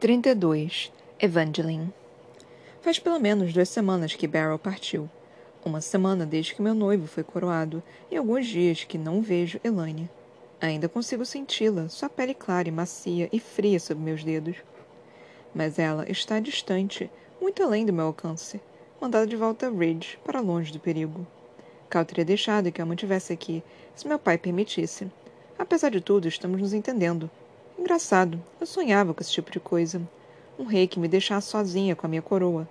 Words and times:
32. 0.00 0.90
Evangeline 1.20 1.92
Faz 2.80 2.98
pelo 2.98 3.20
menos 3.20 3.52
duas 3.52 3.68
semanas 3.68 4.14
que 4.14 4.26
Beryl 4.26 4.58
partiu. 4.58 5.10
Uma 5.62 5.82
semana 5.82 6.24
desde 6.24 6.54
que 6.54 6.62
meu 6.62 6.72
noivo 6.72 7.06
foi 7.06 7.22
coroado 7.22 7.82
e 8.10 8.16
alguns 8.16 8.46
dias 8.46 8.82
que 8.82 8.96
não 8.96 9.20
vejo 9.20 9.60
Elaine. 9.62 10.08
Ainda 10.58 10.88
consigo 10.88 11.26
senti-la, 11.26 11.90
sua 11.90 12.08
pele 12.08 12.32
clara 12.32 12.66
e 12.66 12.72
macia 12.72 13.28
e 13.30 13.38
fria 13.38 13.78
sob 13.78 14.00
meus 14.00 14.24
dedos. 14.24 14.56
Mas 15.54 15.78
ela 15.78 16.10
está 16.10 16.40
distante, 16.40 17.10
muito 17.38 17.62
além 17.62 17.84
do 17.84 17.92
meu 17.92 18.06
alcance, 18.06 18.58
mandada 18.98 19.26
de 19.26 19.36
volta 19.36 19.66
a 19.66 19.70
Ridge, 19.70 20.18
para 20.24 20.40
longe 20.40 20.72
do 20.72 20.80
perigo. 20.80 21.26
Cal 21.90 22.06
teria 22.06 22.24
deixado 22.24 22.72
que 22.72 22.80
a 22.80 22.86
mantivesse 22.86 23.34
aqui, 23.34 23.62
se 23.94 24.08
meu 24.08 24.18
pai 24.18 24.38
permitisse. 24.38 25.12
Apesar 25.58 25.90
de 25.90 26.00
tudo, 26.00 26.26
estamos 26.26 26.58
nos 26.58 26.72
entendendo. 26.72 27.30
Engraçado, 27.80 28.38
eu 28.60 28.66
sonhava 28.66 29.14
com 29.14 29.22
esse 29.22 29.32
tipo 29.32 29.50
de 29.50 29.58
coisa. 29.58 30.02
Um 30.58 30.64
rei 30.64 30.86
que 30.86 31.00
me 31.00 31.08
deixasse 31.08 31.48
sozinha 31.48 31.96
com 31.96 32.06
a 32.06 32.10
minha 32.10 32.20
coroa. 32.20 32.68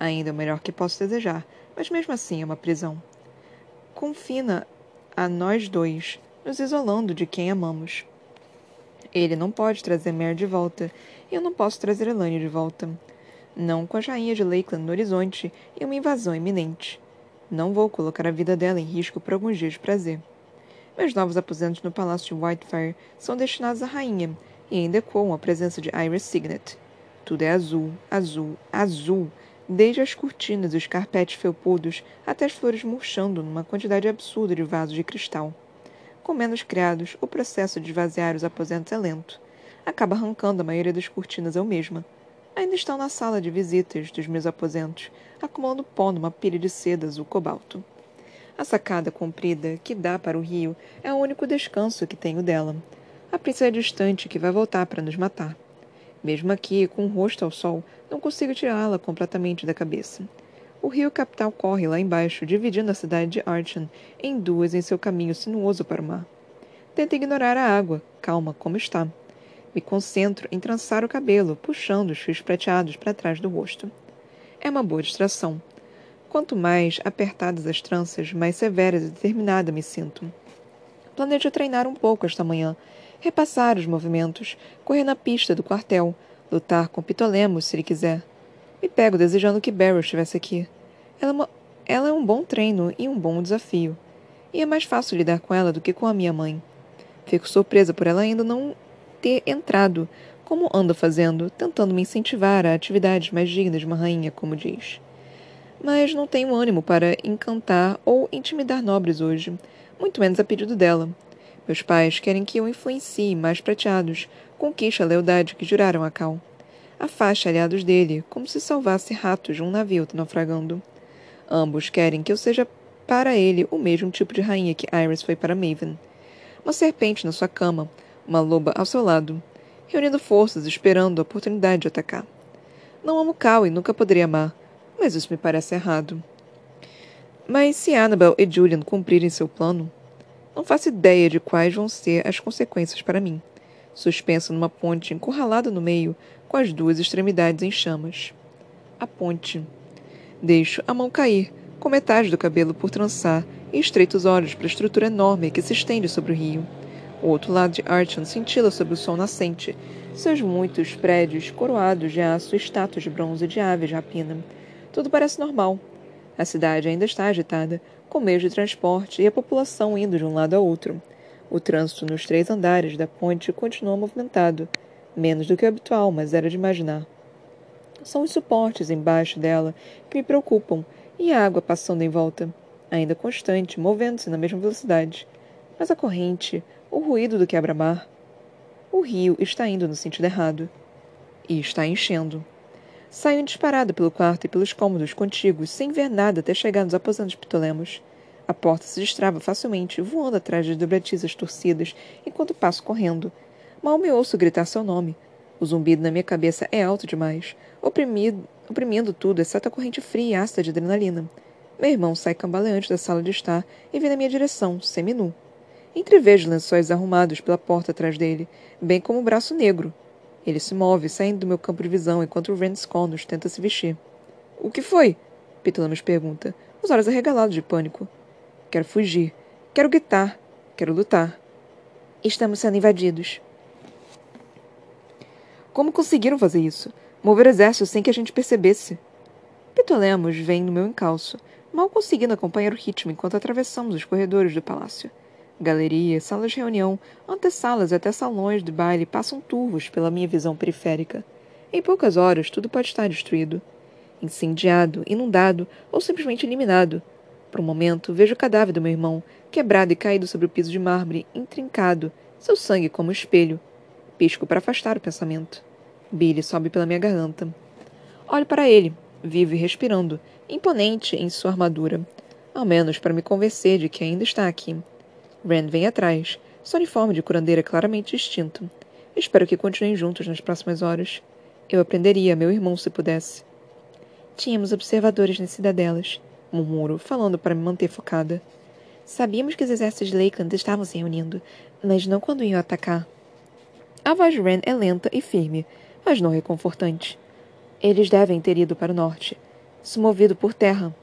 Ainda 0.00 0.32
o 0.32 0.34
melhor 0.34 0.58
que 0.58 0.72
posso 0.72 0.98
desejar, 0.98 1.46
mas 1.76 1.88
mesmo 1.88 2.12
assim 2.12 2.42
é 2.42 2.44
uma 2.44 2.56
prisão. 2.56 3.00
Confina 3.94 4.66
a 5.16 5.28
nós 5.28 5.68
dois, 5.68 6.18
nos 6.44 6.58
isolando 6.58 7.14
de 7.14 7.24
quem 7.24 7.52
amamos. 7.52 8.04
Ele 9.14 9.36
não 9.36 9.48
pode 9.48 9.82
trazer 9.82 10.10
Mare 10.10 10.34
de 10.34 10.44
volta, 10.44 10.90
e 11.30 11.36
eu 11.36 11.40
não 11.40 11.52
posso 11.52 11.78
trazer 11.78 12.08
Elaine 12.08 12.40
de 12.40 12.48
volta. 12.48 12.90
Não 13.54 13.86
com 13.86 13.96
a 13.96 14.00
rainha 14.00 14.34
de 14.34 14.42
Lakeland 14.42 14.84
no 14.84 14.90
horizonte 14.90 15.52
e 15.80 15.84
uma 15.84 15.94
invasão 15.94 16.34
iminente. 16.34 17.00
Não 17.48 17.72
vou 17.72 17.88
colocar 17.88 18.26
a 18.26 18.32
vida 18.32 18.56
dela 18.56 18.80
em 18.80 18.84
risco 18.84 19.20
por 19.20 19.34
alguns 19.34 19.56
dias 19.56 19.74
de 19.74 19.78
prazer. 19.78 20.20
Meus 20.98 21.14
novos 21.14 21.36
aposentos 21.36 21.80
no 21.80 21.92
Palácio 21.92 22.34
de 22.36 22.44
Whitefire 22.44 22.96
são 23.20 23.36
destinados 23.36 23.84
à 23.84 23.86
rainha 23.86 24.36
e 24.68 24.78
ainda 24.78 24.98
ecoam 24.98 25.32
a 25.32 25.38
presença 25.38 25.80
de 25.80 25.92
Iris 25.94 26.24
Signet. 26.24 26.76
Tudo 27.24 27.42
é 27.42 27.52
azul, 27.52 27.92
azul, 28.10 28.56
azul, 28.72 29.30
desde 29.68 30.00
as 30.00 30.12
cortinas 30.12 30.74
e 30.74 30.76
os 30.76 30.88
carpetes 30.88 31.36
felpudos 31.36 32.02
até 32.26 32.46
as 32.46 32.52
flores 32.52 32.82
murchando 32.82 33.44
numa 33.44 33.62
quantidade 33.62 34.08
absurda 34.08 34.56
de 34.56 34.64
vasos 34.64 34.96
de 34.96 35.04
cristal. 35.04 35.54
Com 36.24 36.34
menos 36.34 36.64
criados, 36.64 37.16
o 37.20 37.28
processo 37.28 37.78
de 37.78 37.92
esvaziar 37.92 38.34
os 38.34 38.42
aposentos 38.42 38.92
é 38.92 38.98
lento. 38.98 39.40
Acaba 39.86 40.16
arrancando 40.16 40.62
a 40.62 40.64
maioria 40.64 40.92
das 40.92 41.06
cortinas 41.06 41.54
eu 41.54 41.64
mesma. 41.64 42.04
Ainda 42.56 42.74
estão 42.74 42.98
na 42.98 43.08
sala 43.08 43.40
de 43.40 43.52
visitas 43.52 44.10
dos 44.10 44.26
meus 44.26 44.46
aposentos, 44.46 45.12
acumulando 45.40 45.84
pó 45.84 46.10
numa 46.10 46.32
pilha 46.32 46.58
de 46.58 46.68
seda 46.68 47.06
azul 47.06 47.24
cobalto. 47.24 47.84
A 48.58 48.64
sacada 48.64 49.12
comprida, 49.12 49.78
que 49.84 49.94
dá 49.94 50.18
para 50.18 50.36
o 50.36 50.40
rio, 50.40 50.74
é 51.00 51.12
o 51.12 51.16
único 51.16 51.46
descanso 51.46 52.08
que 52.08 52.16
tenho 52.16 52.42
dela. 52.42 52.74
A 53.30 53.38
princesa 53.38 53.70
distante 53.70 54.28
que 54.28 54.36
vai 54.36 54.50
voltar 54.50 54.84
para 54.86 55.00
nos 55.00 55.14
matar. 55.14 55.56
Mesmo 56.24 56.50
aqui, 56.50 56.88
com 56.88 57.04
o 57.04 57.08
rosto 57.08 57.44
ao 57.44 57.52
sol, 57.52 57.84
não 58.10 58.18
consigo 58.18 58.52
tirá-la 58.52 58.98
completamente 58.98 59.64
da 59.64 59.72
cabeça. 59.72 60.28
O 60.82 60.88
rio 60.88 61.08
capital 61.08 61.52
corre 61.52 61.86
lá 61.86 62.00
embaixo, 62.00 62.44
dividindo 62.44 62.90
a 62.90 62.94
cidade 62.94 63.30
de 63.30 63.42
Archon 63.46 63.88
em 64.20 64.40
duas 64.40 64.74
em 64.74 64.82
seu 64.82 64.98
caminho 64.98 65.36
sinuoso 65.36 65.84
para 65.84 66.02
o 66.02 66.04
mar. 66.04 66.26
Tento 66.96 67.14
ignorar 67.14 67.56
a 67.56 67.78
água, 67.78 68.02
calma 68.20 68.52
como 68.58 68.76
está. 68.76 69.06
Me 69.72 69.80
concentro 69.80 70.48
em 70.50 70.58
trançar 70.58 71.04
o 71.04 71.08
cabelo, 71.08 71.54
puxando 71.54 72.10
os 72.10 72.18
fios 72.18 72.40
prateados 72.40 72.96
para 72.96 73.14
trás 73.14 73.38
do 73.38 73.48
rosto. 73.48 73.88
É 74.60 74.68
uma 74.68 74.82
boa 74.82 75.00
distração. 75.00 75.62
Quanto 76.28 76.54
mais 76.54 77.00
apertadas 77.06 77.66
as 77.66 77.80
tranças, 77.80 78.34
mais 78.34 78.54
severa 78.54 78.98
e 78.98 79.00
determinada 79.00 79.72
me 79.72 79.82
sinto. 79.82 80.30
Planejo 81.16 81.50
treinar 81.50 81.86
um 81.86 81.94
pouco 81.94 82.26
esta 82.26 82.44
manhã, 82.44 82.76
repassar 83.18 83.78
os 83.78 83.86
movimentos, 83.86 84.54
correr 84.84 85.04
na 85.04 85.16
pista 85.16 85.54
do 85.54 85.62
quartel, 85.62 86.14
lutar 86.52 86.88
com 86.88 87.02
Pitolemos 87.02 87.64
se 87.64 87.76
ele 87.76 87.82
quiser. 87.82 88.22
Me 88.82 88.90
pego 88.90 89.16
desejando 89.16 89.60
que 89.60 89.72
Barrow 89.72 90.00
estivesse 90.00 90.36
aqui. 90.36 90.68
Ela 91.18 91.30
é, 91.30 91.34
uma... 91.34 91.48
ela 91.86 92.08
é 92.10 92.12
um 92.12 92.24
bom 92.24 92.44
treino 92.44 92.94
e 92.98 93.08
um 93.08 93.18
bom 93.18 93.40
desafio. 93.42 93.96
E 94.52 94.60
é 94.60 94.66
mais 94.66 94.84
fácil 94.84 95.16
lidar 95.16 95.40
com 95.40 95.54
ela 95.54 95.72
do 95.72 95.80
que 95.80 95.94
com 95.94 96.06
a 96.06 96.12
minha 96.12 96.32
mãe. 96.32 96.62
Fico 97.24 97.48
surpresa 97.48 97.94
por 97.94 98.06
ela 98.06 98.20
ainda 98.20 98.44
não 98.44 98.76
ter 99.22 99.42
entrado, 99.46 100.06
como 100.44 100.68
anda 100.74 100.92
fazendo, 100.92 101.48
tentando 101.48 101.94
me 101.94 102.02
incentivar 102.02 102.66
a 102.66 102.74
atividades 102.74 103.32
mais 103.32 103.48
dignas 103.48 103.80
de 103.80 103.86
uma 103.86 103.96
rainha, 103.96 104.30
como 104.30 104.54
diz 104.54 105.00
mas 105.82 106.14
não 106.14 106.26
tenho 106.26 106.54
ânimo 106.54 106.82
para 106.82 107.16
encantar 107.22 107.98
ou 108.04 108.28
intimidar 108.32 108.82
nobres 108.82 109.20
hoje, 109.20 109.56
muito 109.98 110.20
menos 110.20 110.40
a 110.40 110.44
pedido 110.44 110.74
dela. 110.74 111.08
Meus 111.66 111.82
pais 111.82 112.18
querem 112.18 112.44
que 112.44 112.58
eu 112.58 112.68
influencie 112.68 113.36
mais 113.36 113.60
prateados, 113.60 114.28
conquiste 114.56 115.02
a 115.02 115.06
lealdade 115.06 115.54
que 115.54 115.64
juraram 115.64 116.02
a 116.02 116.10
Cal. 116.10 116.40
Afaste 116.98 117.48
aliados 117.48 117.84
dele, 117.84 118.24
como 118.28 118.46
se 118.46 118.60
salvasse 118.60 119.14
ratos 119.14 119.56
de 119.56 119.62
um 119.62 119.70
navio 119.70 120.06
naufragando. 120.12 120.82
Ambos 121.48 121.90
querem 121.90 122.22
que 122.22 122.32
eu 122.32 122.36
seja 122.36 122.66
para 123.06 123.36
ele 123.36 123.66
o 123.70 123.78
mesmo 123.78 124.10
tipo 124.10 124.34
de 124.34 124.40
rainha 124.40 124.74
que 124.74 124.86
Iris 124.94 125.22
foi 125.22 125.36
para 125.36 125.54
Maven. 125.54 125.98
Uma 126.64 126.72
serpente 126.72 127.24
na 127.24 127.32
sua 127.32 127.48
cama, 127.48 127.88
uma 128.26 128.40
loba 128.40 128.72
ao 128.76 128.84
seu 128.84 129.02
lado, 129.02 129.42
reunindo 129.86 130.18
forças 130.18 130.66
esperando 130.66 131.18
a 131.18 131.22
oportunidade 131.22 131.82
de 131.82 131.88
atacar. 131.88 132.26
Não 133.02 133.18
amo 133.18 133.32
Cal 133.32 133.66
e 133.66 133.70
nunca 133.70 133.94
poderia 133.94 134.24
amar, 134.24 134.54
mas 134.98 135.14
isso 135.14 135.28
me 135.30 135.36
parece 135.36 135.74
errado. 135.74 136.22
Mas 137.46 137.76
se 137.76 137.94
Annabel 137.94 138.34
e 138.36 138.46
Julian 138.50 138.82
cumprirem 138.82 139.30
seu 139.30 139.48
plano, 139.48 139.90
não 140.54 140.64
faço 140.64 140.88
ideia 140.88 141.30
de 141.30 141.38
quais 141.38 141.74
vão 141.74 141.88
ser 141.88 142.26
as 142.26 142.40
consequências 142.40 143.00
para 143.00 143.20
mim, 143.20 143.40
suspenso 143.94 144.52
numa 144.52 144.68
ponte 144.68 145.14
encurralada 145.14 145.70
no 145.70 145.80
meio, 145.80 146.16
com 146.48 146.56
as 146.56 146.72
duas 146.72 146.98
extremidades 146.98 147.62
em 147.62 147.70
chamas. 147.70 148.34
A 148.98 149.06
ponte. 149.06 149.64
Deixo 150.42 150.82
a 150.86 150.92
mão 150.92 151.08
cair, 151.08 151.52
com 151.78 151.88
metade 151.88 152.28
do 152.28 152.36
cabelo 152.36 152.74
por 152.74 152.90
trançar, 152.90 153.46
e 153.72 153.78
estreito 153.78 154.16
os 154.16 154.24
olhos 154.24 154.54
para 154.54 154.66
a 154.66 154.68
estrutura 154.68 155.06
enorme 155.06 155.50
que 155.50 155.62
se 155.62 155.72
estende 155.72 156.08
sobre 156.08 156.32
o 156.32 156.34
rio. 156.34 156.66
O 157.22 157.28
outro 157.28 157.52
lado 157.52 157.72
de 157.72 157.84
Archon 157.86 158.24
cintila 158.24 158.70
sob 158.70 158.92
o 158.92 158.96
sol 158.96 159.16
nascente, 159.16 159.76
seus 160.14 160.40
muitos 160.40 160.94
prédios 160.94 161.50
coroados 161.50 162.12
de 162.12 162.20
aço 162.20 162.54
e 162.54 162.58
estátuas 162.58 163.04
de 163.04 163.10
bronze 163.10 163.46
de 163.46 163.60
aves 163.60 163.90
rapina 163.90 164.38
tudo 164.92 165.10
parece 165.10 165.38
normal. 165.38 165.78
A 166.36 166.44
cidade 166.44 166.88
ainda 166.88 167.04
está 167.04 167.26
agitada, 167.26 167.80
com 168.08 168.20
meios 168.20 168.42
de 168.42 168.50
transporte 168.50 169.22
e 169.22 169.26
a 169.26 169.32
população 169.32 169.98
indo 169.98 170.16
de 170.16 170.24
um 170.24 170.34
lado 170.34 170.54
a 170.54 170.58
outro. 170.58 171.00
O 171.50 171.58
trânsito 171.58 172.06
nos 172.06 172.26
três 172.26 172.50
andares 172.50 172.96
da 172.96 173.06
ponte 173.06 173.52
continua 173.52 173.96
movimentado, 173.96 174.68
menos 175.16 175.46
do 175.46 175.56
que 175.56 175.64
o 175.64 175.68
habitual, 175.68 176.12
mas 176.12 176.34
era 176.34 176.48
de 176.48 176.56
imaginar. 176.56 177.06
São 178.02 178.22
os 178.22 178.30
suportes 178.30 178.90
embaixo 178.90 179.40
dela 179.40 179.74
que 180.08 180.18
me 180.18 180.22
preocupam 180.22 180.84
e 181.18 181.32
a 181.32 181.44
água 181.44 181.60
passando 181.60 182.02
em 182.02 182.08
volta, 182.08 182.48
ainda 182.90 183.14
constante, 183.14 183.80
movendo-se 183.80 184.30
na 184.30 184.38
mesma 184.38 184.58
velocidade. 184.58 185.26
Mas 185.78 185.90
a 185.90 185.96
corrente, 185.96 186.62
o 186.90 187.00
ruído 187.00 187.38
do 187.38 187.46
quebra-mar. 187.46 188.08
O 188.90 189.00
rio 189.00 189.36
está 189.38 189.68
indo 189.68 189.88
no 189.88 189.96
sentido 189.96 190.24
errado. 190.24 190.68
E 191.48 191.58
está 191.58 191.86
enchendo. 191.86 192.44
Saio 193.10 193.42
disparado 193.42 193.94
pelo 193.94 194.10
quarto 194.10 194.44
e 194.44 194.48
pelos 194.48 194.74
cômodos 194.74 195.14
contíguos, 195.14 195.70
sem 195.70 195.90
ver 195.90 196.10
nada 196.10 196.40
até 196.40 196.52
chegar 196.52 196.84
nos 196.84 196.92
aposentos 196.92 197.34
Ptolemos. 197.34 198.02
A 198.46 198.52
porta 198.52 198.84
se 198.84 199.00
destrava 199.00 199.40
facilmente, 199.40 200.02
voando 200.02 200.36
atrás 200.36 200.66
das 200.66 200.76
dobratizas 200.76 201.34
torcidas, 201.34 201.96
enquanto 202.26 202.52
passo 202.52 202.82
correndo. 202.82 203.32
Mal 203.82 203.96
me 203.96 204.10
ouço 204.10 204.36
gritar 204.36 204.66
seu 204.66 204.84
nome. 204.84 205.16
O 205.58 205.64
zumbido 205.64 206.02
na 206.02 206.10
minha 206.10 206.22
cabeça 206.22 206.68
é 206.70 206.82
alto 206.82 207.06
demais, 207.06 207.56
oprimido, 207.80 208.46
oprimindo 208.68 209.14
tudo, 209.14 209.40
exceto 209.40 209.68
a 209.68 209.70
corrente 209.70 210.02
fria 210.02 210.30
e 210.30 210.34
ácida 210.34 210.62
de 210.62 210.70
adrenalina. 210.70 211.28
Meu 211.80 211.90
irmão 211.90 212.14
sai 212.14 212.34
cambaleante 212.34 212.90
da 212.90 212.98
sala 212.98 213.22
de 213.22 213.30
estar 213.30 213.64
e 213.90 213.98
vem 213.98 214.10
na 214.10 214.16
minha 214.16 214.28
direção, 214.28 214.82
seminu. 214.82 215.34
Entrevejo 215.96 216.50
lençóis 216.50 216.90
arrumados 216.90 217.40
pela 217.40 217.56
porta 217.56 217.90
atrás 217.90 218.18
dele, 218.18 218.46
bem 218.80 219.00
como 219.00 219.18
o 219.18 219.22
braço 219.22 219.54
negro, 219.54 219.92
ele 220.50 220.60
se 220.60 220.74
move, 220.74 221.08
saindo 221.08 221.40
do 221.40 221.46
meu 221.46 221.58
campo 221.58 221.82
de 221.82 221.88
visão, 221.88 222.22
enquanto 222.22 222.54
Rance 222.54 222.86
Connors 222.86 223.24
tenta 223.24 223.48
se 223.48 223.60
vestir. 223.60 223.96
O 224.58 224.70
que 224.70 224.82
foi? 224.82 225.16
Pitulamas 225.62 226.00
pergunta, 226.00 226.54
os 226.82 226.90
olhos 226.90 227.08
arregalados 227.08 227.54
de 227.54 227.62
pânico. 227.62 228.08
Quero 228.70 228.84
fugir. 228.84 229.34
Quero 229.74 229.88
gritar. 229.88 230.38
Quero 230.76 230.92
lutar. 230.92 231.38
Estamos 232.22 232.60
sendo 232.60 232.76
invadidos. 232.76 233.40
Como 235.72 235.92
conseguiram 235.92 236.38
fazer 236.38 236.60
isso? 236.60 236.92
Mover 237.22 237.46
o 237.46 237.50
exército 237.50 237.86
sem 237.86 238.02
que 238.02 238.10
a 238.10 238.14
gente 238.14 238.32
percebesse. 238.32 238.98
Pitolemos 239.74 240.36
vem 240.36 240.62
no 240.62 240.72
meu 240.72 240.86
encalço, 240.86 241.38
mal 241.72 241.88
conseguindo 241.88 242.34
acompanhar 242.34 242.72
o 242.72 242.76
ritmo 242.76 243.12
enquanto 243.12 243.36
atravessamos 243.36 243.94
os 243.94 244.04
corredores 244.04 244.54
do 244.54 244.62
palácio. 244.62 245.10
Galerias, 245.60 246.22
salas 246.22 246.52
de 246.52 246.58
reunião, 246.58 246.96
antessalas 247.28 247.90
e 247.90 247.94
até 247.96 248.12
salões 248.12 248.62
de 248.62 248.70
baile 248.70 249.04
passam 249.04 249.40
turvos 249.40 249.88
pela 249.88 250.08
minha 250.08 250.28
visão 250.28 250.54
periférica. 250.54 251.24
Em 251.72 251.82
poucas 251.82 252.16
horas, 252.16 252.48
tudo 252.48 252.68
pode 252.68 252.86
estar 252.86 253.08
destruído. 253.08 253.60
Incendiado, 254.22 255.02
inundado 255.04 255.66
ou 255.90 256.00
simplesmente 256.00 256.46
eliminado. 256.46 257.02
Por 257.50 257.60
um 257.60 257.64
momento, 257.64 258.14
vejo 258.14 258.34
o 258.34 258.36
cadáver 258.36 258.72
do 258.72 258.80
meu 258.80 258.92
irmão, 258.92 259.20
quebrado 259.50 259.92
e 259.92 259.96
caído 259.96 260.28
sobre 260.28 260.46
o 260.46 260.48
piso 260.48 260.70
de 260.70 260.78
mármore, 260.78 261.26
intrincado, 261.34 262.12
seu 262.38 262.54
sangue 262.54 262.88
como 262.88 263.10
espelho. 263.10 263.58
Pisco 264.16 264.46
para 264.46 264.58
afastar 264.58 264.96
o 264.96 265.00
pensamento. 265.00 265.64
Billy 266.10 266.42
sobe 266.42 266.70
pela 266.70 266.86
minha 266.86 267.00
garganta. 267.00 267.52
Olho 268.28 268.46
para 268.46 268.68
ele, 268.68 268.94
vivo 269.24 269.54
e 269.54 269.58
respirando, 269.58 270.20
imponente 270.48 271.16
em 271.16 271.28
sua 271.28 271.50
armadura. 271.50 272.00
Ao 272.54 272.64
menos 272.64 272.98
para 272.98 273.12
me 273.12 273.22
convencer 273.22 273.78
de 273.78 273.88
que 273.88 274.04
ainda 274.04 274.22
está 274.22 274.46
aqui. 274.46 274.76
Ren 275.46 275.66
vem 275.66 275.86
atrás, 275.86 276.38
seu 276.64 276.78
uniforme 276.78 277.14
de 277.14 277.22
curandeira 277.22 277.62
claramente 277.62 278.16
distinto. 278.16 278.68
Espero 279.14 279.46
que 279.46 279.56
continuem 279.56 279.96
juntos 279.96 280.26
nas 280.26 280.40
próximas 280.40 280.82
horas. 280.82 281.22
Eu 281.68 281.80
aprenderia 281.80 282.36
meu 282.36 282.50
irmão 282.50 282.76
se 282.76 282.90
pudesse. 282.90 283.42
Tínhamos 284.36 284.72
observadores 284.72 285.38
nas 285.38 285.50
cidadelas, 285.50 286.20
murmuro, 286.52 286.98
falando 286.98 287.38
para 287.38 287.54
me 287.54 287.62
manter 287.62 287.88
focada. 287.88 288.40
Sabíamos 289.04 289.54
que 289.54 289.64
os 289.64 289.70
exércitos 289.70 290.08
de 290.08 290.16
Lakeland 290.16 290.54
estavam 290.54 290.84
se 290.84 290.98
reunindo, 290.98 291.40
mas 291.82 292.06
não 292.06 292.20
quando 292.20 292.44
iam 292.44 292.60
atacar. 292.60 293.06
A 294.04 294.14
voz 294.14 294.34
de 294.34 294.40
Ren 294.40 294.60
é 294.62 294.74
lenta 294.74 295.08
e 295.12 295.20
firme, 295.20 295.66
mas 296.04 296.20
não 296.20 296.30
reconfortante. 296.30 297.18
Eles 297.82 298.10
devem 298.10 298.40
ter 298.40 298.58
ido 298.58 298.74
para 298.74 298.92
o 298.92 298.94
norte, 298.94 299.36
se 299.82 299.98
movido 299.98 300.34
por 300.34 300.52
terra. 300.52 300.94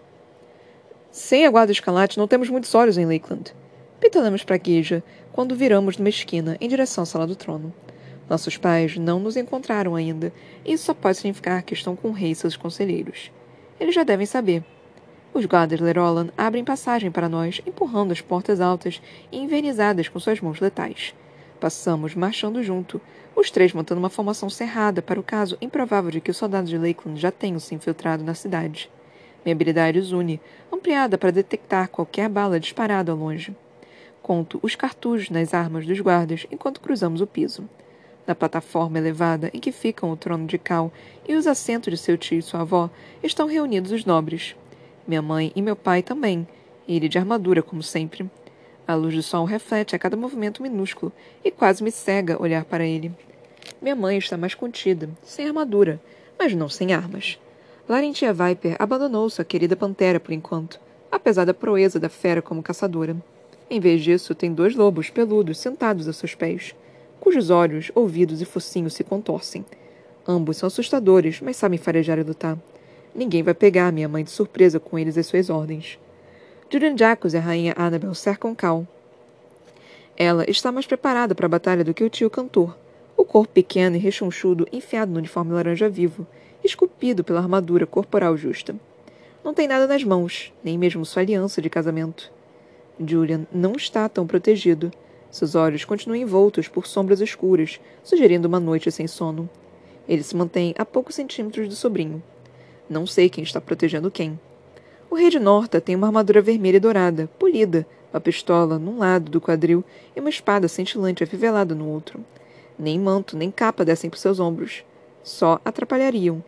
Sem 1.12 1.46
a 1.46 1.52
guarda 1.52 1.72
escalate, 1.72 2.18
não 2.18 2.28
temos 2.28 2.50
muitos 2.50 2.74
olhos 2.76 2.98
em 2.98 3.06
Lakeland. 3.06 3.54
Pitalamos 4.00 4.44
para 4.44 4.58
Guija 4.58 5.04
quando 5.32 5.56
viramos 5.56 5.98
numa 5.98 6.10
esquina 6.10 6.58
em 6.60 6.68
direção 6.68 7.04
à 7.04 7.06
sala 7.06 7.26
do 7.26 7.36
trono. 7.36 7.74
Nossos 8.30 8.58
pais 8.58 8.98
não 8.98 9.20
nos 9.20 9.38
encontraram 9.38 9.96
ainda, 9.96 10.34
e 10.66 10.74
isso 10.74 10.86
só 10.86 10.94
pode 10.94 11.18
significar 11.18 11.62
que 11.64 11.74
estão 11.74 11.96
com 11.96 12.10
o 12.10 12.14
rei 12.14 12.32
e 12.32 12.36
seus 12.36 12.58
conselheiros. 12.58 13.32
Eles 13.80 13.94
já 13.94 14.04
devem 14.04 14.26
saber. 14.26 14.64
Os 15.34 15.46
guardas 15.46 15.80
Lerolan 15.80 16.30
abrem 16.38 16.64
passagem 16.64 17.12
para 17.12 17.30
nós, 17.30 17.62
empurrando 17.66 18.12
as 18.12 18.22
portas 18.22 18.60
altas 18.60 19.02
e 19.32 19.38
envernizadas 19.38 20.08
com 20.08 20.20
suas 20.20 20.42
mãos 20.42 20.60
letais. 20.60 21.14
Passamos 21.60 22.16
marchando 22.16 22.64
junto, 22.64 23.02
os 23.36 23.52
três 23.52 23.74
montando 23.74 24.00
uma 24.00 24.10
formação 24.10 24.50
cerrada 24.50 25.02
para 25.02 25.20
o 25.20 25.24
caso 25.24 25.58
improvável 25.62 26.10
de 26.10 26.22
que 26.22 26.32
os 26.32 26.38
soldados 26.38 26.70
de 26.70 26.78
Lakeland 26.78 27.20
já 27.20 27.32
tenham 27.32 27.60
se 27.60 27.76
infiltrado 27.76 28.24
na 28.24 28.34
cidade. 28.34 28.90
Minha 29.44 29.54
habilidade 29.54 30.00
os 30.00 30.12
une, 30.12 30.40
ampliada 30.72 31.18
para 31.18 31.32
detectar 31.32 31.90
qualquer 31.90 32.30
bala 32.30 32.60
disparada 32.60 33.12
ao 33.12 33.18
longe. 33.18 33.56
Conto 34.26 34.60
os 34.64 34.74
cartuchos 34.74 35.30
nas 35.30 35.54
armas 35.54 35.86
dos 35.86 36.00
guardas 36.00 36.48
enquanto 36.52 36.82
cruzamos 36.82 37.22
o 37.22 37.28
piso. 37.28 37.70
Na 38.26 38.34
plataforma 38.34 38.98
elevada 38.98 39.52
em 39.54 39.60
que 39.60 39.72
ficam 39.72 40.10
o 40.10 40.18
trono 40.18 40.48
de 40.48 40.58
Cal 40.58 40.92
e 41.30 41.36
os 41.36 41.46
assentos 41.46 41.94
de 41.94 41.98
seu 42.00 42.18
tio 42.18 42.40
e 42.40 42.42
sua 42.42 42.62
avó 42.62 42.90
estão 43.22 43.46
reunidos 43.46 43.92
os 43.92 44.04
nobres. 44.04 44.56
Minha 45.08 45.22
mãe 45.22 45.52
e 45.56 45.62
meu 45.62 45.76
pai 45.76 46.02
também, 46.02 46.48
ele 46.88 47.08
de 47.08 47.20
armadura, 47.20 47.62
como 47.62 47.84
sempre. 47.84 48.28
A 48.88 48.96
luz 48.96 49.14
do 49.14 49.22
sol 49.22 49.46
reflete 49.46 49.96
a 49.96 50.00
cada 50.00 50.18
movimento 50.18 50.64
minúsculo 50.64 51.12
e 51.44 51.52
quase 51.52 51.84
me 51.84 51.92
cega 51.92 52.42
olhar 52.42 52.66
para 52.66 52.84
ele. 52.84 53.12
Minha 53.80 53.96
mãe 53.96 54.18
está 54.18 54.36
mais 54.36 54.56
contida, 54.56 55.08
sem 55.22 55.46
armadura, 55.46 56.02
mas 56.40 56.52
não 56.56 56.68
sem 56.68 56.94
armas. 56.94 57.40
Larentia 57.88 58.34
Viper 58.34 58.76
abandonou 58.80 59.30
sua 59.30 59.46
querida 59.46 59.76
pantera 59.76 60.20
por 60.20 60.32
enquanto, 60.32 60.80
apesar 61.12 61.46
da 61.46 61.54
proeza 61.54 62.00
da 62.00 62.10
fera 62.10 62.42
como 62.42 62.64
caçadora. 62.64 63.16
Em 63.70 63.80
vez 63.80 64.04
disso, 64.04 64.36
tem 64.36 64.54
dois 64.54 64.76
lobos 64.76 65.10
peludos 65.10 65.58
sentados 65.58 66.08
a 66.08 66.14
seus 66.14 66.36
pés, 66.36 66.76
cujos 67.20 67.50
olhos, 67.50 67.92
ouvidos 67.96 68.42
e 68.42 68.46
focinhos 68.46 68.94
se 68.94 69.04
contorcem. 69.04 69.66
Ambos 70.28 70.58
são 70.58 70.68
assustadores, 70.68 71.42
mas 71.42 71.58
sabem 71.58 71.78
farejar 71.78 72.20
e 72.20 72.24
lutar. 72.24 72.58
Ninguém 73.14 73.42
vai 73.42 73.54
pegar 73.54 73.92
minha 73.92 74.08
mãe 74.08 74.24
de 74.24 74.30
surpresa 74.30 74.80
com 74.80 75.00
eles 75.00 75.18
e 75.18 75.24
suas 75.24 75.50
ordens. 75.50 75.98
Julian 76.70 76.98
Jacos 76.98 77.34
e 77.34 77.38
a 77.38 77.40
rainha 77.40 77.74
Annabel 77.78 78.14
cercam 78.14 78.54
Cal. 78.54 78.88
Ela 80.18 80.50
está 80.50 80.72
mais 80.72 80.86
preparada 80.86 81.34
para 81.34 81.46
a 81.46 81.50
batalha 81.50 81.84
do 81.84 81.94
que 81.94 82.04
o 82.04 82.10
tio 82.10 82.30
cantor, 82.30 82.78
o 83.18 83.26
corpo 83.26 83.54
pequeno 83.54 83.96
e 83.96 84.00
rechonchudo 84.00 84.68
enfiado 84.72 85.12
no 85.12 85.18
uniforme 85.18 85.54
laranja 85.54 85.90
vivo, 85.90 86.28
esculpido 86.64 87.24
pela 87.24 87.40
armadura 87.40 87.86
corporal 87.86 88.36
justa. 88.38 88.76
Não 89.44 89.54
tem 89.54 89.68
nada 89.68 89.88
nas 89.88 90.04
mãos, 90.04 90.52
nem 90.64 90.78
mesmo 90.78 91.06
sua 91.06 91.22
aliança 91.22 91.62
de 91.62 91.70
casamento. 91.70 92.32
Julian 93.00 93.46
não 93.52 93.74
está 93.74 94.08
tão 94.08 94.26
protegido. 94.26 94.92
Seus 95.30 95.56
olhos 95.56 95.84
continuam 95.84 96.22
envoltos 96.22 96.68
por 96.68 96.88
sombras 96.88 97.20
escuras, 97.20 97.80
sugerindo 98.04 98.48
uma 98.48 98.60
noite 98.60 98.92
sem 98.92 99.08
sono. 99.08 99.50
Ele 100.08 100.24
se 100.24 100.36
mantém 100.36 100.74
a 100.78 100.86
poucos 100.86 101.16
centímetros 101.16 101.68
do 101.68 101.76
sobrinho. 101.76 102.24
Não 102.90 103.06
sei 103.06 103.30
quem 103.30 103.44
está 103.44 103.60
protegendo 103.60 104.12
quem. 104.12 104.40
O 105.10 105.16
rei 105.16 105.30
de 105.30 105.40
Norta 105.40 105.82
tem 105.82 105.96
uma 105.96 106.08
armadura 106.08 106.42
vermelha 106.42 106.78
e 106.78 106.80
dourada, 106.80 107.30
polida, 107.40 107.86
uma 108.14 108.22
pistola 108.22 108.80
num 108.80 108.98
lado 108.98 109.30
do 109.30 109.42
quadril 109.42 109.84
e 110.16 110.20
uma 110.20 110.30
espada 110.30 110.68
cintilante 110.68 111.24
afivelada 111.24 111.76
no 111.76 111.88
outro. 111.88 112.24
Nem 112.78 113.00
manto 113.00 113.36
nem 113.36 113.52
capa 113.52 113.84
descem 113.84 114.10
por 114.10 114.18
seus 114.18 114.40
ombros. 114.40 114.84
Só 115.24 115.60
atrapalhariam. 115.66 116.44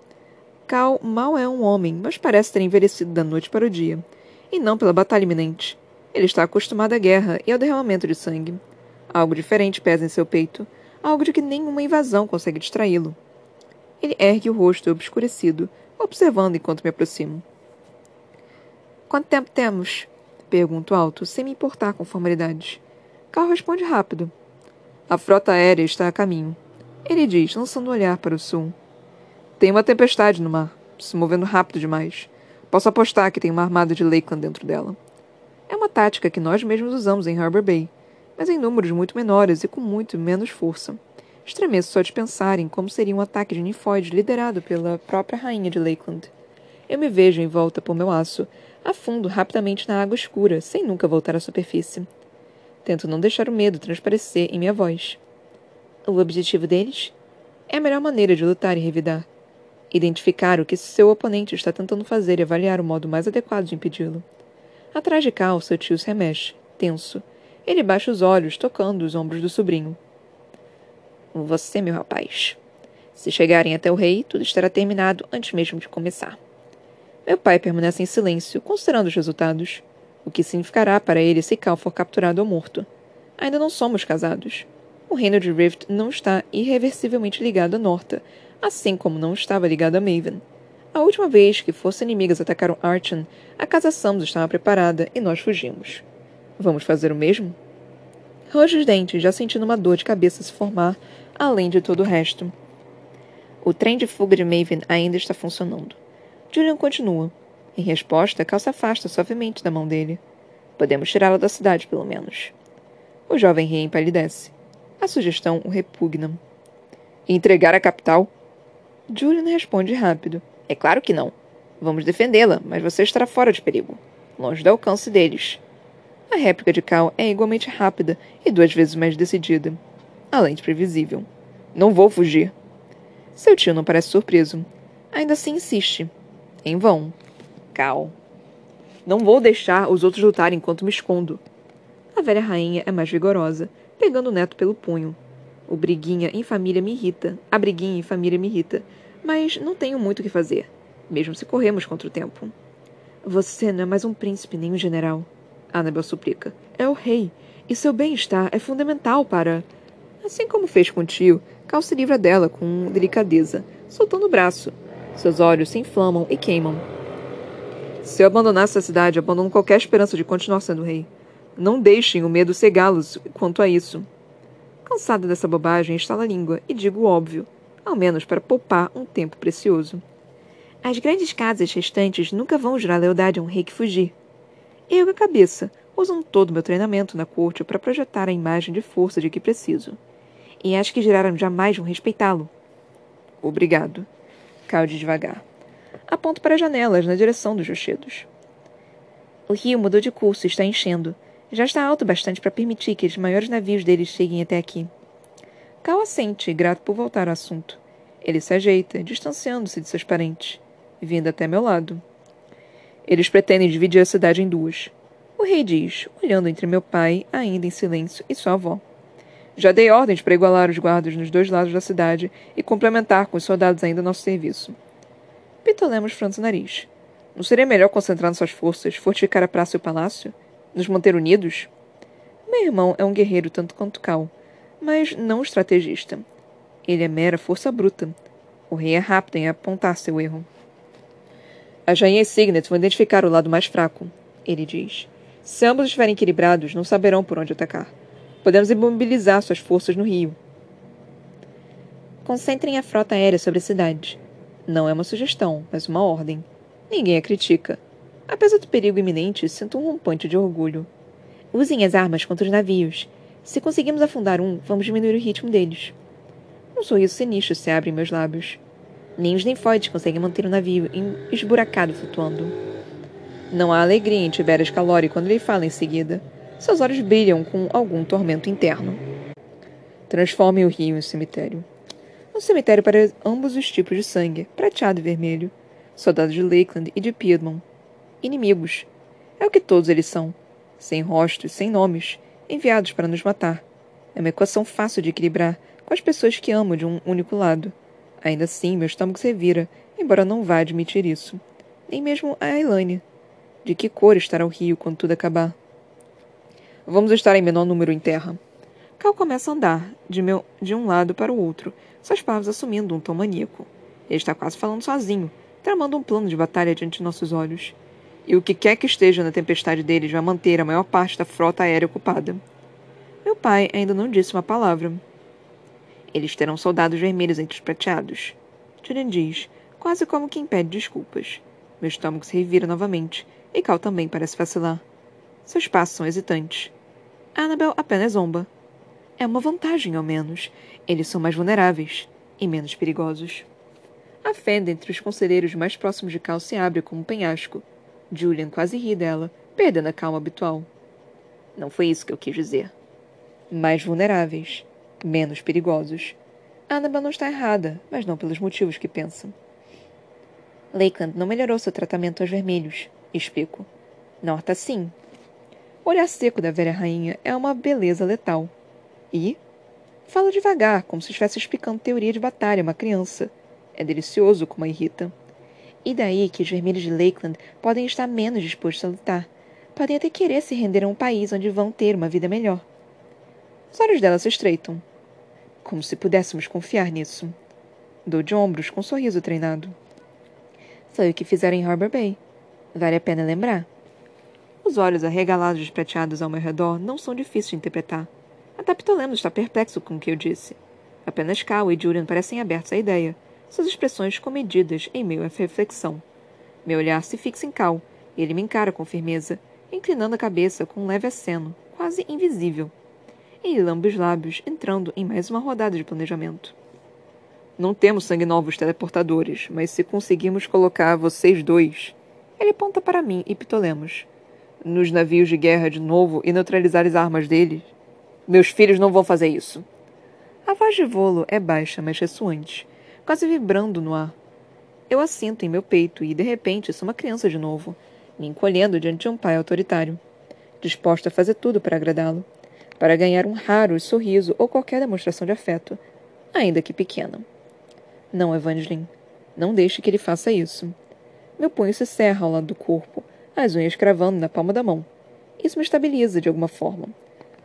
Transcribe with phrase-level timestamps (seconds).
[0.68, 4.04] Cal mal é um homem, mas parece ter envelhecido da noite para o dia.
[4.52, 5.78] E não pela batalha iminente.
[6.18, 8.56] Ele está acostumado à guerra e ao derramamento de sangue.
[9.14, 10.66] Algo diferente pesa em seu peito,
[11.04, 13.16] algo de que nenhuma invasão consegue distraí-lo.
[14.02, 15.69] Ele ergue o rosto obscurecido,
[16.00, 17.44] observando enquanto me aproximo.
[19.08, 20.08] Quanto tempo temos?
[20.50, 22.81] Pergunto alto, sem me importar com formalidades.
[23.31, 24.31] Carl responde rápido.
[25.08, 26.58] A frota aérea está a caminho.
[27.06, 28.74] Ele diz, lançando um olhar para o sul.
[29.60, 32.28] Tem uma tempestade no mar, se movendo rápido demais.
[32.72, 34.98] Posso apostar que tem uma armada de Lakeland dentro dela.
[35.69, 37.90] É uma tática que nós mesmos usamos em Harbor Bay,
[38.38, 40.96] mas em números muito menores e com muito menos força.
[41.46, 45.69] Estremeço só de pensar em como seria um ataque de Nifoid liderado pela própria rainha
[45.69, 46.31] de Lakeland.
[46.88, 48.48] Eu me vejo em volta por meu aço,
[48.84, 52.08] afundo rapidamente na água escura, sem nunca voltar à superfície.
[52.86, 55.18] Tento não deixar o medo transparecer em minha voz.
[56.06, 57.14] O objetivo deles?
[57.68, 59.28] É a melhor maneira de lutar e revidar.
[59.94, 63.76] Identificar o que seu oponente está tentando fazer e avaliar o modo mais adequado de
[63.76, 64.24] impedi-lo.
[64.94, 67.22] Atrás de Cal, seu tio se remexe, tenso.
[67.66, 69.96] Ele baixa os olhos, tocando os ombros do sobrinho.
[71.34, 72.58] Você, meu rapaz.
[73.14, 76.38] Se chegarem até o rei, tudo estará terminado antes mesmo de começar.
[77.26, 79.84] Meu pai permanece em silêncio, considerando os resultados.
[80.24, 82.86] O que significará para ele se Cal for capturado ou morto.
[83.38, 84.66] Ainda não somos casados.
[85.10, 88.22] O reino de Rift não está irreversivelmente ligado a Norta,
[88.62, 90.42] assim como não estava ligado a Maven.
[90.97, 93.23] A última vez que forças inimigas atacaram Archon,
[93.56, 96.01] a casa Samus estava preparada e nós fugimos.
[96.59, 97.54] Vamos fazer o mesmo?
[98.51, 100.97] Rojo os dentes, já sentindo uma dor de cabeça se formar,
[101.37, 102.51] além de todo o resto.
[103.63, 105.95] O trem de fuga de Maven ainda está funcionando.
[106.51, 107.31] Julian continua.
[107.77, 110.18] Em resposta, Cal se afasta suavemente da mão dele.
[110.80, 112.51] Podemos tirá-la da cidade, pelo menos.
[113.30, 114.49] O jovem rei empalidece.
[114.99, 116.31] A sugestão o repugna.
[117.30, 118.27] Entregar a capital?
[119.16, 120.42] Julian responde rápido.
[120.69, 121.31] É claro que não.
[121.81, 123.97] Vamos defendê-la, mas você estará fora de perigo.
[124.38, 125.59] Longe do alcance deles.
[126.31, 129.74] A réplica de Cal é igualmente rápida e duas vezes mais decidida
[130.31, 131.24] além de previsível.
[131.76, 132.52] Não vou fugir.
[133.36, 134.66] Seu tio não parece surpreso.
[135.12, 136.09] Ainda assim insiste.
[136.66, 137.14] Em vão.
[137.74, 138.12] Cal.
[139.06, 141.40] Não vou deixar os outros lutarem enquanto me escondo.
[142.16, 143.69] A velha rainha é mais vigorosa,
[144.00, 145.16] pegando o neto pelo punho.
[145.68, 147.38] O briguinha em família me irrita.
[147.52, 148.83] A briguinha em família me irrita.
[149.28, 150.69] Mas não tenho muito o que fazer,
[151.10, 152.50] mesmo se corremos contra o tempo.
[153.26, 155.22] Você não é mais um príncipe nem um general.
[155.74, 156.54] Annabel suplica.
[156.78, 157.30] É o rei.
[157.68, 159.66] E seu bem-estar é fundamental para.
[160.24, 164.72] Assim como fez com o tio, Cal se livra dela com delicadeza, soltando o braço.
[165.18, 166.80] Seus olhos se inflamam e queimam.
[168.04, 171.06] Se eu abandonasse a cidade, abandono qualquer esperança de continuar sendo rei.
[171.57, 174.02] Não deixem o medo cegá-los quanto a isso.
[174.86, 177.46] Cansada dessa bobagem, estalo a língua e digo o óbvio,
[177.88, 180.02] ao menos para poupar um tempo precioso.
[180.84, 184.14] As grandes casas restantes nunca vão jurar lealdade a um rei que fugir.
[184.90, 188.82] Eu a cabeça, usando todo o meu treinamento na corte para projetar a imagem de
[188.82, 189.98] força de que preciso.
[190.64, 192.50] E acho que giraram jamais vão respeitá-lo.
[193.42, 194.06] Obrigado.
[194.68, 195.44] Calde devagar.
[196.08, 198.26] Aponto para as janelas, na direção dos rochedos.
[199.48, 201.16] O rio mudou de curso e está enchendo.
[201.52, 204.88] Já está alto bastante para permitir que os maiores navios deles cheguem até aqui.
[205.88, 207.80] Cal assente, grato por voltar ao assunto.
[208.22, 210.60] Ele se ajeita, distanciando-se de seus parentes,
[211.02, 212.02] vindo até meu lado.
[213.08, 214.92] Eles pretendem dividir a cidade em duas.
[215.38, 218.82] O rei diz, olhando entre meu pai, ainda em silêncio, e sua avó.
[219.56, 223.38] Já dei ordens para igualar os guardas nos dois lados da cidade e complementar com
[223.38, 224.76] os soldados ainda nosso serviço.
[225.64, 226.86] Pitolemos franz o nariz.
[227.34, 230.34] Não seria melhor concentrar nossas forças, fortificar a praça e o palácio?
[230.76, 231.70] Nos manter unidos?
[232.46, 234.30] Meu irmão é um guerreiro tanto quanto Cal,
[234.81, 236.19] mas não estrategista.
[236.88, 238.10] Ele é mera força bruta.
[238.69, 240.46] O rei é rápido em apontar seu erro.
[241.86, 244.10] As rainhas Signet vão identificar o lado mais fraco,
[244.46, 245.07] ele diz.
[245.42, 247.88] Se ambos estiverem equilibrados, não saberão por onde atacar.
[248.44, 250.36] Podemos imobilizar suas forças no rio.
[252.26, 254.19] Concentrem a frota aérea sobre a cidade.
[254.68, 256.44] Não é uma sugestão, mas uma ordem.
[256.92, 257.80] Ninguém a critica.
[258.28, 260.86] Apesar do perigo iminente, sinto um rompante de orgulho.
[261.54, 263.07] Usem as armas contra os navios.
[263.47, 265.94] Se conseguimos afundar um, vamos diminuir o ritmo deles.
[266.77, 268.59] Um sorriso sinistro se abre em meus lábios.
[269.18, 270.92] Nem os Nymphóides conseguem manter o navio
[271.31, 272.51] esburacado flutuando.
[273.49, 276.21] Não há alegria em Tiberias Calori quando ele fala em seguida.
[276.59, 278.99] Seus olhos brilham com algum tormento interno.
[280.09, 281.63] Transformem o rio em cemitério.
[282.35, 285.49] Um cemitério para ambos os tipos de sangue, prateado e vermelho.
[285.95, 287.63] Soldados de Lakeland e de Piedmont.
[288.21, 288.85] Inimigos.
[289.39, 290.35] É o que todos eles são.
[290.77, 293.63] Sem rostos, sem nomes, enviados para nos matar.
[294.16, 297.71] É uma equação fácil de equilibrar com as pessoas que amo de um único lado.
[298.23, 301.39] Ainda assim, meu estômago se vira, embora não vá admitir isso.
[301.89, 303.01] Nem mesmo a Elaine.
[303.63, 305.54] De que cor estará o rio quando tudo acabar?
[306.85, 308.37] Vamos estar em menor número em terra.
[308.97, 312.95] Cal começa a andar, de, meu, de um lado para o outro, suas palavras assumindo
[312.95, 313.68] um tom maníaco.
[314.09, 315.30] Ele está quase falando sozinho,
[315.61, 317.75] tramando um plano de batalha diante de nossos olhos.
[318.28, 321.24] E o que quer que esteja na tempestade deles vai manter a maior parte da
[321.24, 322.36] frota aérea ocupada.
[323.24, 324.92] Meu pai ainda não disse uma palavra.
[326.14, 328.36] Eles terão soldados vermelhos entre os prateados.
[328.84, 331.42] Julian diz, quase como quem pede desculpas.
[331.81, 334.81] Meu estômago se revira novamente, e Cal também parece vacilar.
[335.46, 336.69] Seus passos são hesitantes.
[337.34, 338.46] Annabel apenas zomba.
[339.18, 340.52] É uma vantagem, ao menos.
[340.86, 343.46] Eles são mais vulneráveis e menos perigosos.
[344.24, 347.64] A fenda entre os conselheiros mais próximos de Cal se abre como um penhasco.
[348.11, 350.64] Julian quase ri dela, perdendo a calma habitual.
[351.57, 352.71] Não foi isso que eu quis dizer.
[353.52, 354.66] Mais vulneráveis,
[355.04, 356.16] menos perigosos.
[356.69, 359.28] Annabel não está errada, mas não pelos motivos que pensa.
[360.73, 363.66] Lakeland não melhorou seu tratamento aos vermelhos, explico.
[364.21, 364.92] Norta sim.
[365.83, 368.49] O olhar seco da velha rainha é uma beleza letal.
[369.14, 369.37] E?
[370.07, 373.31] Fala devagar, como se estivesse explicando teoria de batalha a uma criança.
[373.73, 375.11] É delicioso como a irrita.
[375.88, 379.30] E daí que os vermelhos de Lakeland podem estar menos dispostos a lutar.
[379.74, 382.60] Podem até querer se render a um país onde vão ter uma vida melhor.
[383.72, 384.82] Os olhos dela se estreitam.
[385.64, 387.34] Como se pudéssemos confiar nisso.
[388.06, 389.74] Dou de ombros com um sorriso treinado.
[390.92, 392.18] Foi o que fizeram em Harbor Bay.
[392.76, 393.66] Vale a pena lembrar.
[394.66, 398.06] Os olhos arregalados e prateados ao meu redor não são difíceis de interpretar.
[398.58, 400.54] Até Ptolemos está perplexo com o que eu disse.
[401.06, 403.16] Apenas Cal e Julian parecem abertos à ideia,
[403.49, 406.01] suas expressões comedidas em meio à reflexão.
[406.66, 407.81] Meu olhar se fixa em Cal,
[408.16, 409.39] e ele me encara com firmeza,
[409.71, 412.71] inclinando a cabeça com um leve aceno, quase invisível.
[413.44, 416.54] Ele lambe os lábios, entrando em mais uma rodada de planejamento.
[417.57, 421.95] Não temos sangue novos teleportadores, mas se conseguirmos colocar vocês dois.
[422.39, 424.06] Ele aponta para mim e Ptolemos
[424.63, 427.61] nos navios de guerra de novo e neutralizar as armas deles.
[428.27, 429.63] Meus filhos não vão fazer isso.
[430.45, 432.68] A voz de Volo é baixa, mas ressoante,
[433.07, 434.14] quase vibrando no ar.
[434.90, 437.73] Eu assinto em meu peito e, de repente, sou uma criança de novo,
[438.19, 439.97] me encolhendo diante de um pai autoritário,
[440.59, 442.26] disposta a fazer tudo para agradá-lo.
[442.78, 445.78] para ganhar um raro sorriso ou qualquer demonstração de afeto,
[446.33, 447.19] ainda que pequena.
[448.11, 448.87] Não, Evangeline.
[449.35, 450.73] Não deixe que ele faça isso.
[451.40, 453.04] Meu punho se cerra ao lado do corpo,
[453.35, 454.85] as unhas cravando na palma da mão.
[455.44, 456.87] Isso me estabiliza de alguma forma.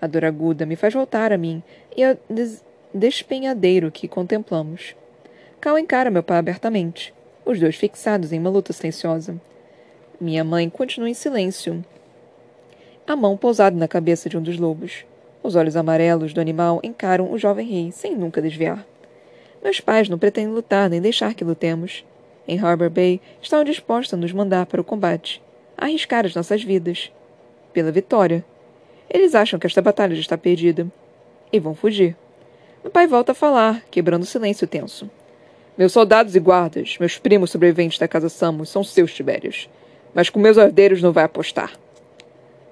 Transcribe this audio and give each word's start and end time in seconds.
A 0.00 0.06
dor 0.06 0.24
aguda 0.24 0.66
me 0.66 0.76
faz 0.76 0.92
voltar 0.92 1.32
a 1.32 1.38
mim 1.38 1.62
e 1.96 2.02
ao 2.02 2.16
des 2.28 2.64
despenhadeiro 2.94 3.90
que 3.90 4.08
contemplamos. 4.08 4.94
Cal 5.62 5.78
encara 5.78 6.10
meu 6.10 6.24
pai 6.24 6.38
abertamente, 6.38 7.14
os 7.44 7.60
dois 7.60 7.76
fixados 7.76 8.32
em 8.32 8.40
uma 8.40 8.50
luta 8.50 8.72
silenciosa. 8.72 9.40
Minha 10.20 10.42
mãe 10.42 10.68
continua 10.68 11.08
em 11.08 11.14
silêncio, 11.14 11.84
a 13.06 13.14
mão 13.14 13.36
pousada 13.36 13.76
na 13.76 13.86
cabeça 13.86 14.28
de 14.28 14.36
um 14.36 14.42
dos 14.42 14.58
lobos. 14.58 15.04
Os 15.40 15.54
olhos 15.54 15.76
amarelos 15.76 16.34
do 16.34 16.40
animal 16.40 16.80
encaram 16.82 17.30
o 17.30 17.38
jovem 17.38 17.64
rei 17.64 17.92
sem 17.92 18.16
nunca 18.16 18.42
desviar. 18.42 18.84
Meus 19.62 19.78
pais 19.78 20.08
não 20.08 20.18
pretendem 20.18 20.52
lutar 20.52 20.90
nem 20.90 21.00
deixar 21.00 21.32
que 21.32 21.44
lutemos. 21.44 22.04
Em 22.48 22.58
Harbor 22.58 22.90
Bay 22.90 23.20
estão 23.40 23.62
dispostos 23.62 24.14
a 24.14 24.16
nos 24.16 24.32
mandar 24.32 24.66
para 24.66 24.80
o 24.80 24.84
combate, 24.84 25.40
arriscar 25.78 26.26
as 26.26 26.34
nossas 26.34 26.64
vidas. 26.64 27.12
Pela 27.72 27.92
vitória. 27.92 28.44
Eles 29.08 29.32
acham 29.32 29.60
que 29.60 29.66
esta 29.68 29.80
batalha 29.80 30.16
já 30.16 30.22
está 30.22 30.36
perdida. 30.36 30.88
E 31.52 31.60
vão 31.60 31.72
fugir. 31.72 32.16
Meu 32.82 32.90
pai 32.90 33.06
volta 33.06 33.30
a 33.30 33.36
falar, 33.36 33.84
quebrando 33.92 34.24
o 34.24 34.26
silêncio 34.26 34.66
tenso. 34.66 35.08
Meus 35.76 35.92
soldados 35.92 36.36
e 36.36 36.40
guardas, 36.40 36.96
meus 37.00 37.18
primos 37.18 37.50
sobreviventes 37.50 37.98
da 37.98 38.06
casa 38.06 38.28
Samus, 38.28 38.68
são 38.68 38.84
seus 38.84 39.14
Tibérios. 39.14 39.70
Mas 40.14 40.28
com 40.28 40.38
meus 40.38 40.58
herdeiros 40.58 41.00
não 41.00 41.12
vai 41.12 41.24
apostar. 41.24 41.72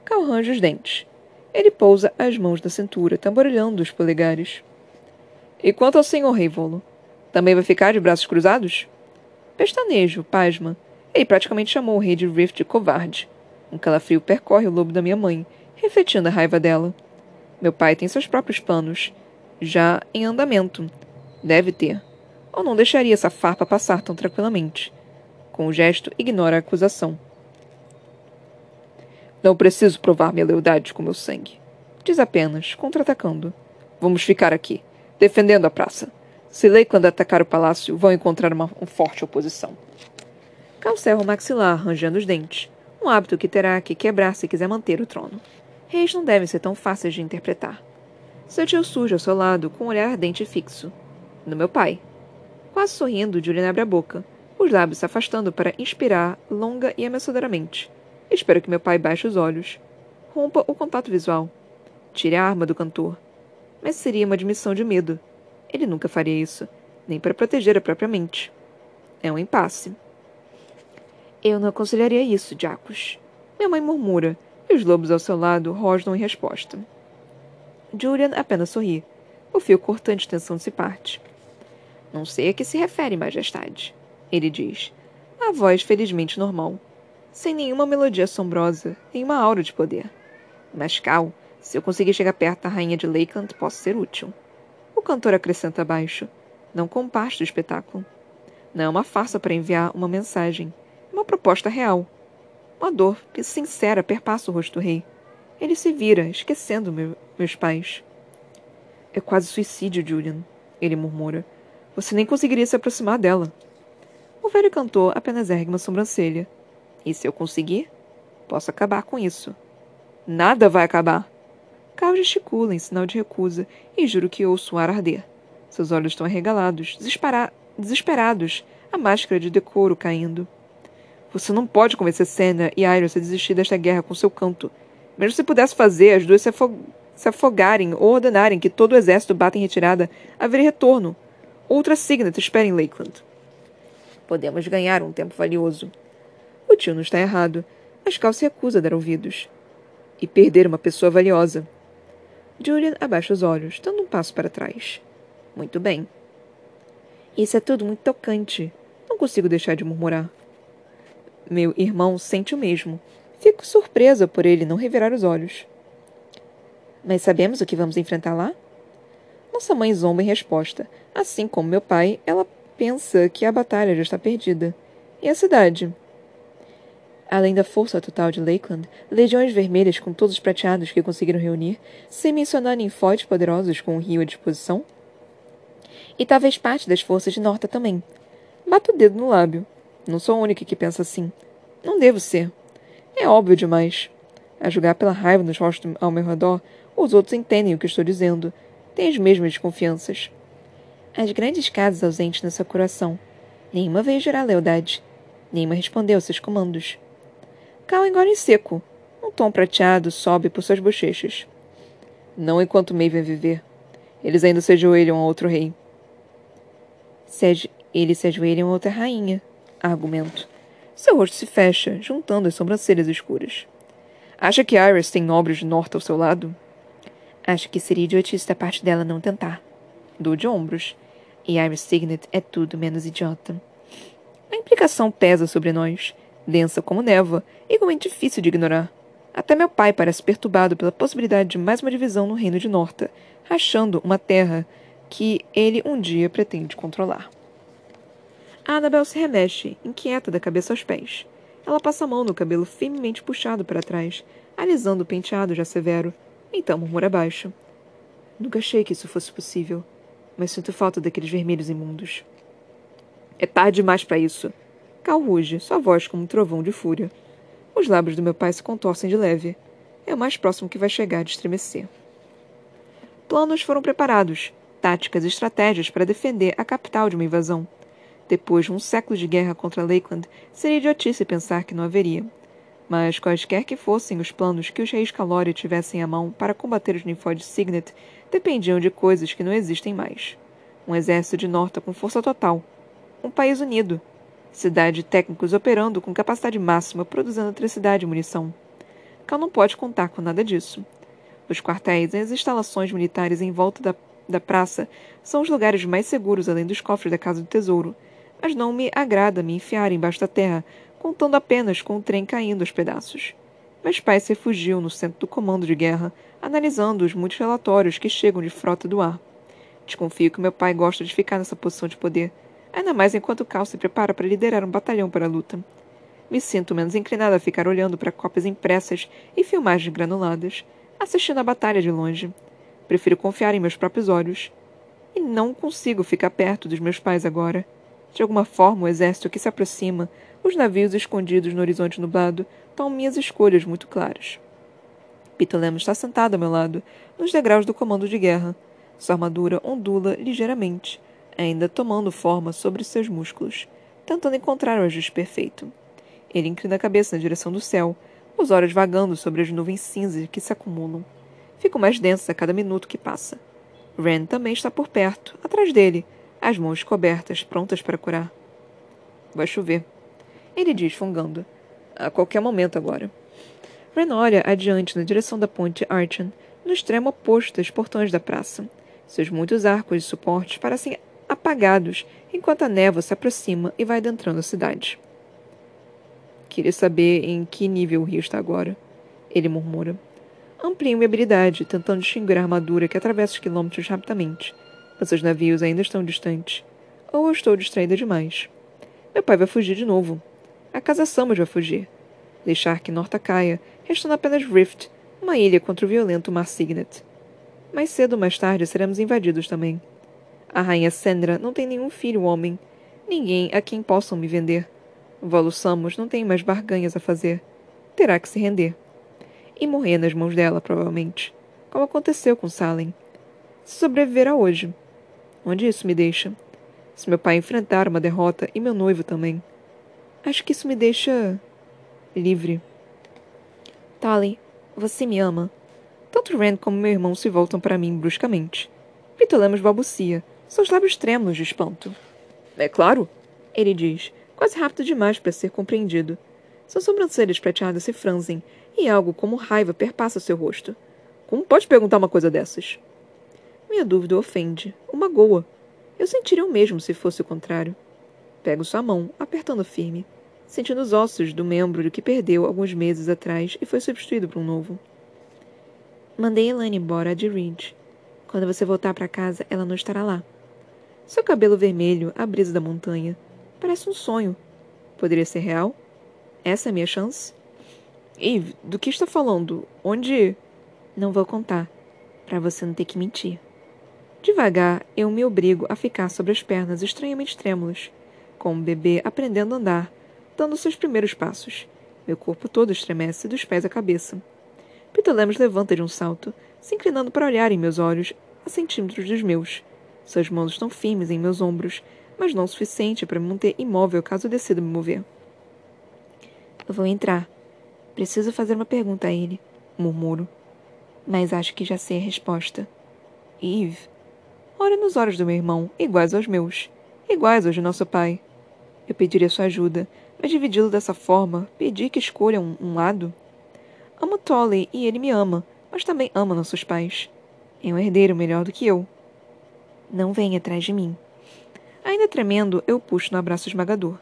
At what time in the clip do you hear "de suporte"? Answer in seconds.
380.03-380.59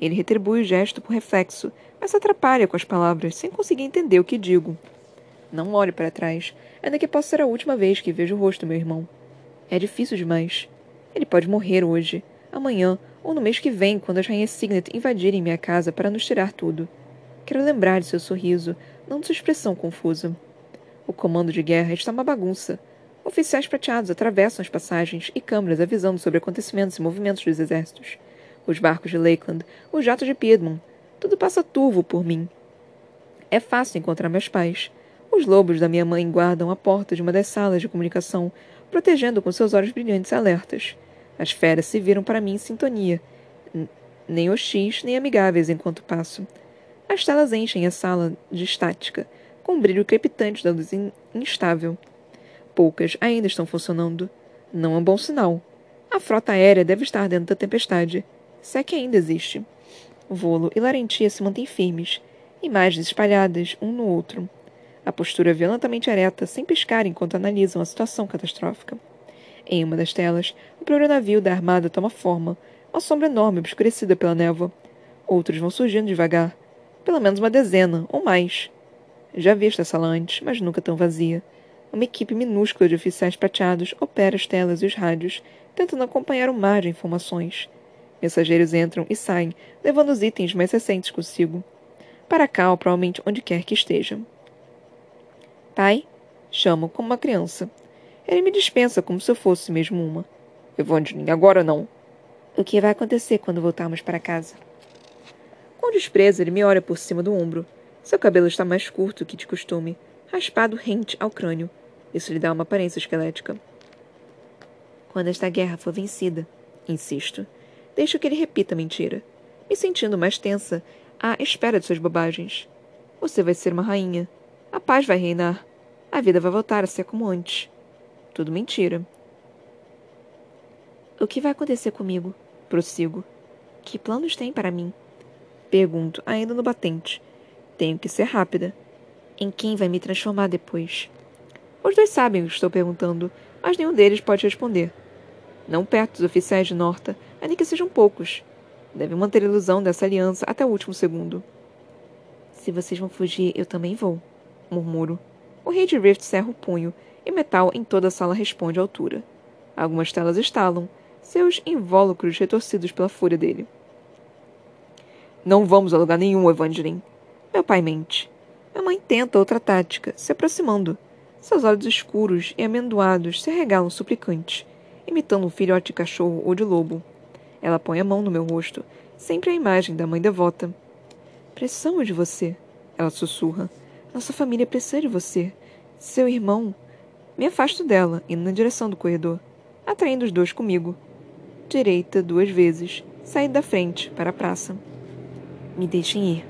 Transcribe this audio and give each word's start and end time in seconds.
Ele 0.00 0.14
retribui 0.14 0.62
o 0.62 0.64
gesto 0.64 1.02
por 1.02 1.12
reflexo, 1.12 1.70
mas 2.00 2.14
atrapalha 2.14 2.66
com 2.66 2.74
as 2.74 2.84
palavras, 2.84 3.36
sem 3.36 3.50
conseguir 3.50 3.82
entender 3.82 4.18
o 4.18 4.24
que 4.24 4.38
digo. 4.38 4.78
Não 5.52 5.74
olho 5.74 5.92
para 5.92 6.10
trás, 6.10 6.54
ainda 6.82 6.98
que 6.98 7.06
possa 7.06 7.28
ser 7.28 7.42
a 7.42 7.46
última 7.46 7.76
vez 7.76 8.00
que 8.00 8.14
vejo 8.14 8.34
o 8.34 8.38
rosto 8.38 8.60
do 8.60 8.66
meu 8.66 8.78
irmão. 8.78 9.06
É 9.70 9.78
difícil 9.78 10.16
demais. 10.16 10.70
Ele 11.14 11.26
pode 11.26 11.46
morrer 11.46 11.84
hoje, 11.84 12.24
amanhã 12.52 12.98
ou 13.24 13.32
no 13.32 13.40
mês 13.40 13.58
que 13.58 13.70
vem, 13.70 13.98
quando 13.98 14.18
as 14.18 14.26
rainhas 14.26 14.50
Signet 14.50 14.94
invadirem 14.94 15.40
minha 15.40 15.58
casa 15.58 15.90
para 15.90 16.10
nos 16.10 16.24
tirar 16.24 16.52
tudo. 16.52 16.88
Quero 17.46 17.64
lembrar 17.64 18.00
de 18.00 18.06
seu 18.06 18.20
sorriso, 18.20 18.76
não 19.08 19.20
de 19.20 19.26
sua 19.26 19.32
expressão 19.32 19.74
confusa. 19.74 20.36
O 21.06 21.12
comando 21.12 21.52
de 21.52 21.62
guerra 21.62 21.94
está 21.94 22.12
uma 22.12 22.22
bagunça. 22.22 22.78
Oficiais 23.24 23.66
prateados 23.66 24.10
atravessam 24.10 24.62
as 24.62 24.68
passagens 24.68 25.30
e 25.34 25.40
câmaras 25.40 25.80
avisando 25.80 26.18
sobre 26.18 26.38
acontecimentos 26.38 26.96
e 26.96 27.02
movimentos 27.02 27.44
dos 27.44 27.58
exércitos. 27.58 28.18
Os 28.66 28.78
barcos 28.78 29.10
de 29.10 29.18
Lakeland, 29.18 29.64
os 29.92 30.04
jatos 30.04 30.26
de 30.26 30.34
Piedmont. 30.34 30.80
Tudo 31.18 31.36
passa 31.36 31.62
turvo 31.62 32.02
por 32.02 32.24
mim. 32.24 32.48
É 33.50 33.60
fácil 33.60 33.98
encontrar 33.98 34.28
meus 34.28 34.48
pais. 34.48 34.90
Os 35.30 35.46
lobos 35.46 35.78
da 35.80 35.88
minha 35.88 36.04
mãe 36.04 36.28
guardam 36.30 36.70
a 36.70 36.76
porta 36.76 37.14
de 37.14 37.22
uma 37.22 37.32
das 37.32 37.46
salas 37.46 37.80
de 37.80 37.88
comunicação, 37.88 38.50
protegendo 38.90 39.40
com 39.40 39.50
seus 39.50 39.72
olhos 39.72 39.92
brilhantes 39.92 40.30
e 40.32 40.34
alertas. 40.34 40.96
As 41.42 41.50
feras 41.50 41.86
se 41.86 41.98
viram 41.98 42.22
para 42.22 42.40
mim 42.40 42.52
em 42.52 42.58
sintonia, 42.58 43.20
nem 44.28 44.48
hostis 44.48 45.02
nem 45.02 45.16
amigáveis 45.16 45.68
enquanto 45.68 46.04
passo. 46.04 46.46
As 47.08 47.24
telas 47.24 47.52
enchem 47.52 47.84
a 47.84 47.90
sala 47.90 48.34
de 48.48 48.62
estática, 48.62 49.26
com 49.64 49.76
o 49.76 49.80
brilho 49.80 50.04
crepitante 50.04 50.62
da 50.62 50.70
luz 50.70 50.92
instável. 51.34 51.98
Poucas 52.76 53.16
ainda 53.20 53.48
estão 53.48 53.66
funcionando. 53.66 54.30
Não 54.72 54.94
é 54.94 54.98
um 54.98 55.02
bom 55.02 55.18
sinal. 55.18 55.60
A 56.08 56.20
frota 56.20 56.52
aérea 56.52 56.84
deve 56.84 57.02
estar 57.02 57.28
dentro 57.28 57.46
da 57.46 57.56
tempestade, 57.56 58.24
se 58.60 58.78
é 58.78 58.84
que 58.84 58.94
ainda 58.94 59.16
existe. 59.16 59.66
Volo 60.30 60.70
e 60.76 60.78
Larentia 60.78 61.28
se 61.28 61.42
mantêm 61.42 61.66
firmes, 61.66 62.22
imagens 62.62 63.08
espalhadas 63.08 63.76
um 63.82 63.90
no 63.90 64.06
outro. 64.06 64.48
A 65.04 65.12
postura 65.12 65.52
violentamente 65.52 66.08
ereta, 66.08 66.46
sem 66.46 66.64
piscar 66.64 67.04
enquanto 67.04 67.34
analisam 67.34 67.82
a 67.82 67.84
situação 67.84 68.28
catastrófica. 68.28 68.96
Em 69.66 69.84
uma 69.84 69.96
das 69.96 70.12
telas, 70.12 70.54
o 70.80 70.84
primeiro 70.84 71.12
navio 71.12 71.40
da 71.40 71.52
armada 71.52 71.88
toma 71.88 72.10
forma, 72.10 72.56
uma 72.92 73.00
sombra 73.00 73.26
enorme 73.26 73.60
obscurecida 73.60 74.14
pela 74.14 74.34
névoa. 74.34 74.70
Outros 75.26 75.58
vão 75.58 75.70
surgindo 75.70 76.08
devagar, 76.08 76.54
pelo 77.04 77.20
menos 77.20 77.38
uma 77.38 77.48
dezena 77.48 78.04
ou 78.08 78.22
mais. 78.22 78.70
Já 79.34 79.54
vi 79.54 79.66
esta 79.66 79.84
sala 79.84 80.08
antes, 80.08 80.40
mas 80.40 80.60
nunca 80.60 80.82
tão 80.82 80.96
vazia. 80.96 81.42
Uma 81.92 82.04
equipe 82.04 82.34
minúscula 82.34 82.88
de 82.88 82.94
oficiais 82.94 83.36
prateados 83.36 83.94
opera 84.00 84.36
as 84.36 84.46
telas 84.46 84.82
e 84.82 84.86
os 84.86 84.94
rádios, 84.94 85.42
tentando 85.74 86.04
acompanhar 86.04 86.50
o 86.50 86.54
mar 86.54 86.82
de 86.82 86.88
informações. 86.88 87.68
Mensageiros 88.20 88.74
entram 88.74 89.06
e 89.08 89.16
saem, 89.16 89.54
levando 89.82 90.10
os 90.10 90.22
itens 90.22 90.54
mais 90.54 90.70
recentes 90.70 91.10
consigo. 91.10 91.62
Para 92.28 92.46
cá, 92.46 92.70
ou 92.70 92.76
provavelmente 92.76 93.22
onde 93.26 93.42
quer 93.42 93.64
que 93.64 93.74
esteja. 93.74 94.18
Pai? 95.74 96.04
Chamo 96.50 96.88
como 96.88 97.08
uma 97.08 97.18
criança. 97.18 97.70
Ele 98.26 98.42
me 98.42 98.50
dispensa 98.50 99.02
como 99.02 99.20
se 99.20 99.30
eu 99.30 99.34
fosse 99.34 99.70
mesmo 99.72 100.04
uma. 100.04 100.24
Evangeline, 100.78 101.30
agora 101.30 101.62
não. 101.62 101.86
O 102.56 102.62
que 102.62 102.80
vai 102.80 102.90
acontecer 102.90 103.38
quando 103.38 103.60
voltarmos 103.60 104.00
para 104.00 104.20
casa? 104.20 104.54
Com 105.80 105.90
desprezo, 105.90 106.42
ele 106.42 106.50
me 106.50 106.62
olha 106.62 106.80
por 106.80 106.98
cima 106.98 107.22
do 107.22 107.34
ombro. 107.34 107.66
Seu 108.02 108.18
cabelo 108.18 108.46
está 108.46 108.64
mais 108.64 108.88
curto 108.88 109.24
que 109.24 109.36
de 109.36 109.46
costume, 109.46 109.96
raspado 110.30 110.76
rente 110.76 111.16
ao 111.18 111.30
crânio. 111.30 111.68
Isso 112.12 112.32
lhe 112.32 112.38
dá 112.38 112.52
uma 112.52 112.62
aparência 112.62 112.98
esquelética. 112.98 113.56
Quando 115.12 115.28
esta 115.28 115.48
guerra 115.48 115.76
for 115.76 115.92
vencida, 115.92 116.46
insisto, 116.88 117.46
deixo 117.96 118.18
que 118.18 118.26
ele 118.26 118.36
repita 118.36 118.74
a 118.74 118.76
mentira, 118.76 119.22
me 119.68 119.76
sentindo 119.76 120.18
mais 120.18 120.38
tensa 120.38 120.82
à 121.20 121.36
espera 121.38 121.80
de 121.80 121.86
suas 121.86 121.98
bobagens. 121.98 122.68
Você 123.20 123.42
vai 123.42 123.54
ser 123.54 123.72
uma 123.72 123.82
rainha. 123.82 124.28
A 124.70 124.80
paz 124.80 125.06
vai 125.06 125.16
reinar. 125.16 125.64
A 126.10 126.20
vida 126.20 126.40
vai 126.40 126.50
voltar 126.50 126.84
a 126.84 126.86
ser 126.86 127.04
como 127.04 127.26
antes. 127.26 127.70
Tudo 128.34 128.50
mentira. 128.50 129.06
O 131.20 131.26
que 131.26 131.38
vai 131.38 131.52
acontecer 131.52 131.90
comigo? 131.90 132.34
Prossigo. 132.66 133.22
Que 133.82 133.98
planos 133.98 134.34
tem 134.34 134.50
para 134.50 134.70
mim? 134.70 134.90
Pergunto, 135.70 136.22
ainda 136.24 136.54
no 136.54 136.62
batente. 136.62 137.20
Tenho 137.76 137.98
que 137.98 138.08
ser 138.08 138.22
rápida. 138.22 138.74
Em 139.38 139.50
quem 139.50 139.76
vai 139.76 139.86
me 139.86 140.00
transformar 140.00 140.46
depois? 140.46 141.10
Os 141.84 141.94
dois 141.94 142.08
sabem 142.08 142.42
o 142.42 142.46
que 142.46 142.54
estou 142.54 142.70
perguntando, 142.70 143.30
mas 143.62 143.76
nenhum 143.76 143.92
deles 143.92 144.20
pode 144.20 144.46
responder. 144.46 144.90
Não 145.68 145.84
perto 145.84 146.12
dos 146.12 146.24
oficiais 146.24 146.66
de 146.66 146.74
Norta, 146.74 147.14
ainda 147.38 147.54
que 147.54 147.66
sejam 147.66 147.86
poucos. 147.86 148.42
Devem 148.94 149.16
manter 149.16 149.42
a 149.42 149.46
ilusão 149.46 149.82
dessa 149.82 150.06
aliança 150.06 150.46
até 150.48 150.64
o 150.64 150.70
último 150.70 150.94
segundo. 150.94 151.42
Se 152.52 152.72
vocês 152.72 152.98
vão 152.98 153.10
fugir, 153.10 153.52
eu 153.54 153.66
também 153.66 153.94
vou, 153.94 154.18
murmuro. 154.70 155.18
O 155.64 155.70
rei 155.70 155.86
de 155.86 155.98
Rift 155.98 156.24
cerra 156.24 156.48
o 156.48 156.54
punho 156.54 156.94
e 157.24 157.30
metal 157.30 157.70
em 157.74 157.84
toda 157.84 158.08
a 158.08 158.10
sala 158.10 158.34
responde 158.34 158.78
à 158.78 158.82
altura. 158.82 159.22
Algumas 159.76 160.12
telas 160.12 160.36
estalam, 160.36 160.88
seus 161.22 161.62
invólucros 161.64 162.38
retorcidos 162.38 162.92
pela 162.92 163.08
fúria 163.08 163.38
dele. 163.38 163.66
Não 165.44 165.64
vamos 165.64 165.92
a 165.92 165.98
lugar 165.98 166.18
nenhum, 166.18 166.48
Evangeline. 166.50 167.02
Meu 167.52 167.64
pai 167.64 167.82
mente. 167.82 168.30
Minha 168.74 168.84
mãe 168.84 169.00
tenta 169.00 169.38
outra 169.38 169.58
tática, 169.58 170.14
se 170.16 170.32
aproximando. 170.32 170.96
Seus 171.40 171.64
olhos 171.64 171.84
escuros 171.84 172.54
e 172.56 172.62
amendoados 172.62 173.42
se 173.42 173.50
regalam 173.50 173.90
suplicantes, 173.90 174.64
imitando 175.06 175.46
um 175.46 175.50
filhote 175.50 175.86
de 175.86 175.92
cachorro 175.92 176.42
ou 176.44 176.54
de 176.54 176.62
lobo. 176.62 177.02
Ela 177.60 177.78
põe 177.78 177.98
a 177.98 178.04
mão 178.04 178.22
no 178.22 178.30
meu 178.30 178.44
rosto, 178.44 178.84
sempre 179.16 179.50
a 179.50 179.54
imagem 179.54 179.96
da 179.96 180.06
mãe 180.06 180.20
devota. 180.20 180.72
Precisamos 181.54 182.06
de 182.06 182.12
você, 182.12 182.56
ela 182.96 183.10
sussurra. 183.10 183.68
Nossa 184.14 184.32
família 184.32 184.66
precisa 184.66 185.00
de 185.00 185.08
você. 185.08 185.52
Seu 185.98 186.28
irmão, 186.28 186.74
me 187.36 187.46
afasto 187.46 187.82
dela, 187.82 188.22
indo 188.28 188.42
na 188.42 188.50
direção 188.50 188.90
do 188.90 188.96
corredor, 188.96 189.40
atraindo 189.86 190.24
os 190.24 190.30
dois 190.30 190.52
comigo. 190.52 190.94
Direita 191.66 192.22
duas 192.22 192.50
vezes, 192.50 193.02
saí 193.24 193.48
da 193.48 193.62
frente, 193.62 194.10
para 194.10 194.28
a 194.28 194.32
praça. 194.34 194.76
Me 195.76 195.86
deixem 195.86 196.24
ir. 196.30 196.44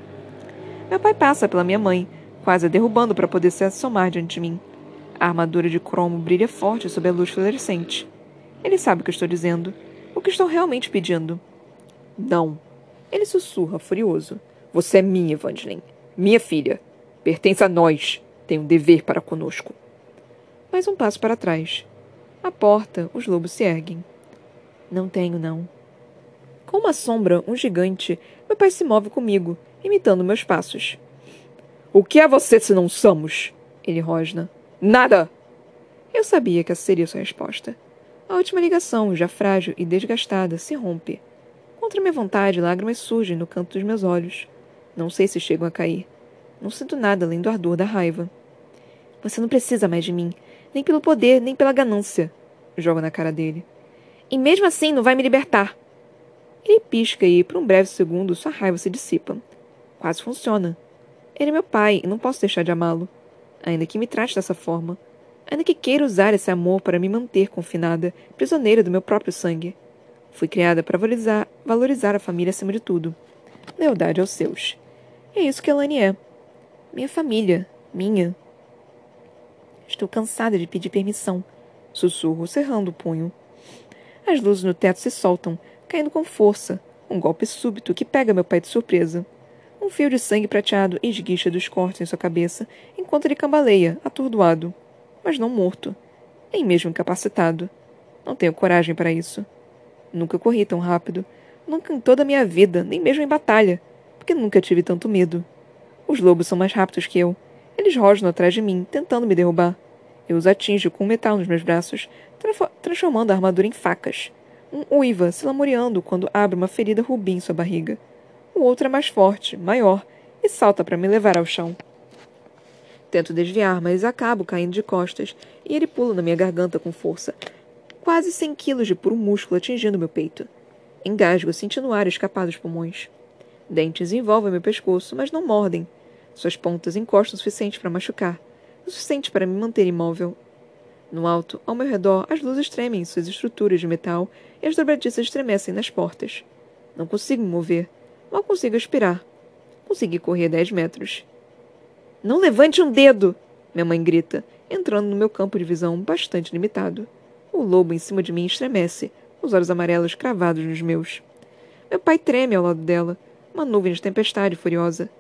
Meu 0.91 0.99
pai 0.99 1.15
passa 1.15 1.49
pela 1.49 1.63
minha 1.63 1.79
mãe, 1.79 2.09
quase 2.43 2.67
a 2.67 2.69
derrubando 2.69 3.15
para 3.15 3.29
poder 3.29 3.53
se 3.53 3.63
assomar 3.63 4.11
diante 4.11 4.35
de 4.35 4.41
mim. 4.41 4.59
A 5.21 5.29
armadura 5.29 5.71
de 5.71 5.79
cromo 5.79 6.19
brilha 6.19 6.49
forte 6.49 6.89
sob 6.89 7.09
a 7.09 7.13
luz 7.13 7.31
fluorescente. 7.31 8.09
Ele 8.65 8.77
sabe 8.77 9.03
o 9.03 9.05
que 9.05 9.11
estou 9.11 9.29
dizendo, 9.29 9.73
o 10.17 10.21
que 10.21 10.31
estou 10.31 10.49
realmente 10.49 10.91
pedindo. 10.91 11.41
Não. 12.19 12.59
Ele 13.13 13.25
sussurra, 13.25 13.79
furioso. 13.79 14.41
Você 14.73 14.99
é 14.99 15.03
minha, 15.03 15.35
Evangeline. 15.35 15.83
Minha 16.17 16.41
filha. 16.41 16.81
Pertence 17.23 17.63
a 17.63 17.69
nós. 17.69 18.21
Tem 18.49 18.59
um 18.59 18.67
dever 18.67 19.05
para 19.05 19.21
conosco 19.21 19.73
mais 20.73 20.89
um 20.89 20.97
passo 20.97 21.21
para 21.21 21.37
trás. 21.37 21.85
À 22.43 22.51
porta, 22.51 23.11
os 23.13 23.27
lobos 23.27 23.53
se 23.53 23.63
erguem. 23.63 24.03
Não 24.91 25.07
tenho, 25.07 25.39
não. 25.39 25.69
Com 26.65 26.79
uma 26.79 26.95
sombra, 26.95 27.45
um 27.47 27.55
gigante, 27.55 28.19
meu 28.49 28.57
pai 28.57 28.71
se 28.71 28.83
move 28.83 29.11
comigo, 29.11 29.59
imitando 29.85 30.25
meus 30.25 30.43
passos. 30.43 30.97
O 31.93 32.03
que 32.03 32.19
é 32.19 32.27
você 32.27 32.59
se 32.59 32.73
não 32.73 32.89
somos? 32.89 33.53
Ele 33.87 34.01
rosna. 34.01 34.49
Nada! 34.81 35.29
Eu 36.15 36.25
sabia 36.25 36.65
que 36.65 36.73
essa 36.73 36.81
seria 36.81 37.07
sua 37.07 37.21
resposta. 37.21 37.77
A 38.27 38.37
última 38.37 38.59
ligação, 38.59 39.15
já 39.15 39.29
frágil 39.29 39.75
e 39.77 39.85
desgastada, 39.85 40.57
se 40.57 40.75
rompe. 40.75 41.21
Contra 41.79 42.01
minha 42.01 42.15
vontade, 42.15 42.63
lágrimas 42.63 42.97
surgem 42.97 43.37
no 43.37 43.47
canto 43.47 43.75
dos 43.75 43.83
meus 43.83 44.03
olhos. 44.03 44.49
Não 44.97 45.11
sei 45.11 45.29
se 45.29 45.39
chegam 45.39 45.69
a 45.69 45.71
cair. 45.71 46.07
Não 46.63 46.71
sinto 46.71 46.97
nada 46.97 47.27
além 47.27 47.43
do 47.43 47.51
ardor 47.51 47.77
da 47.77 47.85
raiva. 47.85 48.31
Você 49.23 49.39
não 49.39 49.49
precisa 49.49 49.87
mais 49.87 50.03
de 50.03 50.13
mim 50.13 50.33
nem 50.75 50.83
pelo 50.83 51.01
poder, 51.01 51.41
nem 51.41 51.55
pela 51.55 51.73
ganância. 51.73 52.33
Jogo 52.77 53.01
na 53.01 53.11
cara 53.11 53.33
dele. 53.33 53.65
E 54.31 54.39
mesmo 54.39 54.67
assim 54.67 54.93
não 54.93 55.03
vai 55.03 55.15
me 55.15 55.23
libertar. 55.23 55.77
Ele 56.65 56.81
pisca 56.81 57.27
e, 57.27 57.43
por 57.43 57.57
um 57.57 57.67
breve 57.67 57.89
segundo, 57.89 58.35
sua 58.35 58.53
raiva 58.53 58.79
se 58.79 58.89
dissipa. 58.89 59.37
Quase 59.99 60.23
funciona. 60.23 60.77
Ele 61.39 61.51
é 61.51 61.53
meu 61.53 61.63
pai 61.63 62.01
e 62.03 62.07
não 62.07 62.19
posso 62.19 62.41
deixar 62.41 62.63
de 62.63 62.71
amá-lo. 62.71 63.09
Ainda 63.63 63.87
que 63.87 63.99
me 63.99 64.07
trate 64.07 64.35
dessa 64.35 64.55
forma. 64.55 64.97
Ainda 65.51 65.65
que 65.65 65.75
queira 65.75 66.05
usar 66.05 66.33
esse 66.33 66.51
amor 66.51 66.81
para 66.81 66.99
me 66.99 67.09
manter 67.09 67.49
confinada, 67.49 68.15
prisioneira 68.37 68.83
do 68.83 68.91
meu 68.91 69.03
próprio 69.03 69.33
sangue. 69.33 69.77
Fui 70.31 70.49
criada 70.49 70.83
para 70.83 70.99
valorizar, 70.99 71.47
valorizar 71.65 72.15
a 72.17 72.21
família 72.21 72.51
acima 72.51 72.73
de 72.73 72.81
tudo. 72.81 73.15
Lealdade 73.79 74.21
aos 74.21 74.31
seus. 74.31 74.79
E 75.35 75.41
é 75.41 75.43
isso 75.43 75.63
que 75.63 75.71
Elane 75.71 75.99
é. 75.99 76.17
Minha 76.93 77.09
família. 77.09 77.67
Minha. 77.93 78.35
Estou 79.93 80.09
cansada 80.09 80.59
de 80.59 80.67
pedir 80.67 80.89
permissão. 80.89 81.45
Sussurro, 81.93 82.47
cerrando 82.47 82.89
o 82.89 82.93
punho. 82.95 83.31
As 84.27 84.41
luzes 84.41 84.65
no 84.65 84.73
teto 84.73 84.99
se 84.99 85.11
soltam, 85.11 85.59
caindo 85.87 86.11
com 86.11 86.25
força. 86.25 86.81
Um 87.11 87.21
golpe 87.21 87.45
súbito 87.45 87.93
que 87.93 88.03
pega 88.03 88.33
meu 88.33 88.43
pai 88.43 88.59
de 88.59 88.69
surpresa. 88.69 89.25
Um 89.83 89.91
fio 89.91 90.09
de 90.09 90.19
sangue 90.19 90.49
prateado 90.49 90.99
esguicha 91.03 91.51
dos 91.51 91.69
cortes 91.69 92.01
em 92.01 92.07
sua 92.07 92.17
cabeça, 92.17 92.67
enquanto 92.97 93.27
ele 93.27 93.37
cambaleia, 93.37 93.99
atordoado. 94.03 94.73
Mas 95.23 95.39
não 95.39 95.51
morto. 95.51 95.95
Nem 96.51 96.65
mesmo 96.65 96.89
incapacitado. 96.89 97.69
Não 98.25 98.35
tenho 98.35 98.55
coragem 98.55 98.95
para 98.95 99.13
isso. 99.13 99.45
Nunca 100.11 100.39
corri 100.39 100.65
tão 100.65 100.79
rápido. 100.79 101.23
Nunca 101.69 101.93
em 101.93 102.01
toda 102.01 102.23
a 102.23 102.25
minha 102.25 102.47
vida, 102.47 102.83
nem 102.83 102.99
mesmo 102.99 103.23
em 103.23 103.29
batalha, 103.29 103.79
porque 104.19 104.33
nunca 104.33 104.59
tive 104.59 104.83
tanto 104.83 105.07
medo. 105.07 105.45
Os 106.09 106.19
lobos 106.19 106.47
são 106.47 106.57
mais 106.57 106.73
rápidos 106.73 107.07
que 107.07 107.19
eu. 107.19 107.37
Eles 107.77 107.95
rosnam 107.95 108.31
atrás 108.31 108.55
de 108.55 108.63
mim, 108.63 108.87
tentando 108.91 109.27
me 109.27 109.35
derrubar. 109.35 109.77
Eu 110.33 110.39
os 110.39 110.47
atinjo 110.47 110.91
com 110.91 111.05
metal 111.05 111.37
nos 111.37 111.47
meus 111.47 111.63
braços, 111.63 112.09
transformando 112.81 113.31
a 113.31 113.35
armadura 113.35 113.67
em 113.67 113.71
facas. 113.71 114.33
Um 114.73 114.83
uiva, 114.97 115.31
se 115.31 115.45
lamoreando 115.45 116.01
quando 116.01 116.31
abre 116.33 116.57
uma 116.57 116.67
ferida 116.67 117.03
rubi 117.03 117.33
em 117.33 117.41
sua 117.41 117.55
barriga. 117.55 117.99
O 118.55 118.63
outro 118.63 118.87
é 118.87 118.89
mais 118.89 119.09
forte, 119.09 119.59
maior, 119.59 120.03
e 120.43 120.49
salta 120.49 120.83
para 120.83 120.97
me 120.97 121.07
levar 121.07 121.37
ao 121.37 121.45
chão. 121.45 121.77
Tento 123.11 123.35
desviar, 123.35 123.83
mas 123.83 124.05
acabo 124.05 124.43
caindo 124.43 124.73
de 124.73 124.83
costas, 124.83 125.37
e 125.67 125.77
ele 125.77 125.87
pula 125.87 126.15
na 126.15 126.23
minha 126.23 126.35
garganta 126.35 126.79
com 126.79 126.91
força. 126.91 127.35
Quase 128.01 128.33
cem 128.33 128.55
quilos 128.55 128.87
de 128.87 128.95
puro 128.95 129.15
músculo 129.15 129.59
atingindo 129.59 129.99
meu 129.99 130.09
peito. 130.09 130.49
Engasgo, 131.05 131.53
sentindo 131.53 131.89
o 131.89 131.93
ar 131.93 132.07
escapar 132.07 132.47
dos 132.47 132.57
pulmões. 132.57 133.11
Dentes 133.69 134.15
envolvem 134.15 134.51
meu 134.51 134.63
pescoço, 134.63 135.15
mas 135.15 135.31
não 135.31 135.47
mordem. 135.47 135.87
Suas 136.35 136.57
pontas 136.57 136.97
encostam 136.97 137.35
o 137.35 137.39
suficiente 137.39 137.79
para 137.79 137.91
machucar, 137.91 138.41
o 138.87 138.91
suficiente 138.91 139.31
para 139.31 139.47
me 139.47 139.59
manter 139.59 139.87
imóvel. 139.87 140.37
No 141.11 141.27
alto, 141.27 141.61
ao 141.67 141.75
meu 141.75 141.87
redor, 141.87 142.27
as 142.31 142.41
luzes 142.41 142.69
tremem 142.69 143.03
em 143.03 143.05
suas 143.05 143.29
estruturas 143.29 143.81
de 143.81 143.87
metal 143.87 144.31
e 144.63 144.67
as 144.67 144.75
dobradiças 144.75 145.27
estremecem 145.27 145.75
nas 145.75 145.91
portas. 145.91 146.45
Não 146.97 147.07
consigo 147.07 147.43
me 147.43 147.49
mover. 147.49 147.89
Mal 148.31 148.43
consigo 148.43 148.77
aspirar. 148.77 149.23
Consegui 149.87 150.19
correr 150.19 150.49
dez 150.49 150.71
metros. 150.71 151.25
Não 152.23 152.39
levante 152.39 152.81
um 152.81 152.91
dedo! 152.91 153.35
Minha 153.75 153.85
mãe 153.85 154.03
grita, 154.03 154.45
entrando 154.71 155.09
no 155.09 155.17
meu 155.17 155.29
campo 155.29 155.59
de 155.59 155.65
visão 155.65 155.99
bastante 155.99 156.53
limitado. 156.53 157.07
O 157.53 157.63
lobo 157.63 157.93
em 157.93 157.99
cima 157.99 158.23
de 158.23 158.33
mim 158.33 158.47
estremece, 158.47 159.13
os 159.43 159.53
olhos 159.53 159.71
amarelos 159.71 160.15
cravados 160.15 160.65
nos 160.65 160.81
meus. 160.81 161.23
Meu 161.91 161.99
pai 161.99 162.19
treme 162.19 162.55
ao 162.55 162.63
lado 162.63 162.81
dela, 162.81 163.19
uma 163.53 163.65
nuvem 163.65 163.93
de 163.93 164.01
tempestade 164.01 164.57
furiosa. 164.57 165.11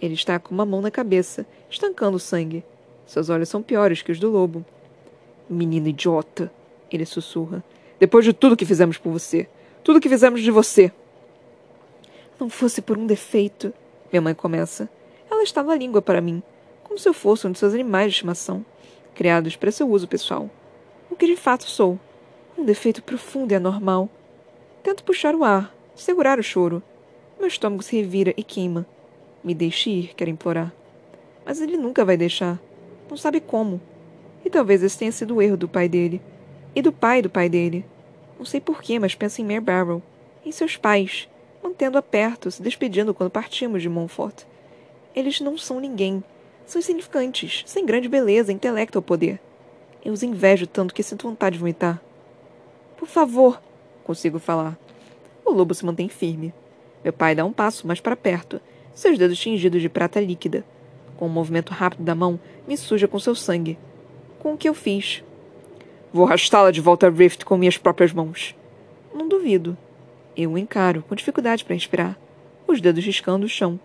Ele 0.00 0.14
está 0.14 0.38
com 0.38 0.54
uma 0.54 0.64
mão 0.64 0.80
na 0.80 0.90
cabeça, 0.90 1.44
estancando 1.68 2.16
o 2.16 2.20
sangue. 2.20 2.62
Seus 3.10 3.28
olhos 3.28 3.48
são 3.48 3.60
piores 3.60 4.02
que 4.02 4.12
os 4.12 4.20
do 4.20 4.30
lobo. 4.30 4.64
Menino 5.48 5.88
idiota, 5.88 6.48
ele 6.88 7.04
sussurra. 7.04 7.60
Depois 7.98 8.24
de 8.24 8.32
tudo 8.32 8.56
que 8.56 8.64
fizemos 8.64 8.98
por 8.98 9.10
você. 9.10 9.48
Tudo 9.82 10.00
que 10.00 10.08
fizemos 10.08 10.40
de 10.40 10.50
você. 10.52 10.92
Não 12.38 12.48
fosse 12.48 12.80
por 12.80 12.96
um 12.96 13.06
defeito, 13.06 13.74
minha 14.12 14.20
mãe 14.22 14.32
começa. 14.32 14.88
Ela 15.28 15.42
estava 15.42 15.72
a 15.72 15.76
língua 15.76 16.00
para 16.00 16.20
mim, 16.20 16.40
como 16.84 17.00
se 17.00 17.08
eu 17.08 17.12
fosse 17.12 17.48
um 17.48 17.50
de 17.50 17.58
seus 17.58 17.74
animais 17.74 18.12
de 18.12 18.14
estimação, 18.14 18.64
criados 19.12 19.56
para 19.56 19.72
seu 19.72 19.90
uso 19.90 20.06
pessoal. 20.06 20.48
O 21.10 21.16
que 21.16 21.26
de 21.26 21.34
fato 21.34 21.64
sou. 21.64 21.98
Um 22.56 22.64
defeito 22.64 23.02
profundo 23.02 23.50
e 23.50 23.56
anormal. 23.56 24.08
Tento 24.84 25.02
puxar 25.02 25.34
o 25.34 25.42
ar, 25.42 25.74
segurar 25.96 26.38
o 26.38 26.44
choro. 26.44 26.80
Meu 27.40 27.48
estômago 27.48 27.82
se 27.82 27.96
revira 27.96 28.32
e 28.36 28.44
queima. 28.44 28.86
Me 29.42 29.52
deixe 29.52 29.90
ir, 29.90 30.14
quero 30.14 30.30
implorar. 30.30 30.72
Mas 31.44 31.60
ele 31.60 31.76
nunca 31.76 32.04
vai 32.04 32.16
deixar. 32.16 32.56
Não 33.10 33.16
sabe 33.16 33.40
como. 33.40 33.80
E 34.44 34.48
talvez 34.48 34.82
esse 34.82 34.96
tenha 34.96 35.10
sido 35.10 35.34
o 35.34 35.42
erro 35.42 35.56
do 35.56 35.68
pai 35.68 35.88
dele. 35.88 36.22
E 36.74 36.80
do 36.80 36.92
pai 36.92 37.20
do 37.20 37.28
pai 37.28 37.48
dele. 37.48 37.84
Não 38.38 38.46
sei 38.46 38.60
porquê, 38.60 39.00
mas 39.00 39.16
penso 39.16 39.40
em 39.40 39.44
Mare 39.44 39.60
Barrow. 39.60 40.00
Em 40.46 40.52
seus 40.52 40.76
pais. 40.76 41.28
Mantendo-a 41.62 42.00
perto, 42.00 42.50
se 42.50 42.62
despedindo 42.62 43.12
quando 43.12 43.30
partimos 43.30 43.82
de 43.82 43.88
Montfort. 43.88 44.44
Eles 45.14 45.40
não 45.40 45.58
são 45.58 45.80
ninguém. 45.80 46.22
São 46.64 46.78
insignificantes, 46.78 47.64
sem 47.66 47.84
grande 47.84 48.08
beleza, 48.08 48.52
intelecto 48.52 48.96
ou 48.96 49.02
poder. 49.02 49.40
Eu 50.04 50.12
os 50.12 50.22
invejo 50.22 50.66
tanto 50.66 50.94
que 50.94 51.02
sinto 51.02 51.28
vontade 51.28 51.54
de 51.54 51.60
vomitar. 51.60 52.00
Por 52.96 53.08
favor, 53.08 53.60
consigo 54.04 54.38
falar. 54.38 54.78
O 55.44 55.50
lobo 55.50 55.74
se 55.74 55.84
mantém 55.84 56.08
firme. 56.08 56.54
Meu 57.02 57.12
pai 57.12 57.34
dá 57.34 57.44
um 57.44 57.52
passo 57.52 57.86
mais 57.86 58.00
para 58.00 58.16
perto, 58.16 58.60
seus 58.94 59.18
dedos 59.18 59.38
tingidos 59.38 59.82
de 59.82 59.88
prata 59.88 60.20
líquida. 60.20 60.64
Com 61.20 61.26
um 61.26 61.28
movimento 61.28 61.74
rápido 61.74 62.02
da 62.02 62.14
mão, 62.14 62.40
me 62.66 62.78
suja 62.78 63.06
com 63.06 63.18
seu 63.18 63.34
sangue. 63.34 63.78
Com 64.38 64.54
o 64.54 64.56
que 64.56 64.66
eu 64.66 64.72
fiz? 64.72 65.22
Vou 66.10 66.24
arrastá-la 66.26 66.70
de 66.70 66.80
volta 66.80 67.06
a 67.06 67.10
Rift 67.10 67.44
com 67.44 67.58
minhas 67.58 67.76
próprias 67.76 68.10
mãos. 68.10 68.56
Não 69.14 69.28
duvido. 69.28 69.76
Eu 70.34 70.52
o 70.52 70.58
encaro, 70.58 71.04
com 71.06 71.14
dificuldade 71.14 71.62
para 71.62 71.74
respirar, 71.74 72.18
os 72.66 72.80
dedos 72.80 73.04
riscando 73.04 73.44
o 73.44 73.50
chão. 73.50 73.78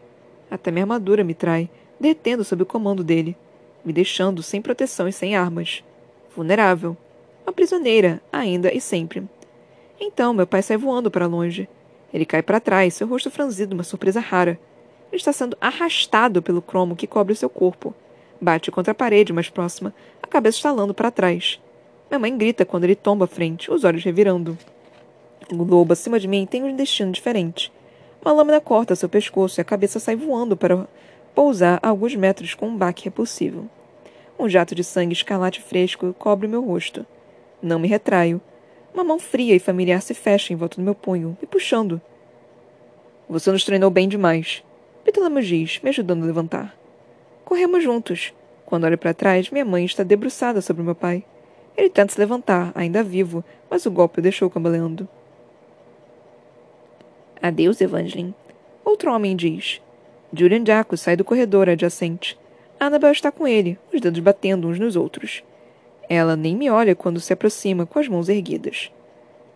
Até 0.50 0.72
minha 0.72 0.84
armadura 0.84 1.26
me 1.26 1.34
trai, 1.34 1.70
detendo 2.00 2.46
sob 2.46 2.64
o 2.64 2.66
comando 2.66 3.04
dele, 3.04 3.36
me 3.84 3.92
deixando 3.92 4.42
sem 4.42 4.62
proteção 4.62 5.06
e 5.06 5.12
sem 5.12 5.36
armas. 5.36 5.84
Vulnerável. 6.34 6.96
Uma 7.46 7.52
prisioneira, 7.52 8.22
ainda 8.32 8.74
e 8.74 8.80
sempre. 8.80 9.24
Então 10.00 10.34
meu 10.34 10.48
pai 10.48 10.62
sai 10.62 10.78
voando 10.78 11.12
para 11.12 11.28
longe, 11.28 11.68
ele 12.14 12.26
cai 12.26 12.42
para 12.42 12.62
trás, 12.62 12.94
seu 12.94 13.06
rosto 13.06 13.30
franzido, 13.30 13.74
uma 13.74 13.84
surpresa 13.84 14.22
rara. 14.22 14.58
Ele 15.12 15.20
está 15.20 15.32
sendo 15.32 15.58
arrastado 15.62 16.42
pelo 16.42 16.62
cromo 16.62 16.96
que 16.96 17.08
cobre 17.08 17.36
seu 17.36 17.50
corpo. 17.50 17.94
Bate 18.40 18.72
contra 18.72 18.92
a 18.92 18.96
parede 18.96 19.32
mais 19.32 19.50
próxima, 19.50 19.94
a 20.22 20.28
cabeça 20.28 20.58
estalando 20.58 20.94
para 20.94 21.12
trás. 21.12 21.60
Minha 22.10 22.20
mãe 22.20 22.38
grita 22.38 22.66
quando 22.66 22.84
ele 22.84 22.96
tomba 22.96 23.26
à 23.26 23.28
frente, 23.28 23.72
os 23.72 23.84
olhos 23.84 24.04
revirando. 24.04 24.58
O 25.52 25.64
lobo 25.64 25.94
acima 25.94 26.20
de 26.20 26.28
mim 26.28 26.46
tem 26.46 26.64
um 26.64 26.76
destino 26.76 27.12
diferente. 27.12 27.72
Uma 28.22 28.34
lâmina 28.34 28.60
corta 28.60 28.96
seu 28.96 29.08
pescoço 29.08 29.60
e 29.60 29.62
a 29.62 29.66
cabeça 29.66 30.00
sai 30.00 30.16
voando 30.16 30.58
para 30.58 30.88
pousar 31.36 31.80
a 31.84 31.90
alguns 31.90 32.16
metros 32.16 32.56
com 32.56 32.68
um 32.68 32.76
baque 32.76 33.06
repulsivo. 33.06 33.70
Um 34.40 34.50
jato 34.50 34.74
de 34.74 34.84
sangue 34.84 35.14
escarlate 35.14 35.62
fresco 35.62 36.14
cobre 36.18 36.48
meu 36.48 36.64
rosto. 36.64 37.06
Não 37.62 37.78
me 37.78 37.88
retraio. 37.88 38.42
Uma 38.94 39.04
mão 39.04 39.20
fria 39.20 39.56
e 39.56 39.60
familiar 39.60 40.02
se 40.02 40.14
fecha 40.14 40.52
em 40.52 40.56
volta 40.56 40.78
do 40.78 40.84
meu 40.84 40.96
punho, 40.96 41.38
me 41.42 41.48
puxando. 41.48 42.02
Você 43.30 43.52
nos 43.52 43.64
treinou 43.64 43.90
bem 43.90 44.10
demais. 44.10 44.64
Pitolamos 45.06 45.46
diz, 45.46 45.80
me 45.84 45.90
ajudando 45.92 46.24
a 46.24 46.26
levantar. 46.26 46.76
Corremos 47.46 47.84
juntos. 47.84 48.34
Quando 48.66 48.86
olho 48.86 48.98
para 48.98 49.14
trás, 49.14 49.52
minha 49.52 49.64
mãe 49.64 49.86
está 49.86 50.02
debruçada 50.02 50.62
sobre 50.62 50.82
meu 50.82 50.96
pai. 50.96 51.24
Ele 51.78 51.92
tenta 51.92 52.12
se 52.12 52.20
levantar, 52.20 52.72
ainda 52.74 53.04
vivo, 53.04 53.44
mas 53.70 53.86
o 53.86 53.92
golpe 53.92 54.18
o 54.18 54.22
deixou 54.24 54.50
cambaleando. 54.50 55.08
Adeus, 57.40 57.80
Evangeline. 57.80 58.34
Outro 58.84 59.14
homem 59.14 59.36
diz. 59.36 59.80
Julian 60.34 60.66
Jaco 60.66 60.98
sai 60.98 61.16
do 61.16 61.24
corredor 61.24 61.70
adjacente. 61.70 62.36
Annabel 62.80 63.12
está 63.12 63.32
com 63.32 63.48
ele, 63.48 63.78
os 63.94 64.02
dedos 64.02 64.20
batendo 64.20 64.68
uns 64.68 64.80
nos 64.80 64.96
outros. 64.96 65.44
Ela 66.10 66.36
nem 66.36 66.56
me 66.56 66.68
olha 66.70 66.96
quando 66.96 67.20
se 67.20 67.32
aproxima 67.32 67.86
com 67.86 68.00
as 68.00 68.08
mãos 68.08 68.28
erguidas. 68.28 68.92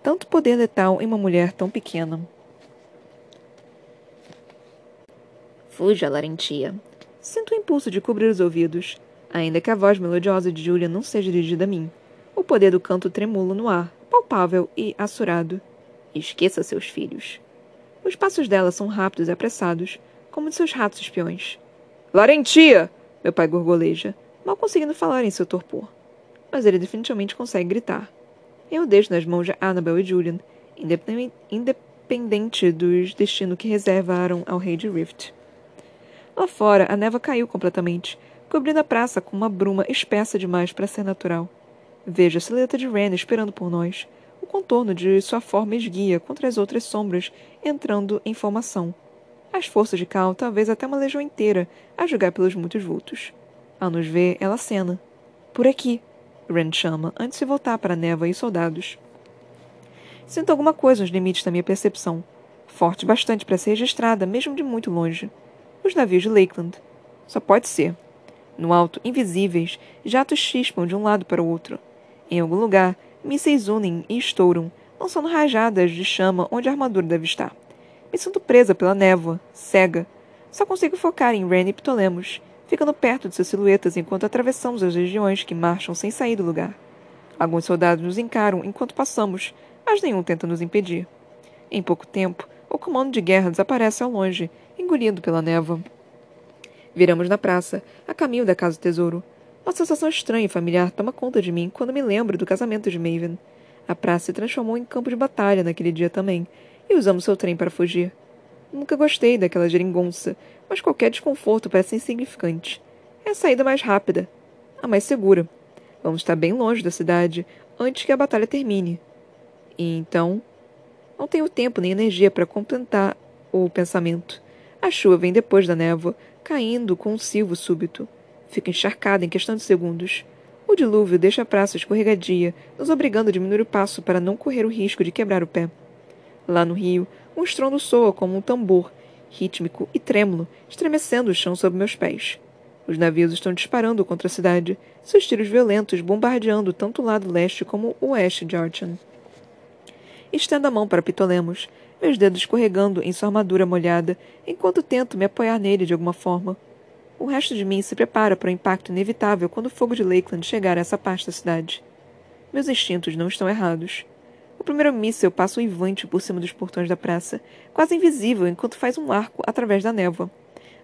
Tanto 0.03 0.27
poder 0.27 0.55
letal 0.55 1.01
em 1.01 1.07
uma 1.07 1.17
mulher 1.17 1.51
tão 1.51 1.69
pequena. 1.71 2.19
Fuja, 5.79 6.09
Larentia. 6.09 6.75
Sinto 7.21 7.53
o 7.53 7.57
impulso 7.57 7.89
de 7.89 8.01
cobrir 8.01 8.25
os 8.25 8.41
ouvidos, 8.41 8.97
ainda 9.29 9.61
que 9.61 9.71
a 9.71 9.75
voz 9.75 9.97
melodiosa 9.97 10.51
de 10.51 10.61
Julia 10.61 10.89
não 10.89 11.01
seja 11.01 11.31
dirigida 11.31 11.63
a 11.63 11.67
mim. 11.67 11.89
O 12.35 12.43
poder 12.43 12.69
do 12.71 12.81
canto 12.81 13.09
tremula 13.09 13.55
no 13.55 13.69
ar, 13.69 13.89
palpável 14.11 14.69
e 14.75 14.93
assurado. 14.97 15.61
Esqueça 16.13 16.63
seus 16.63 16.89
filhos. 16.89 17.39
Os 18.03 18.13
passos 18.13 18.49
dela 18.49 18.73
são 18.73 18.87
rápidos 18.87 19.29
e 19.29 19.31
apressados, 19.31 19.97
como 20.29 20.49
de 20.49 20.55
seus 20.55 20.73
ratos 20.73 20.99
espiões. 20.99 21.57
Larentia! 22.13 22.91
Meu 23.23 23.31
pai 23.31 23.47
gorgoleja, 23.47 24.13
mal 24.45 24.57
conseguindo 24.57 24.93
falar 24.93 25.23
em 25.23 25.31
seu 25.31 25.45
torpor 25.45 25.87
mas 26.51 26.65
ele 26.65 26.77
definitivamente 26.77 27.37
consegue 27.37 27.69
gritar. 27.69 28.11
Eu 28.69 28.85
deixo 28.85 29.13
nas 29.13 29.23
mãos 29.23 29.45
de 29.45 29.55
Annabel 29.61 29.97
e 29.97 30.03
Julian, 30.03 30.39
independente 31.49 32.69
dos 32.69 33.13
destinos 33.13 33.57
que 33.57 33.69
reservaram 33.69 34.43
ao 34.45 34.57
rei 34.57 34.75
de 34.75 34.89
Rift. 34.89 35.31
Lá 36.39 36.47
fora, 36.47 36.87
a 36.89 36.95
neva 36.95 37.19
caiu 37.19 37.45
completamente, 37.45 38.17
cobrindo 38.49 38.79
a 38.79 38.83
praça 38.83 39.19
com 39.19 39.35
uma 39.35 39.49
bruma 39.49 39.85
espessa 39.89 40.39
demais 40.39 40.71
para 40.71 40.87
ser 40.87 41.03
natural. 41.03 41.49
Vejo 42.07 42.37
a 42.37 42.39
silhueta 42.39 42.77
de 42.77 42.87
Ren 42.87 43.13
esperando 43.13 43.51
por 43.51 43.69
nós, 43.69 44.07
o 44.41 44.47
contorno 44.47 44.95
de 44.95 45.19
sua 45.21 45.41
forma 45.41 45.75
esguia 45.75 46.17
contra 46.17 46.47
as 46.47 46.57
outras 46.57 46.85
sombras 46.85 47.29
entrando 47.61 48.21
em 48.23 48.33
formação. 48.33 48.95
As 49.51 49.65
forças 49.65 49.99
de 49.99 50.05
Cal, 50.05 50.33
talvez 50.33 50.69
até 50.69 50.87
uma 50.87 50.95
legião 50.95 51.19
inteira, 51.19 51.67
a 51.97 52.07
julgar 52.07 52.31
pelos 52.31 52.55
muitos 52.55 52.81
vultos. 52.81 53.33
Ao 53.77 53.89
nos 53.89 54.07
ver, 54.07 54.37
ela 54.39 54.55
acena. 54.55 54.97
Por 55.53 55.67
aqui, 55.67 56.01
Ren 56.49 56.71
chama, 56.71 57.13
antes 57.19 57.37
de 57.37 57.43
voltar 57.43 57.77
para 57.77 57.95
a 57.95 57.97
névoa 57.97 58.29
e 58.29 58.33
soldados. 58.33 58.97
Sinto 60.25 60.51
alguma 60.51 60.71
coisa 60.71 61.03
nos 61.03 61.11
limites 61.11 61.43
da 61.43 61.51
minha 61.51 61.63
percepção, 61.63 62.23
forte 62.65 63.05
bastante 63.05 63.45
para 63.45 63.57
ser 63.57 63.71
registrada, 63.71 64.25
mesmo 64.25 64.55
de 64.55 64.63
muito 64.63 64.89
longe. 64.89 65.29
Os 65.83 65.95
navios 65.95 66.23
de 66.23 66.29
Lakeland. 66.29 66.77
Só 67.27 67.39
pode 67.39 67.67
ser. 67.67 67.95
No 68.57 68.73
alto, 68.73 68.99
invisíveis, 69.03 69.79
jatos 70.03 70.39
chispam 70.39 70.85
de 70.85 70.95
um 70.95 71.03
lado 71.03 71.25
para 71.25 71.41
o 71.41 71.47
outro. 71.47 71.79
Em 72.29 72.39
algum 72.39 72.55
lugar, 72.55 72.97
mísseis 73.23 73.69
unem 73.69 74.03
e 74.09 74.17
estouram, 74.17 74.71
lançando 74.99 75.27
rajadas 75.27 75.91
de 75.91 76.03
chama 76.03 76.47
onde 76.51 76.67
a 76.67 76.71
armadura 76.71 77.05
deve 77.05 77.25
estar. 77.25 77.55
Me 78.11 78.17
sinto 78.17 78.39
presa 78.39 78.75
pela 78.75 78.93
névoa, 78.93 79.39
cega. 79.53 80.05
Só 80.51 80.65
consigo 80.65 80.97
focar 80.97 81.33
em 81.33 81.47
Ren 81.47 81.69
e 81.69 81.73
Ptolemos, 81.73 82.41
ficando 82.67 82.93
perto 82.93 83.29
de 83.29 83.35
suas 83.35 83.47
silhuetas 83.47 83.95
enquanto 83.95 84.25
atravessamos 84.25 84.83
as 84.83 84.95
regiões 84.95 85.43
que 85.43 85.55
marcham 85.55 85.95
sem 85.95 86.11
sair 86.11 86.35
do 86.35 86.43
lugar. 86.43 86.77
Alguns 87.39 87.65
soldados 87.65 88.03
nos 88.03 88.17
encaram 88.17 88.65
enquanto 88.65 88.93
passamos, 88.93 89.53
mas 89.85 90.01
nenhum 90.01 90.21
tenta 90.21 90.45
nos 90.45 90.61
impedir. 90.61 91.07
Em 91.71 91.81
pouco 91.81 92.05
tempo, 92.05 92.47
comando 92.79 93.11
de 93.11 93.21
guerra 93.21 93.51
desaparece 93.51 94.01
ao 94.01 94.09
longe, 94.09 94.49
engolido 94.89 95.21
pela 95.21 95.41
névoa. 95.41 95.79
Viramos 96.95 97.29
na 97.29 97.37
praça, 97.37 97.83
a 98.07 98.13
caminho 98.13 98.43
da 98.43 98.55
casa 98.55 98.75
do 98.75 98.81
tesouro. 98.81 99.23
Uma 99.63 99.71
sensação 99.71 100.09
estranha 100.09 100.45
e 100.45 100.49
familiar 100.49 100.89
toma 100.89 101.13
conta 101.13 101.39
de 101.41 101.51
mim 101.51 101.71
quando 101.71 101.93
me 101.93 102.01
lembro 102.01 102.39
do 102.39 102.45
casamento 102.45 102.89
de 102.89 102.97
Maven. 102.97 103.37
A 103.87 103.95
praça 103.95 104.25
se 104.25 104.33
transformou 104.33 104.75
em 104.75 104.83
campo 104.83 105.11
de 105.11 105.15
batalha 105.15 105.63
naquele 105.63 105.91
dia 105.91 106.09
também, 106.09 106.47
e 106.89 106.95
usamos 106.95 107.23
seu 107.23 107.37
trem 107.37 107.55
para 107.55 107.69
fugir. 107.69 108.11
Nunca 108.73 108.95
gostei 108.95 109.37
daquela 109.37 109.69
geringonça, 109.69 110.35
mas 110.67 110.81
qualquer 110.81 111.11
desconforto 111.11 111.69
parece 111.69 111.95
insignificante. 111.95 112.81
É 113.23 113.29
a 113.29 113.35
saída 113.35 113.63
mais 113.63 113.81
rápida, 113.83 114.27
a 114.81 114.87
mais 114.87 115.03
segura. 115.03 115.47
Vamos 116.03 116.21
estar 116.21 116.35
bem 116.35 116.53
longe 116.53 116.81
da 116.81 116.89
cidade 116.89 117.45
antes 117.79 118.05
que 118.05 118.11
a 118.11 118.17
batalha 118.17 118.47
termine. 118.47 118.99
E 119.77 119.97
então. 119.97 120.41
Não 121.17 121.27
tenho 121.27 121.49
tempo 121.49 121.81
nem 121.81 121.91
energia 121.91 122.31
para 122.31 122.45
completar 122.45 123.15
o 123.51 123.69
pensamento. 123.69 124.41
A 124.81 124.89
chuva 124.89 125.17
vem 125.17 125.33
depois 125.33 125.67
da 125.67 125.75
névoa, 125.75 126.15
caindo 126.43 126.95
com 126.95 127.13
um 127.13 127.17
silvo 127.17 127.55
súbito. 127.55 128.07
Fica 128.49 128.69
encharcada 128.69 129.25
em 129.25 129.29
questão 129.29 129.55
de 129.55 129.61
segundos. 129.61 130.25
O 130.67 130.75
dilúvio 130.75 131.19
deixa 131.19 131.41
a 131.41 131.45
praça 131.45 131.77
escorregadia, 131.77 132.53
nos 132.77 132.89
obrigando 132.89 133.29
a 133.29 133.33
diminuir 133.33 133.59
o 133.61 133.65
passo 133.65 134.01
para 134.01 134.19
não 134.19 134.37
correr 134.37 134.65
o 134.65 134.69
risco 134.69 135.03
de 135.03 135.11
quebrar 135.11 135.43
o 135.43 135.47
pé. 135.47 135.69
Lá 136.47 136.63
no 136.63 136.73
rio, 136.73 137.07
um 137.35 137.43
estrondo 137.43 137.79
soa 137.79 138.13
como 138.13 138.37
um 138.37 138.41
tambor, 138.41 138.91
rítmico 139.29 139.89
e 139.93 139.99
trêmulo, 139.99 140.47
estremecendo 140.69 141.31
o 141.31 141.35
chão 141.35 141.55
sob 141.55 141.75
meus 141.75 141.95
pés. 141.95 142.39
Os 142.87 142.97
navios 142.97 143.31
estão 143.31 143.53
disparando 143.53 144.03
contra 144.03 144.27
a 144.27 144.29
cidade, 144.29 144.77
seus 145.03 145.27
tiros 145.27 145.47
violentos 145.47 146.01
bombardeando 146.01 146.73
tanto 146.73 147.01
o 147.01 147.05
lado 147.05 147.31
leste 147.31 147.63
como 147.63 147.95
o 148.01 148.11
oeste 148.11 148.45
de 148.45 148.55
Archon. 148.55 148.97
Estendo 150.33 150.67
a 150.67 150.71
mão 150.71 150.87
para 150.87 151.01
Pitolemos, 151.01 151.69
meus 152.01 152.17
dedos 152.17 152.39
escorregando 152.39 153.01
em 153.03 153.11
sua 153.11 153.27
armadura 153.27 153.65
molhada, 153.65 154.17
enquanto 154.47 154.81
tento 154.81 155.17
me 155.17 155.25
apoiar 155.25 155.59
nele 155.59 155.85
de 155.85 155.93
alguma 155.93 156.13
forma. 156.13 156.55
O 157.19 157.25
resto 157.25 157.53
de 157.53 157.65
mim 157.65 157.81
se 157.81 157.95
prepara 157.95 158.35
para 158.37 158.47
o 158.47 158.51
impacto 158.51 158.91
inevitável 158.91 159.49
quando 159.49 159.65
o 159.65 159.69
fogo 159.69 159.95
de 159.95 160.03
Lakeland 160.03 160.45
chegar 160.45 160.77
a 160.77 160.81
essa 160.81 160.97
parte 160.97 161.25
da 161.25 161.31
cidade. 161.31 161.83
Meus 162.53 162.69
instintos 162.69 163.15
não 163.15 163.27
estão 163.27 163.49
errados. 163.49 164.05
O 164.57 164.63
primeiro 164.63 164.93
míssil 164.93 165.29
passa 165.29 165.59
uivante 165.59 166.07
por 166.07 166.21
cima 166.21 166.39
dos 166.39 166.51
portões 166.51 166.87
da 166.87 166.95
praça, 166.97 167.41
quase 167.73 167.95
invisível 167.95 168.47
enquanto 168.47 168.77
faz 168.77 168.97
um 168.97 169.11
arco 169.11 169.43
através 169.45 169.83
da 169.83 169.91
névoa. 169.91 170.31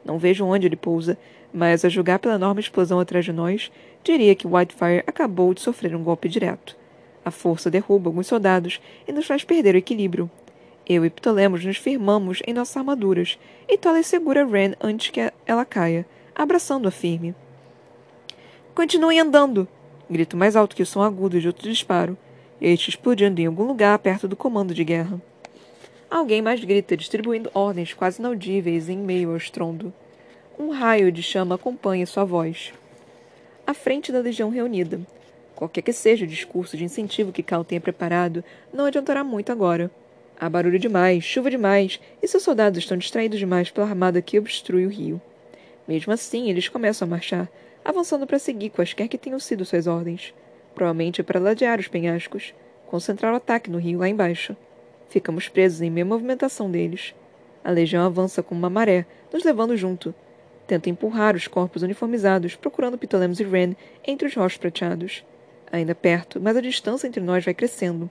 Não 0.04 0.20
vejo 0.20 0.46
onde 0.46 0.68
ele 0.68 0.76
pousa, 0.76 1.18
mas 1.52 1.86
a 1.86 1.90
julgar 1.90 2.20
pela 2.20 2.36
enorme 2.36 2.60
explosão 2.60 3.00
atrás 3.00 3.24
de 3.24 3.32
nós, 3.32 3.72
diria 4.04 4.36
que 4.36 4.46
Whitefire 4.46 5.04
acabou 5.08 5.54
de 5.54 5.62
sofrer 5.62 5.96
um 5.96 6.04
golpe 6.04 6.30
direto. 6.30 6.78
A 7.24 7.32
força 7.32 7.72
derruba 7.72 8.10
alguns 8.10 8.28
soldados 8.28 8.80
e 9.08 9.12
nos 9.12 9.26
faz 9.26 9.44
perder 9.44 9.74
o 9.74 9.78
equilíbrio. 9.78 10.30
Eu 10.88 11.04
e 11.04 11.10
Ptolemos 11.10 11.66
nos 11.66 11.78
firmamos 11.78 12.42
em 12.46 12.54
nossas 12.54 12.78
armaduras, 12.78 13.40
e 13.68 13.78
Tolle 13.78 14.04
segura 14.04 14.46
Ren 14.46 14.74
antes 14.80 15.10
que 15.10 15.20
ela 15.46 15.66
caia, 15.66 16.06
abraçando-a 16.36 16.92
firme. 16.92 17.34
Continuem 18.76 19.20
andando! 19.20 19.68
Grito 20.08 20.38
mais 20.38 20.56
alto 20.56 20.76
que 20.76 20.84
o 20.84 20.86
som 20.86 21.02
agudo 21.02 21.42
de 21.42 21.48
outro 21.48 21.68
disparo, 21.68 22.16
este 22.62 22.92
explodindo 22.92 23.42
em 23.42 23.48
algum 23.48 23.64
lugar 23.64 23.98
perto 23.98 24.28
do 24.28 24.36
comando 24.36 24.74
de 24.76 24.84
guerra. 24.84 25.20
Alguém 26.10 26.42
mais 26.42 26.64
grita, 26.64 26.96
distribuindo 26.96 27.50
ordens 27.54 27.94
quase 27.94 28.20
inaudíveis 28.20 28.88
em 28.88 28.98
meio 28.98 29.32
ao 29.32 29.38
estrondo. 29.38 29.92
Um 30.58 30.70
raio 30.70 31.12
de 31.12 31.24
chama 31.24 31.56
acompanha 31.56 32.06
sua 32.06 32.24
voz. 32.24 32.72
À 33.66 33.74
frente 33.74 34.12
da 34.12 34.20
legião 34.20 34.50
reunida. 34.50 35.02
Qualquer 35.56 35.82
que 35.82 35.92
seja 35.92 36.26
o 36.26 36.28
discurso 36.28 36.78
de 36.78 36.84
incentivo 36.84 37.32
que 37.32 37.42
Cal 37.42 37.66
tenha 37.66 37.82
preparado, 37.82 38.44
não 38.72 38.86
adiantará 38.86 39.24
muito 39.24 39.52
agora. 39.52 39.90
Há 40.40 40.50
barulho 40.50 40.78
demais, 40.78 41.24
chuva 41.24 41.50
demais, 41.50 42.00
e 42.22 42.28
seus 42.28 42.44
soldados 42.44 42.80
estão 42.80 42.98
distraídos 42.98 43.40
demais 43.40 43.72
pela 43.72 43.88
armada 43.88 44.22
que 44.22 44.38
obstrui 44.38 44.86
o 44.86 44.90
rio. 44.90 45.22
Mesmo 45.88 46.12
assim, 46.12 46.50
eles 46.50 46.68
começam 46.68 47.08
a 47.08 47.10
marchar, 47.10 47.50
avançando 47.84 48.28
para 48.28 48.40
seguir 48.40 48.70
quaisquer 48.72 49.08
que 49.08 49.18
tenham 49.18 49.40
sido 49.40 49.64
suas 49.64 49.88
ordens. 49.88 50.34
Provavelmente 50.74 51.24
para 51.24 51.40
ladear 51.40 51.80
os 51.80 51.88
penhascos, 51.88 52.54
concentrar 52.88 53.32
o 53.34 53.38
ataque 53.38 53.70
no 53.70 53.78
rio 53.78 54.00
lá 54.00 54.10
embaixo. 54.10 54.58
Ficamos 55.10 55.48
presos 55.48 55.82
em 55.82 55.90
meia 55.90 56.04
movimentação 56.04 56.70
deles. 56.70 57.16
A 57.64 57.72
legião 57.72 58.06
avança 58.06 58.44
como 58.44 58.60
uma 58.60 58.70
maré, 58.70 59.06
nos 59.32 59.44
levando 59.44 59.78
junto. 59.78 60.14
Tenta 60.68 60.90
empurrar 60.90 61.36
os 61.36 61.48
corpos 61.48 61.82
uniformizados, 61.82 62.56
procurando 62.56 62.98
Ptolemos 62.98 63.40
e 63.40 63.44
Ren 63.44 63.76
entre 64.06 64.28
os 64.28 64.36
rostos 64.36 64.58
prateados. 64.58 65.24
Ainda 65.72 65.96
perto, 65.96 66.42
mas 66.42 66.58
a 66.58 66.62
distância 66.62 67.08
entre 67.08 67.22
nós 67.22 67.46
vai 67.46 67.54
crescendo. 67.54 68.10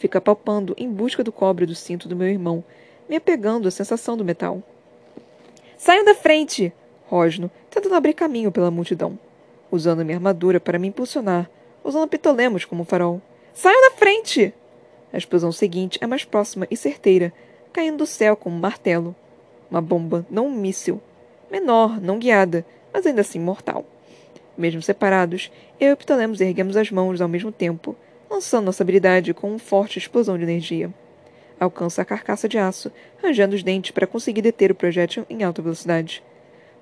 Fica 0.00 0.18
palpando 0.18 0.74
em 0.78 0.90
busca 0.90 1.22
do 1.22 1.30
cobre 1.30 1.66
do 1.66 1.74
cinto 1.74 2.08
do 2.08 2.16
meu 2.16 2.26
irmão, 2.26 2.64
me 3.06 3.16
apegando 3.16 3.68
à 3.68 3.70
sensação 3.70 4.16
do 4.16 4.24
metal. 4.24 4.62
Saiam 5.76 6.06
da 6.06 6.14
frente! 6.14 6.72
Rosno, 7.06 7.50
tentando 7.68 7.94
abrir 7.94 8.14
caminho 8.14 8.50
pela 8.50 8.70
multidão. 8.70 9.18
Usando 9.70 10.02
minha 10.02 10.16
armadura 10.16 10.58
para 10.58 10.78
me 10.78 10.88
impulsionar, 10.88 11.50
usando 11.84 12.08
Pitolemos 12.08 12.64
como 12.64 12.82
farol. 12.82 13.20
Saiam 13.52 13.90
da 13.90 13.94
frente! 13.94 14.54
A 15.12 15.18
explosão 15.18 15.52
seguinte 15.52 15.98
é 16.00 16.06
mais 16.06 16.24
próxima 16.24 16.66
e 16.70 16.78
certeira, 16.78 17.30
caindo 17.70 17.98
do 17.98 18.06
céu 18.06 18.34
como 18.34 18.56
um 18.56 18.60
martelo. 18.60 19.14
Uma 19.70 19.82
bomba, 19.82 20.24
não 20.30 20.46
um 20.46 20.50
míssil. 20.50 20.98
Menor, 21.50 22.00
não 22.00 22.18
guiada, 22.18 22.64
mas 22.90 23.04
ainda 23.04 23.20
assim 23.20 23.38
mortal. 23.38 23.84
Mesmo 24.56 24.80
separados, 24.80 25.52
eu 25.78 25.92
e 25.92 25.96
Ptolemos 25.96 26.40
erguemos 26.40 26.74
as 26.74 26.90
mãos 26.90 27.20
ao 27.20 27.28
mesmo 27.28 27.52
tempo, 27.52 27.94
lançando 28.30 28.66
nossa 28.66 28.82
habilidade 28.84 29.34
com 29.34 29.50
uma 29.50 29.58
forte 29.58 29.98
explosão 29.98 30.38
de 30.38 30.44
energia. 30.44 30.90
Alcança 31.58 32.00
a 32.00 32.04
carcaça 32.04 32.48
de 32.48 32.56
aço, 32.56 32.90
rangendo 33.22 33.56
os 33.56 33.62
dentes 33.62 33.90
para 33.90 34.06
conseguir 34.06 34.40
deter 34.40 34.70
o 34.70 34.74
projétil 34.74 35.26
em 35.28 35.42
alta 35.42 35.60
velocidade. 35.60 36.22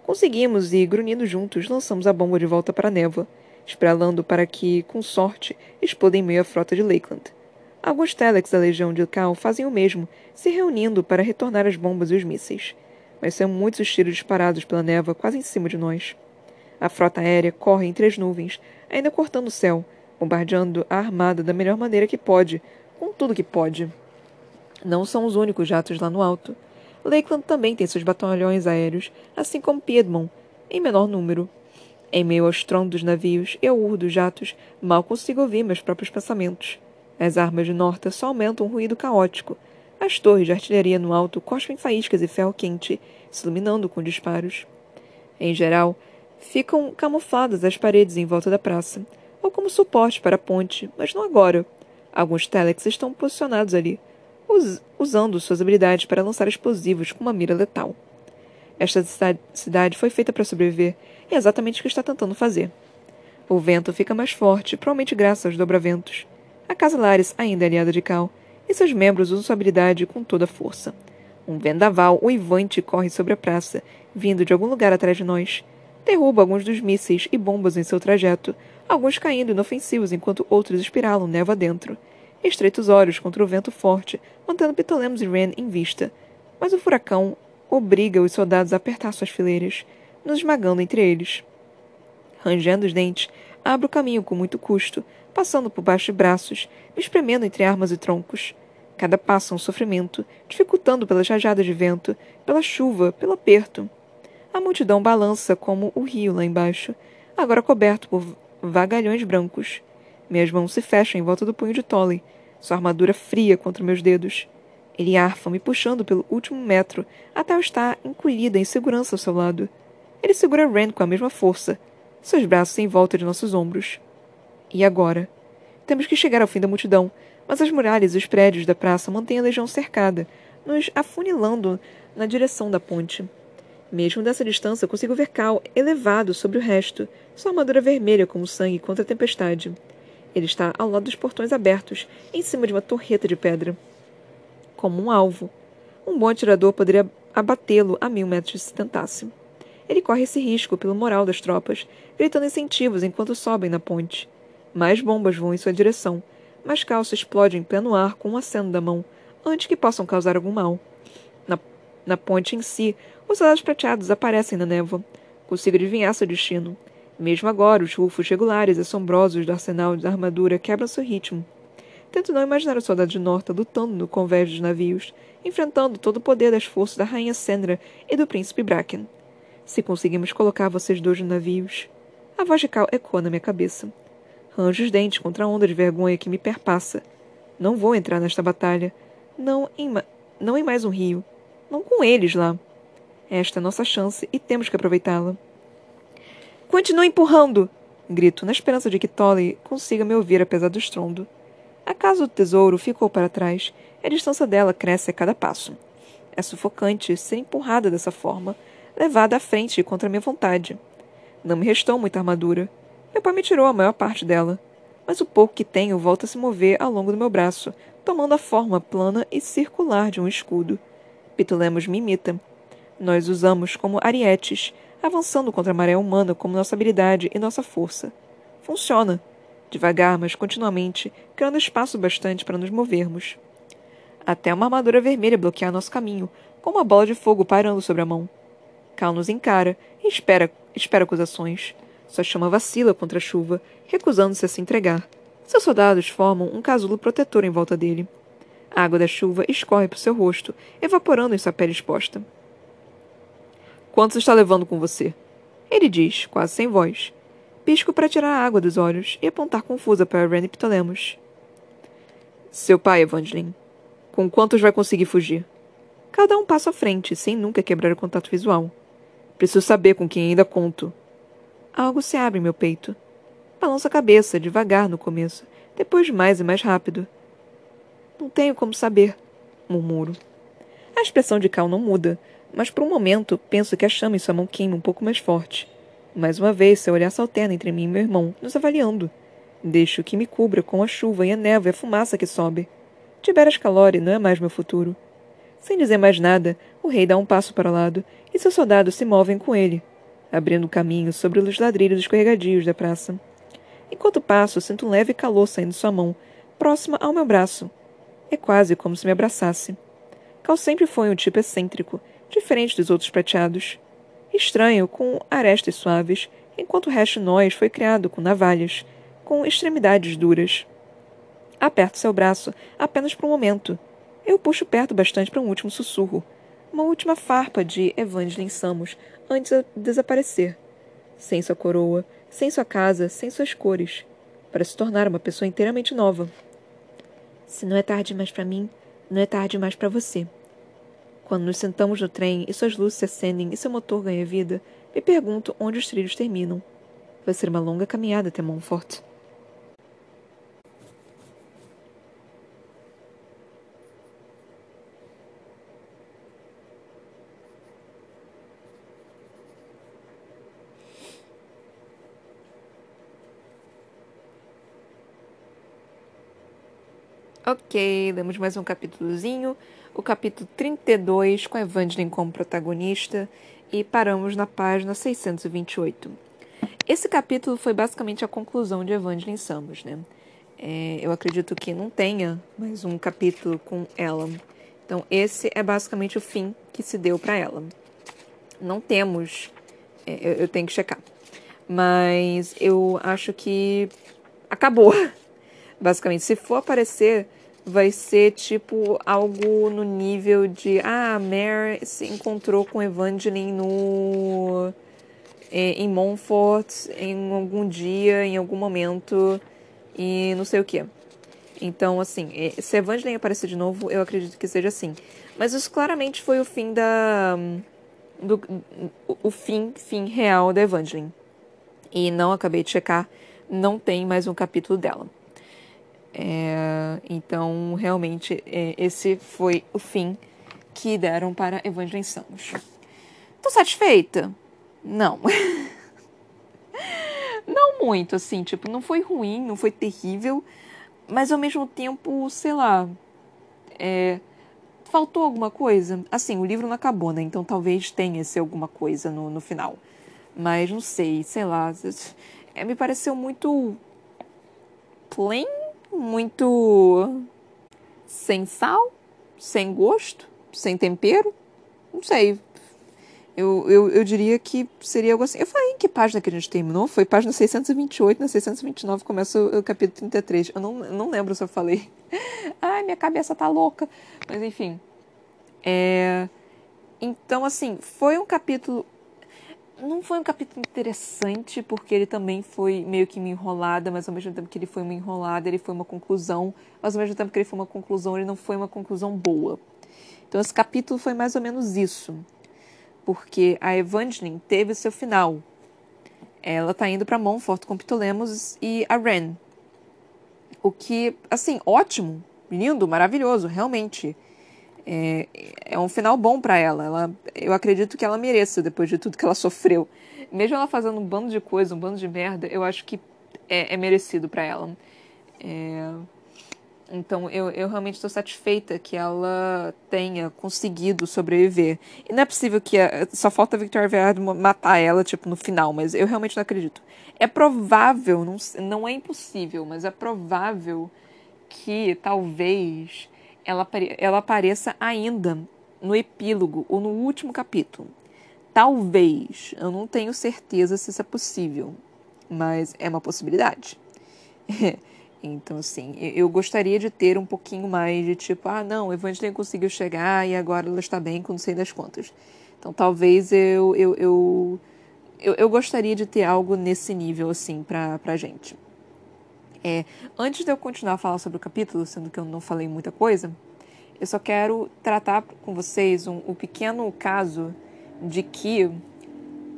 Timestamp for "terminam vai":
346.17-347.35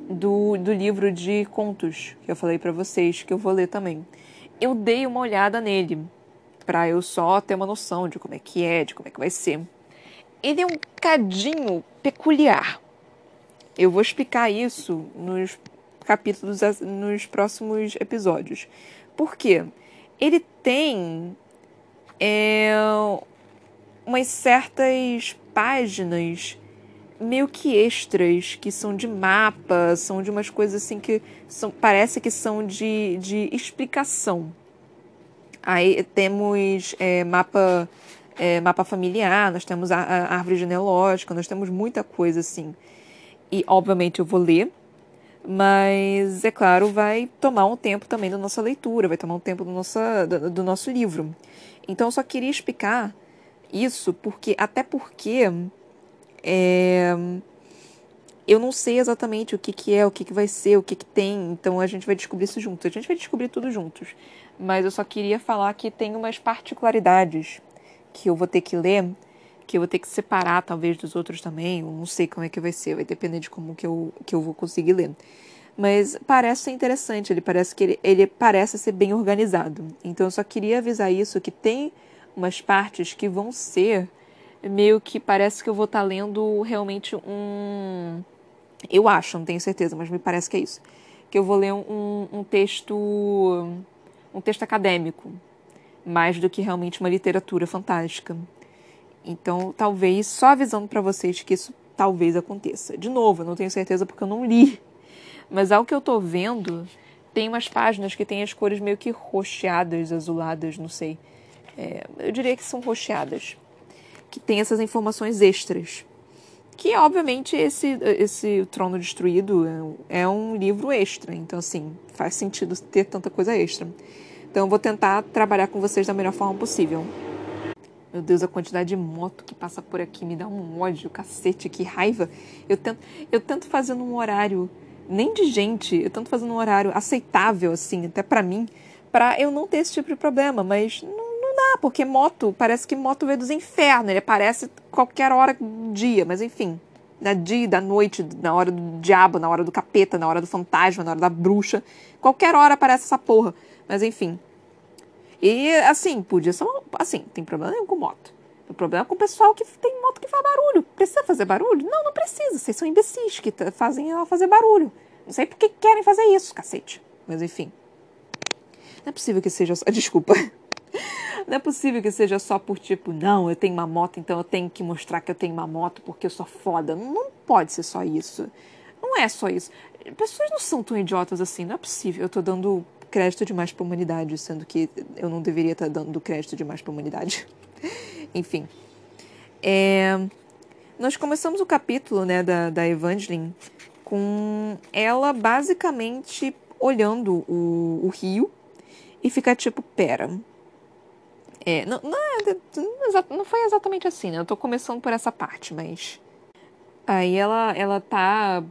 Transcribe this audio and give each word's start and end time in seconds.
do, 0.09 0.57
do 0.57 0.73
livro 0.73 1.13
de 1.13 1.45
contos 1.47 2.17
que 2.25 2.31
eu 2.31 2.37
falei 2.37 2.59
para 2.59 2.73
vocês, 2.73 3.23
que 3.23 3.33
eu 3.33 3.39
vou 3.39 3.53
ler 3.53 3.69
também 3.69 4.05
eu 4.61 4.75
dei 4.75 5.07
uma 5.07 5.21
olhada 5.21 5.61
nele 5.61 5.99
para 6.67 6.89
eu 6.89 7.01
só 7.01 7.41
ter 7.41 7.55
uma 7.55 7.67
noção 7.67 8.09
de 8.09 8.19
como 8.19 8.35
é 8.35 8.39
que 8.39 8.63
é, 8.63 8.85
de 8.85 8.95
como 8.95 9.09
é 9.09 9.11
que 9.11 9.19
vai 9.19 9.31
ser. 9.31 9.61
Ele 10.43 10.61
é 10.61 10.67
um 10.67 10.79
cadinho 11.01 11.83
peculiar. 12.03 12.81
Eu 13.77 13.91
vou 13.91 14.03
explicar 14.03 14.51
isso 14.51 15.07
nos 15.15 15.59
capítulos, 16.05 16.61
nos 16.81 17.25
próximos 17.27 17.97
episódios. 17.99 18.69
Por 19.17 19.37
quê? 19.37 19.65
Ele 20.21 20.41
tem 20.63 21.37
é, 22.19 22.73
umas 24.05 24.27
certas 24.27 25.37
páginas 25.55 26.59
meio 27.21 27.47
que 27.47 27.77
extras, 27.77 28.57
que 28.61 28.73
são 28.73 28.97
de 28.97 29.07
mapa, 29.07 29.95
são 29.97 30.23
de 30.23 30.31
umas 30.31 30.49
coisas 30.49 30.83
assim 30.83 30.99
que 30.99 31.21
são, 31.47 31.71
parece 31.71 32.21
que 32.21 32.31
são 32.31 32.67
de, 32.67 33.19
de 33.19 33.51
explicação. 33.53 34.53
Aí 35.63 36.03
temos 36.15 36.95
é, 36.99 37.23
mapa, 37.25 37.89
é, 38.39 38.61
mapa 38.61 38.85
familiar, 38.85 39.53
nós 39.53 39.65
temos 39.65 39.93
a, 39.93 39.99
a, 39.99 40.35
árvore 40.35 40.57
genealógica, 40.57 41.35
nós 41.35 41.47
temos 41.47 41.69
muita 41.69 42.03
coisa 42.03 42.41
assim. 42.41 42.75
E 43.53 43.63
obviamente 43.67 44.21
eu 44.21 44.25
vou 44.25 44.41
ler, 44.41 44.73
mas 45.47 46.45
é 46.45 46.51
claro, 46.51 46.89
vai 46.89 47.29
tomar 47.41 47.67
um 47.67 47.77
tempo 47.77 48.07
também 48.07 48.31
da 48.31 48.39
nossa 48.39 48.61
leitura, 48.61 49.09
vai 49.09 49.17
tomar 49.17 49.35
um 49.35 49.41
tempo 49.41 49.65
do, 49.65 49.71
nossa, 49.71 50.27
do, 50.27 50.51
do 50.51 50.63
nosso 50.63 50.91
livro. 50.91 51.35
Então 51.89 52.09
eu 52.09 52.13
só 52.13 52.23
queria 52.23 52.51
explicar 52.51 53.15
isso 53.73 54.13
porque 54.13 54.55
até 54.59 54.83
porque 54.83 55.51
é, 56.43 57.15
eu 58.47 58.59
não 58.59 58.73
sei 58.73 58.99
exatamente 58.99 59.55
o 59.55 59.59
que, 59.59 59.73
que 59.73 59.95
é, 59.95 60.05
o 60.05 60.11
que, 60.11 60.25
que 60.25 60.33
vai 60.33 60.49
ser, 60.49 60.77
o 60.77 60.83
que, 60.83 60.97
que 60.97 61.05
tem, 61.05 61.53
então 61.53 61.81
a 61.81 61.87
gente 61.87 62.05
vai 62.05 62.15
descobrir 62.15 62.45
isso 62.45 62.61
juntos. 62.61 62.87
A 62.87 62.91
gente 62.91 63.07
vai 63.07 63.17
descobrir 63.17 63.49
tudo 63.49 63.71
juntos. 63.71 64.09
Mas 64.59 64.85
eu 64.85 64.91
só 64.91 65.05
queria 65.05 65.39
falar 65.39 65.73
que 65.75 65.91
tem 65.91 66.15
umas 66.17 66.39
particularidades 66.39 67.63
que 68.13 68.29
eu 68.29 68.35
vou 68.35 68.47
ter 68.47 68.61
que 68.61 68.77
ler, 68.77 69.09
que 69.71 69.77
eu 69.77 69.83
vou 69.83 69.87
ter 69.87 70.01
que 70.01 70.09
separar 70.09 70.63
talvez 70.63 70.97
dos 70.97 71.15
outros 71.15 71.41
também, 71.41 71.79
eu 71.79 71.87
não 71.87 72.05
sei 72.05 72.27
como 72.27 72.45
é 72.45 72.49
que 72.49 72.59
vai 72.59 72.73
ser, 72.73 72.97
vai 72.97 73.05
depender 73.05 73.39
de 73.39 73.49
como 73.49 73.73
que 73.73 73.87
eu, 73.87 74.13
que 74.27 74.35
eu 74.35 74.41
vou 74.41 74.53
conseguir 74.53 74.95
ler. 74.95 75.13
Mas 75.79 76.19
parece 76.27 76.63
ser 76.63 76.73
interessante, 76.73 77.33
ele 77.33 77.41
parece 77.41 77.73
que 77.73 77.85
ele, 77.85 78.01
ele 78.03 78.27
parece 78.27 78.77
ser 78.77 78.91
bem 78.91 79.15
organizado. 79.15 79.87
Então 80.03 80.27
eu 80.27 80.31
só 80.33 80.43
queria 80.43 80.79
avisar 80.79 81.13
isso, 81.13 81.41
que 81.41 81.53
tem 81.53 81.93
umas 82.37 82.61
partes 82.61 83.15
que 83.15 83.29
vão 83.29 83.53
ser 83.53 84.09
meio 84.61 85.01
que 85.01 85.21
parece 85.21 85.63
que 85.63 85.71
eu 85.71 85.75
vou 85.75 85.85
estar 85.85 86.01
tá 86.01 86.05
lendo 86.05 86.63
realmente 86.63 87.15
um. 87.15 88.25
Eu 88.91 89.07
acho, 89.07 89.39
não 89.39 89.45
tenho 89.45 89.61
certeza, 89.61 89.95
mas 89.95 90.11
me 90.11 90.19
parece 90.19 90.51
que 90.51 90.57
é 90.57 90.61
isso. 90.61 90.81
Que 91.31 91.39
eu 91.39 91.45
vou 91.45 91.57
ler 91.57 91.73
um, 91.73 92.27
um 92.33 92.43
texto. 92.43 93.73
um 94.35 94.41
texto 94.41 94.65
acadêmico, 94.65 95.31
mais 96.05 96.41
do 96.41 96.51
que 96.51 96.61
realmente 96.61 96.99
uma 96.99 97.09
literatura 97.09 97.69
fantástica. 97.69 98.37
Então, 99.25 99.75
talvez, 99.77 100.27
só 100.27 100.49
avisando 100.49 100.89
para 100.89 101.01
vocês 101.01 101.43
que 101.43 101.55
isso 101.55 101.75
talvez 101.97 102.35
aconteça. 102.37 102.97
De 102.97 103.09
novo, 103.09 103.43
eu 103.43 103.47
não 103.47 103.55
tenho 103.55 103.71
certeza 103.71 104.07
porque 104.07 104.23
eu 104.23 104.29
não 104.29 104.45
li. 104.45 104.81
Mas 105.51 105.71
ao 105.71 105.85
que 105.85 105.95
eu 105.95 106.01
tô 106.01 106.19
vendo, 106.19 106.87
tem 107.35 107.49
umas 107.49 107.69
páginas 107.69 108.15
que 108.15 108.25
tem 108.25 108.43
as 108.43 108.53
cores 108.53 108.81
meio 108.81 108.97
que 108.97 109.11
roxeadas, 109.11 110.13
azuladas, 110.13 110.79
não 110.79 110.89
sei. 110.89 111.19
É, 111.77 112.07
eu 112.19 112.33
diria 112.33 112.57
que 112.57 112.65
são 112.65 112.81
roxeadas 112.81 113.57
que 114.31 114.41
tem 114.41 114.61
essas 114.61 114.81
informações 114.81 115.43
extras. 115.43 116.05
Que, 116.77 116.97
obviamente, 116.97 117.57
esse, 117.57 117.99
esse 118.19 118.67
Trono 118.71 118.99
Destruído 118.99 119.67
é, 120.09 120.21
é 120.21 120.29
um 120.29 120.57
livro 120.57 120.91
extra. 120.91 121.35
Então, 121.35 121.59
assim, 121.59 121.95
faz 122.15 122.35
sentido 122.35 122.75
ter 122.81 123.05
tanta 123.05 123.29
coisa 123.29 123.55
extra. 123.55 123.87
Então, 124.51 124.65
eu 124.65 124.69
vou 124.69 124.79
tentar 124.79 125.23
trabalhar 125.25 125.67
com 125.67 125.81
vocês 125.81 126.07
da 126.07 126.15
melhor 126.15 126.33
forma 126.33 126.55
possível. 126.55 127.05
Meu 128.13 128.23
Deus, 128.23 128.43
a 128.43 128.49
quantidade 128.49 128.89
de 128.89 128.97
moto 128.97 129.45
que 129.45 129.55
passa 129.55 129.81
por 129.81 130.01
aqui 130.01 130.25
me 130.25 130.35
dá 130.35 130.47
um 130.47 130.81
ódio, 130.81 131.09
cacete, 131.09 131.69
que 131.69 131.85
raiva. 131.85 132.29
Eu 132.69 132.77
tento, 132.77 132.99
eu 133.31 133.41
tento 133.41 133.67
fazer 133.67 133.95
num 133.95 134.17
horário, 134.17 134.69
nem 135.09 135.33
de 135.33 135.45
gente, 135.45 135.97
eu 135.97 136.11
tento 136.11 136.29
fazer 136.29 136.47
num 136.47 136.57
horário 136.57 136.91
aceitável, 136.95 137.73
assim, 137.73 138.07
até 138.07 138.23
para 138.23 138.43
mim, 138.43 138.69
para 139.13 139.41
eu 139.41 139.51
não 139.51 139.67
ter 139.67 139.79
esse 139.79 139.93
tipo 139.93 140.09
de 140.09 140.17
problema, 140.17 140.65
mas 140.65 141.03
não 141.03 141.31
lá, 141.61 141.79
porque 141.79 142.05
moto, 142.05 142.55
parece 142.57 142.87
que 142.87 142.97
moto 142.97 143.27
veio 143.27 143.39
dos 143.39 143.51
infernos, 143.51 144.11
ele 144.11 144.19
aparece 144.19 144.71
qualquer 144.91 145.31
hora 145.33 145.55
do 145.55 145.93
dia, 145.93 146.25
mas 146.25 146.41
enfim. 146.41 146.81
Na 147.21 147.35
dia, 147.35 147.69
da 147.69 147.83
noite, 147.83 148.27
na 148.43 148.55
hora 148.55 148.71
do 148.71 148.99
diabo, 148.99 149.39
na 149.39 149.47
hora 149.49 149.63
do 149.63 149.71
capeta, 149.71 150.19
na 150.19 150.27
hora 150.27 150.41
do 150.41 150.47
fantasma, 150.47 151.05
na 151.05 151.11
hora 151.11 151.21
da 151.21 151.29
bruxa. 151.29 151.83
Qualquer 152.19 152.55
hora 152.55 152.73
aparece 152.73 153.05
essa 153.05 153.19
porra. 153.19 153.55
Mas 153.87 154.03
enfim. 154.03 154.39
E 155.41 155.75
assim, 155.77 156.23
podia 156.23 156.53
ser. 156.53 156.67
Assim, 156.99 157.25
tem 157.33 157.45
problema 157.45 157.73
nenhum 157.73 157.87
com 157.87 157.97
moto. 157.97 158.35
O 158.69 158.75
problema 158.75 159.05
é 159.05 159.07
com 159.07 159.15
o 159.15 159.19
pessoal 159.19 159.55
que 159.55 159.65
tem 159.65 160.01
moto 160.01 160.21
que 160.21 160.29
faz 160.29 160.43
barulho. 160.43 160.83
Precisa 160.83 161.25
fazer 161.25 161.45
barulho? 161.45 161.89
Não, 161.89 162.05
não 162.05 162.13
precisa. 162.13 162.59
Vocês 162.59 162.77
são 162.77 162.87
imbecis 162.87 163.41
que 163.41 163.53
fazem 163.73 164.11
ela 164.11 164.25
fazer 164.27 164.47
barulho. 164.47 164.93
Não 165.27 165.33
sei 165.33 165.47
por 165.47 165.57
que 165.57 165.69
querem 165.69 166.03
fazer 166.03 166.23
isso, 166.23 166.55
cacete. 166.55 167.03
Mas 167.27 167.43
enfim. 167.43 167.73
Não 169.05 169.11
é 169.11 169.13
possível 169.13 169.43
que 169.43 169.51
seja 169.51 169.75
só. 169.75 169.85
Desculpa. 169.91 170.35
Não 171.47 171.57
é 171.57 171.59
possível 171.59 172.01
que 172.01 172.11
seja 172.13 172.39
só 172.39 172.59
por 172.59 172.79
tipo, 172.79 173.13
não, 173.13 173.49
eu 173.49 173.57
tenho 173.57 173.73
uma 173.73 173.87
moto, 173.87 174.21
então 174.21 174.39
eu 174.39 174.45
tenho 174.45 174.71
que 174.71 174.83
mostrar 174.83 175.21
que 175.21 175.31
eu 175.31 175.35
tenho 175.35 175.53
uma 175.53 175.67
moto 175.67 176.03
porque 176.03 176.27
eu 176.27 176.31
sou 176.31 176.47
foda. 176.47 176.95
Não 176.95 177.31
pode 177.47 177.73
ser 177.73 177.83
só 177.83 178.05
isso. 178.05 178.49
Não 179.03 179.17
é 179.17 179.27
só 179.29 179.49
isso. 179.49 179.71
Pessoas 180.17 180.51
não 180.51 180.61
são 180.61 180.83
tão 180.83 180.97
idiotas 180.97 181.41
assim, 181.41 181.65
não 181.65 181.75
é 181.75 181.79
possível. 181.79 182.23
Eu 182.23 182.29
tô 182.29 182.41
dando 182.41 182.85
crédito 183.11 183.45
demais 183.45 183.73
pra 183.73 183.85
humanidade, 183.85 184.37
sendo 184.39 184.65
que 184.65 184.89
eu 185.17 185.29
não 185.29 185.43
deveria 185.43 185.73
estar 185.73 185.89
dando 185.89 186.21
crédito 186.21 186.57
demais 186.57 186.81
pra 186.81 186.93
humanidade. 186.93 187.47
Enfim. 188.35 188.69
É... 189.63 190.19
Nós 190.99 191.17
começamos 191.17 191.61
o 191.61 191.67
capítulo 191.67 192.25
né, 192.25 192.43
da, 192.43 192.69
da 192.69 192.87
Evangeline 192.87 193.55
com 194.05 194.77
ela 194.93 195.33
basicamente 195.33 196.55
olhando 196.79 197.45
o, 197.49 198.01
o 198.05 198.09
rio 198.09 198.51
e 199.23 199.31
ficar 199.31 199.57
tipo, 199.57 199.83
pera. 199.83 200.31
É, 201.65 201.85
não, 201.85 202.01
não, 202.03 202.19
é, 202.19 203.25
não 203.31 203.45
foi 203.45 203.65
exatamente 203.65 204.09
assim, 204.09 204.31
né? 204.31 204.39
Eu 204.39 204.47
tô 204.47 204.57
começando 204.57 205.01
por 205.01 205.13
essa 205.13 205.31
parte, 205.31 205.75
mas. 205.75 206.21
Aí 207.07 207.37
ela, 207.37 207.73
ela 207.77 208.01
tá 208.01 208.63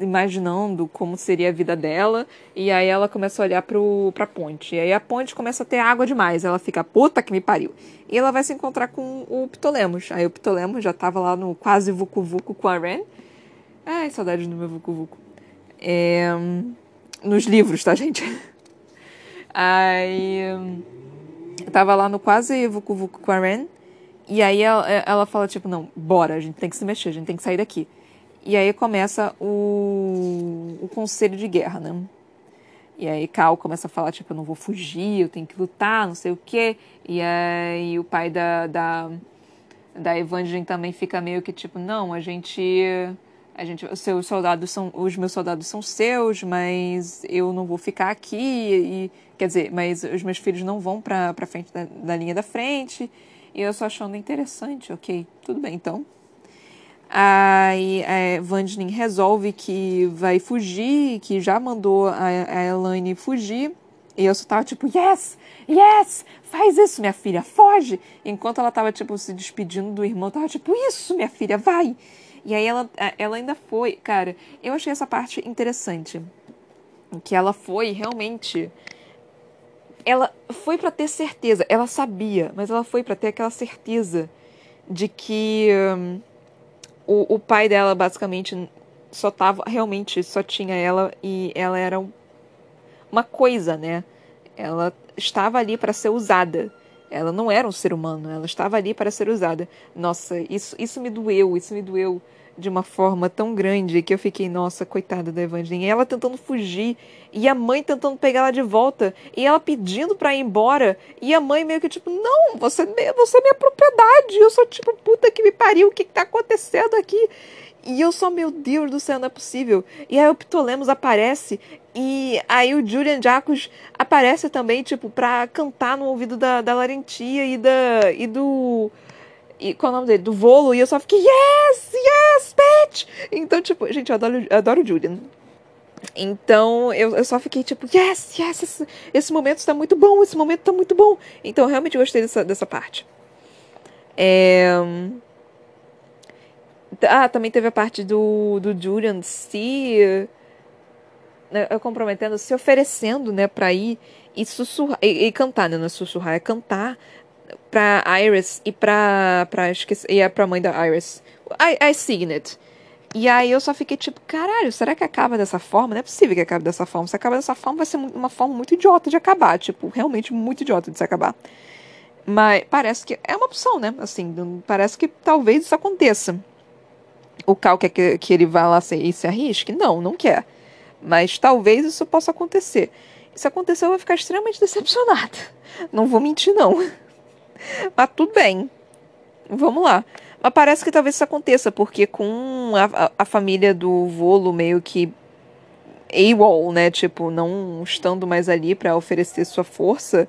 imaginando 0.00 0.88
como 0.88 1.16
seria 1.16 1.50
a 1.50 1.52
vida 1.52 1.76
dela, 1.76 2.26
e 2.54 2.70
aí 2.70 2.88
ela 2.88 3.08
começa 3.08 3.40
a 3.40 3.44
olhar 3.44 3.62
pro, 3.62 4.10
pra 4.14 4.26
ponte. 4.26 4.74
E 4.74 4.80
aí 4.80 4.92
a 4.92 4.98
ponte 4.98 5.34
começa 5.34 5.62
a 5.62 5.66
ter 5.66 5.78
água 5.78 6.06
demais. 6.06 6.44
Ela 6.44 6.58
fica, 6.58 6.82
puta 6.82 7.22
que 7.22 7.32
me 7.32 7.40
pariu. 7.40 7.72
E 8.08 8.18
ela 8.18 8.30
vai 8.30 8.42
se 8.42 8.52
encontrar 8.52 8.88
com 8.88 9.24
o 9.28 9.48
Ptolemos. 9.48 10.10
Aí 10.10 10.26
o 10.26 10.30
Ptolemos 10.30 10.82
já 10.82 10.92
tava 10.92 11.20
lá 11.20 11.36
no 11.36 11.54
quase 11.54 11.92
Vucu 11.92 12.22
Vucu 12.22 12.54
com 12.54 12.68
a 12.68 12.78
Ren. 12.78 13.02
Ai, 13.84 14.10
saudade 14.10 14.46
do 14.46 14.56
meu 14.56 14.68
Vucu 14.68 14.92
Vucu. 14.92 15.18
É, 15.80 16.30
nos 17.22 17.44
livros, 17.44 17.84
tá, 17.84 17.94
gente? 17.94 18.24
Aí. 19.54 20.42
Tava 21.72 21.94
lá 21.94 22.08
no 22.08 22.18
quase 22.18 22.66
Vucu 22.66 22.94
Vucu 22.94 23.20
com 23.20 23.32
a 23.32 23.38
Ren. 23.38 23.66
E 24.28 24.42
aí 24.42 24.60
ela, 24.60 24.90
ela 24.90 25.24
fala, 25.24 25.46
tipo, 25.46 25.68
não, 25.68 25.88
bora, 25.94 26.34
a 26.34 26.40
gente 26.40 26.56
tem 26.56 26.68
que 26.68 26.76
se 26.76 26.84
mexer, 26.84 27.10
a 27.10 27.12
gente 27.12 27.26
tem 27.26 27.36
que 27.36 27.42
sair 27.44 27.56
daqui. 27.56 27.86
E 28.46 28.56
aí 28.56 28.72
começa 28.72 29.34
o, 29.40 30.78
o 30.80 30.88
conselho 30.94 31.36
de 31.36 31.48
guerra, 31.48 31.80
né? 31.80 32.00
E 32.96 33.08
aí 33.08 33.26
Cal 33.26 33.56
começa 33.56 33.88
a 33.88 33.90
falar, 33.90 34.12
tipo, 34.12 34.32
eu 34.32 34.36
não 34.36 34.44
vou 34.44 34.54
fugir, 34.54 35.20
eu 35.20 35.28
tenho 35.28 35.44
que 35.44 35.58
lutar, 35.58 36.06
não 36.06 36.14
sei 36.14 36.30
o 36.30 36.38
quê. 36.46 36.76
E 37.08 37.20
aí 37.20 37.98
o 37.98 38.04
pai 38.04 38.30
da, 38.30 38.68
da, 38.68 39.10
da 39.96 40.16
Evangeline 40.16 40.64
também 40.64 40.92
fica 40.92 41.20
meio 41.20 41.42
que 41.42 41.52
tipo, 41.52 41.80
não, 41.80 42.12
a 42.12 42.20
gente 42.20 42.62
a 43.52 43.64
gente, 43.64 43.84
os 43.84 43.98
seus 43.98 44.28
soldados 44.28 44.70
são, 44.70 44.92
os 44.94 45.16
meus 45.16 45.32
soldados 45.32 45.66
são 45.66 45.82
seus, 45.82 46.44
mas 46.44 47.24
eu 47.28 47.52
não 47.52 47.66
vou 47.66 47.78
ficar 47.78 48.10
aqui 48.10 48.36
e, 48.36 49.10
quer 49.36 49.48
dizer, 49.48 49.72
mas 49.72 50.04
os 50.04 50.22
meus 50.22 50.38
filhos 50.38 50.62
não 50.62 50.78
vão 50.78 51.00
para 51.00 51.34
frente 51.46 51.72
da, 51.72 51.84
da, 51.84 52.14
linha 52.14 52.34
da 52.34 52.44
frente. 52.44 53.10
E 53.52 53.60
eu 53.60 53.72
só 53.72 53.86
achando 53.86 54.14
interessante, 54.14 54.92
ok, 54.92 55.26
tudo 55.42 55.58
bem 55.58 55.74
então. 55.74 56.06
Aí 57.08 58.04
a 58.04 58.34
Evangeline 58.36 58.90
resolve 58.90 59.52
que 59.52 60.06
vai 60.06 60.38
fugir, 60.38 61.20
que 61.20 61.40
já 61.40 61.58
mandou 61.60 62.08
a, 62.08 62.26
a 62.26 62.64
Elaine 62.64 63.14
fugir. 63.14 63.72
E 64.16 64.24
eu 64.24 64.34
só 64.34 64.46
tava 64.46 64.64
tipo, 64.64 64.86
yes, 64.86 65.36
yes, 65.68 66.24
faz 66.42 66.78
isso, 66.78 67.00
minha 67.00 67.12
filha, 67.12 67.42
foge. 67.42 68.00
Enquanto 68.24 68.58
ela 68.58 68.72
tava, 68.72 68.90
tipo, 68.90 69.16
se 69.18 69.32
despedindo 69.32 69.92
do 69.92 70.04
irmão, 70.04 70.30
tava 70.30 70.48
tipo, 70.48 70.72
isso, 70.74 71.14
minha 71.14 71.28
filha, 71.28 71.58
vai. 71.58 71.94
E 72.44 72.54
aí 72.54 72.66
ela, 72.66 72.88
ela 73.18 73.36
ainda 73.36 73.54
foi, 73.54 73.92
cara, 73.92 74.34
eu 74.62 74.72
achei 74.72 74.90
essa 74.90 75.06
parte 75.06 75.46
interessante. 75.46 76.22
Que 77.22 77.34
ela 77.34 77.52
foi 77.52 77.92
realmente. 77.92 78.70
Ela 80.04 80.32
foi 80.50 80.78
para 80.78 80.90
ter 80.90 81.08
certeza, 81.08 81.66
ela 81.68 81.86
sabia, 81.86 82.52
mas 82.54 82.70
ela 82.70 82.84
foi 82.84 83.02
para 83.02 83.16
ter 83.16 83.28
aquela 83.28 83.50
certeza 83.50 84.30
de 84.88 85.08
que 85.08 85.68
um, 85.96 86.20
o, 87.06 87.34
o 87.34 87.38
pai 87.38 87.68
dela 87.68 87.94
basicamente 87.94 88.68
só 89.10 89.30
tava, 89.30 89.62
realmente 89.66 90.22
só 90.22 90.42
tinha 90.42 90.74
ela 90.74 91.12
e 91.22 91.52
ela 91.54 91.78
era 91.78 92.04
uma 93.10 93.22
coisa, 93.22 93.76
né? 93.76 94.04
Ela 94.56 94.92
estava 95.16 95.58
ali 95.58 95.76
para 95.76 95.92
ser 95.92 96.08
usada. 96.08 96.72
Ela 97.10 97.30
não 97.30 97.50
era 97.50 97.66
um 97.66 97.72
ser 97.72 97.92
humano, 97.92 98.28
ela 98.28 98.46
estava 98.46 98.76
ali 98.76 98.92
para 98.92 99.10
ser 99.10 99.28
usada. 99.28 99.68
Nossa, 99.94 100.38
isso, 100.50 100.74
isso 100.78 101.00
me 101.00 101.08
doeu, 101.08 101.56
isso 101.56 101.72
me 101.72 101.80
doeu 101.80 102.20
de 102.56 102.68
uma 102.68 102.82
forma 102.82 103.28
tão 103.28 103.54
grande 103.54 104.02
que 104.02 104.14
eu 104.14 104.18
fiquei, 104.18 104.48
nossa, 104.48 104.86
coitada 104.86 105.30
da 105.30 105.42
Evangeline. 105.42 105.86
Ela 105.86 106.06
tentando 106.06 106.36
fugir, 106.36 106.96
e 107.32 107.48
a 107.48 107.54
mãe 107.54 107.82
tentando 107.82 108.16
pegar 108.16 108.40
ela 108.40 108.50
de 108.50 108.62
volta, 108.62 109.14
e 109.36 109.46
ela 109.46 109.60
pedindo 109.60 110.14
pra 110.14 110.34
ir 110.34 110.40
embora, 110.40 110.98
e 111.20 111.34
a 111.34 111.40
mãe 111.40 111.64
meio 111.64 111.80
que 111.80 111.88
tipo, 111.88 112.10
não, 112.10 112.56
você, 112.56 112.86
você 113.16 113.38
é 113.38 113.40
minha 113.40 113.54
propriedade. 113.54 114.36
Eu 114.36 114.50
sou 114.50 114.66
tipo, 114.66 114.94
puta 115.04 115.30
que 115.30 115.42
me 115.42 115.52
pariu, 115.52 115.88
o 115.88 115.92
que, 115.92 116.04
que 116.04 116.12
tá 116.12 116.22
acontecendo 116.22 116.94
aqui? 116.94 117.28
E 117.84 118.00
eu 118.00 118.10
só, 118.10 118.30
meu 118.30 118.50
Deus 118.50 118.90
do 118.90 118.98
céu, 118.98 119.18
não 119.18 119.26
é 119.26 119.30
possível. 119.30 119.84
E 120.10 120.18
aí 120.18 120.28
o 120.28 120.34
Ptolemos 120.34 120.88
aparece, 120.88 121.60
e 121.94 122.40
aí 122.48 122.74
o 122.74 122.86
Julian 122.86 123.22
Jacques 123.22 123.70
aparece 123.98 124.50
também, 124.50 124.82
tipo, 124.82 125.08
pra 125.08 125.46
cantar 125.46 125.96
no 125.96 126.06
ouvido 126.06 126.36
da, 126.36 126.60
da 126.60 126.74
Larentia 126.74 127.46
e, 127.46 127.56
da, 127.56 128.12
e 128.12 128.26
do 128.26 128.90
e 129.58 129.74
qual 129.74 129.90
é 129.90 129.94
o 129.94 129.96
nome 129.96 130.06
dele? 130.08 130.22
Do 130.22 130.32
Volo, 130.32 130.74
e 130.74 130.80
eu 130.80 130.86
só 130.86 131.00
fiquei, 131.00 131.18
yes, 131.18 131.92
yes, 131.92 132.54
bitch! 132.54 133.06
Então, 133.32 133.60
tipo, 133.62 133.90
gente, 133.92 134.10
eu 134.10 134.14
adoro, 134.14 134.46
eu 134.48 134.56
adoro 134.56 134.86
Julian. 134.86 135.18
Então, 136.14 136.92
eu, 136.92 137.16
eu 137.16 137.24
só 137.24 137.38
fiquei 137.38 137.64
tipo, 137.64 137.86
yes, 137.86 138.38
yes, 138.38 138.62
esse, 138.62 138.88
esse 139.12 139.32
momento 139.32 139.58
está 139.58 139.72
muito 139.72 139.96
bom, 139.96 140.22
esse 140.22 140.36
momento 140.36 140.60
está 140.60 140.72
muito 140.72 140.94
bom. 140.94 141.16
Então, 141.42 141.64
eu 141.64 141.68
realmente 141.68 141.96
gostei 141.96 142.22
dessa, 142.22 142.44
dessa 142.44 142.66
parte. 142.66 143.06
É... 144.16 144.74
Ah, 147.08 147.28
também 147.28 147.50
teve 147.50 147.66
a 147.66 147.72
parte 147.72 148.04
do, 148.04 148.58
do 148.60 148.80
Julian 148.80 149.20
se 149.20 150.28
né, 151.50 151.66
comprometendo, 151.80 152.38
se 152.38 152.54
oferecendo, 152.54 153.32
né, 153.32 153.46
pra 153.46 153.72
ir 153.72 153.98
e 154.34 154.44
sussurrar, 154.44 154.98
e, 155.00 155.26
e 155.26 155.32
cantar, 155.32 155.68
né, 155.68 155.78
não 155.78 155.86
é 155.86 155.88
sussurrar, 155.88 156.34
é 156.34 156.40
cantar 156.40 156.98
pra 157.70 158.04
Iris 158.20 158.60
e 158.64 158.72
pra. 158.72 159.46
pra 159.50 159.70
esqueci, 159.70 160.06
e 160.08 160.20
é 160.20 160.28
pra 160.28 160.46
mãe 160.46 160.60
da 160.60 160.86
Iris. 160.86 161.22
I, 161.60 161.90
I 161.90 161.94
Signet. 161.94 162.58
E 163.14 163.28
aí 163.28 163.50
eu 163.50 163.60
só 163.60 163.72
fiquei 163.72 163.96
tipo, 163.96 164.20
caralho, 164.26 164.70
será 164.70 164.94
que 164.94 165.02
acaba 165.02 165.38
dessa 165.38 165.58
forma? 165.58 165.94
Não 165.94 166.00
é 166.00 166.02
possível 166.02 166.34
que 166.34 166.42
acabe 166.42 166.64
dessa 166.64 166.84
forma. 166.84 167.08
Se 167.08 167.16
acaba 167.16 167.36
dessa 167.36 167.54
forma, 167.54 167.78
vai 167.78 167.86
ser 167.86 167.96
uma 167.96 168.28
forma 168.28 168.54
muito 168.54 168.74
idiota 168.74 169.08
de 169.08 169.16
acabar. 169.16 169.58
Tipo, 169.58 169.88
realmente 169.88 170.34
muito 170.34 170.60
idiota 170.60 170.90
de 170.90 170.98
se 170.98 171.04
acabar. 171.04 171.34
Mas 172.26 172.64
parece 172.68 173.06
que 173.06 173.18
é 173.24 173.36
uma 173.36 173.46
opção, 173.46 173.78
né? 173.78 173.94
Assim, 173.98 174.62
parece 174.66 174.98
que 174.98 175.08
talvez 175.08 175.64
isso 175.64 175.74
aconteça. 175.74 176.38
O 177.46 177.54
Cal 177.54 177.78
quer 177.78 177.88
que, 177.88 178.18
que 178.18 178.34
ele 178.34 178.44
vá 178.44 178.66
lá 178.66 178.82
e 178.92 179.12
se 179.12 179.26
arrisque? 179.26 179.72
Não, 179.72 180.00
não 180.02 180.14
quer. 180.14 180.44
Mas 181.00 181.38
talvez 181.38 181.86
isso 181.86 182.04
possa 182.04 182.32
acontecer. 182.32 182.90
Se 183.34 183.46
acontecer, 183.46 183.84
eu 183.84 183.90
vou 183.90 183.98
ficar 183.98 184.14
extremamente 184.14 184.58
decepcionada. 184.58 185.38
Não 185.92 186.06
vou 186.06 186.20
mentir, 186.20 186.54
não. 186.54 186.82
Mas 187.96 188.10
tudo 188.14 188.32
bem. 188.32 188.70
Vamos 189.48 189.82
lá. 189.82 190.04
Mas 190.42 190.52
parece 190.52 190.84
que 190.84 190.90
talvez 190.90 191.14
isso 191.14 191.24
aconteça, 191.24 191.72
porque 191.72 192.06
com 192.06 192.72
a, 192.76 193.10
a, 193.18 193.24
família 193.24 193.72
do 193.72 194.06
Volo 194.06 194.52
meio 194.52 194.80
que 194.82 195.12
AWOL, 196.12 196.72
né? 196.72 196.90
Tipo, 196.90 197.30
não 197.30 197.82
estando 197.82 198.26
mais 198.26 198.48
ali 198.48 198.74
para 198.74 198.96
oferecer 198.96 199.44
sua 199.44 199.64
força, 199.64 200.28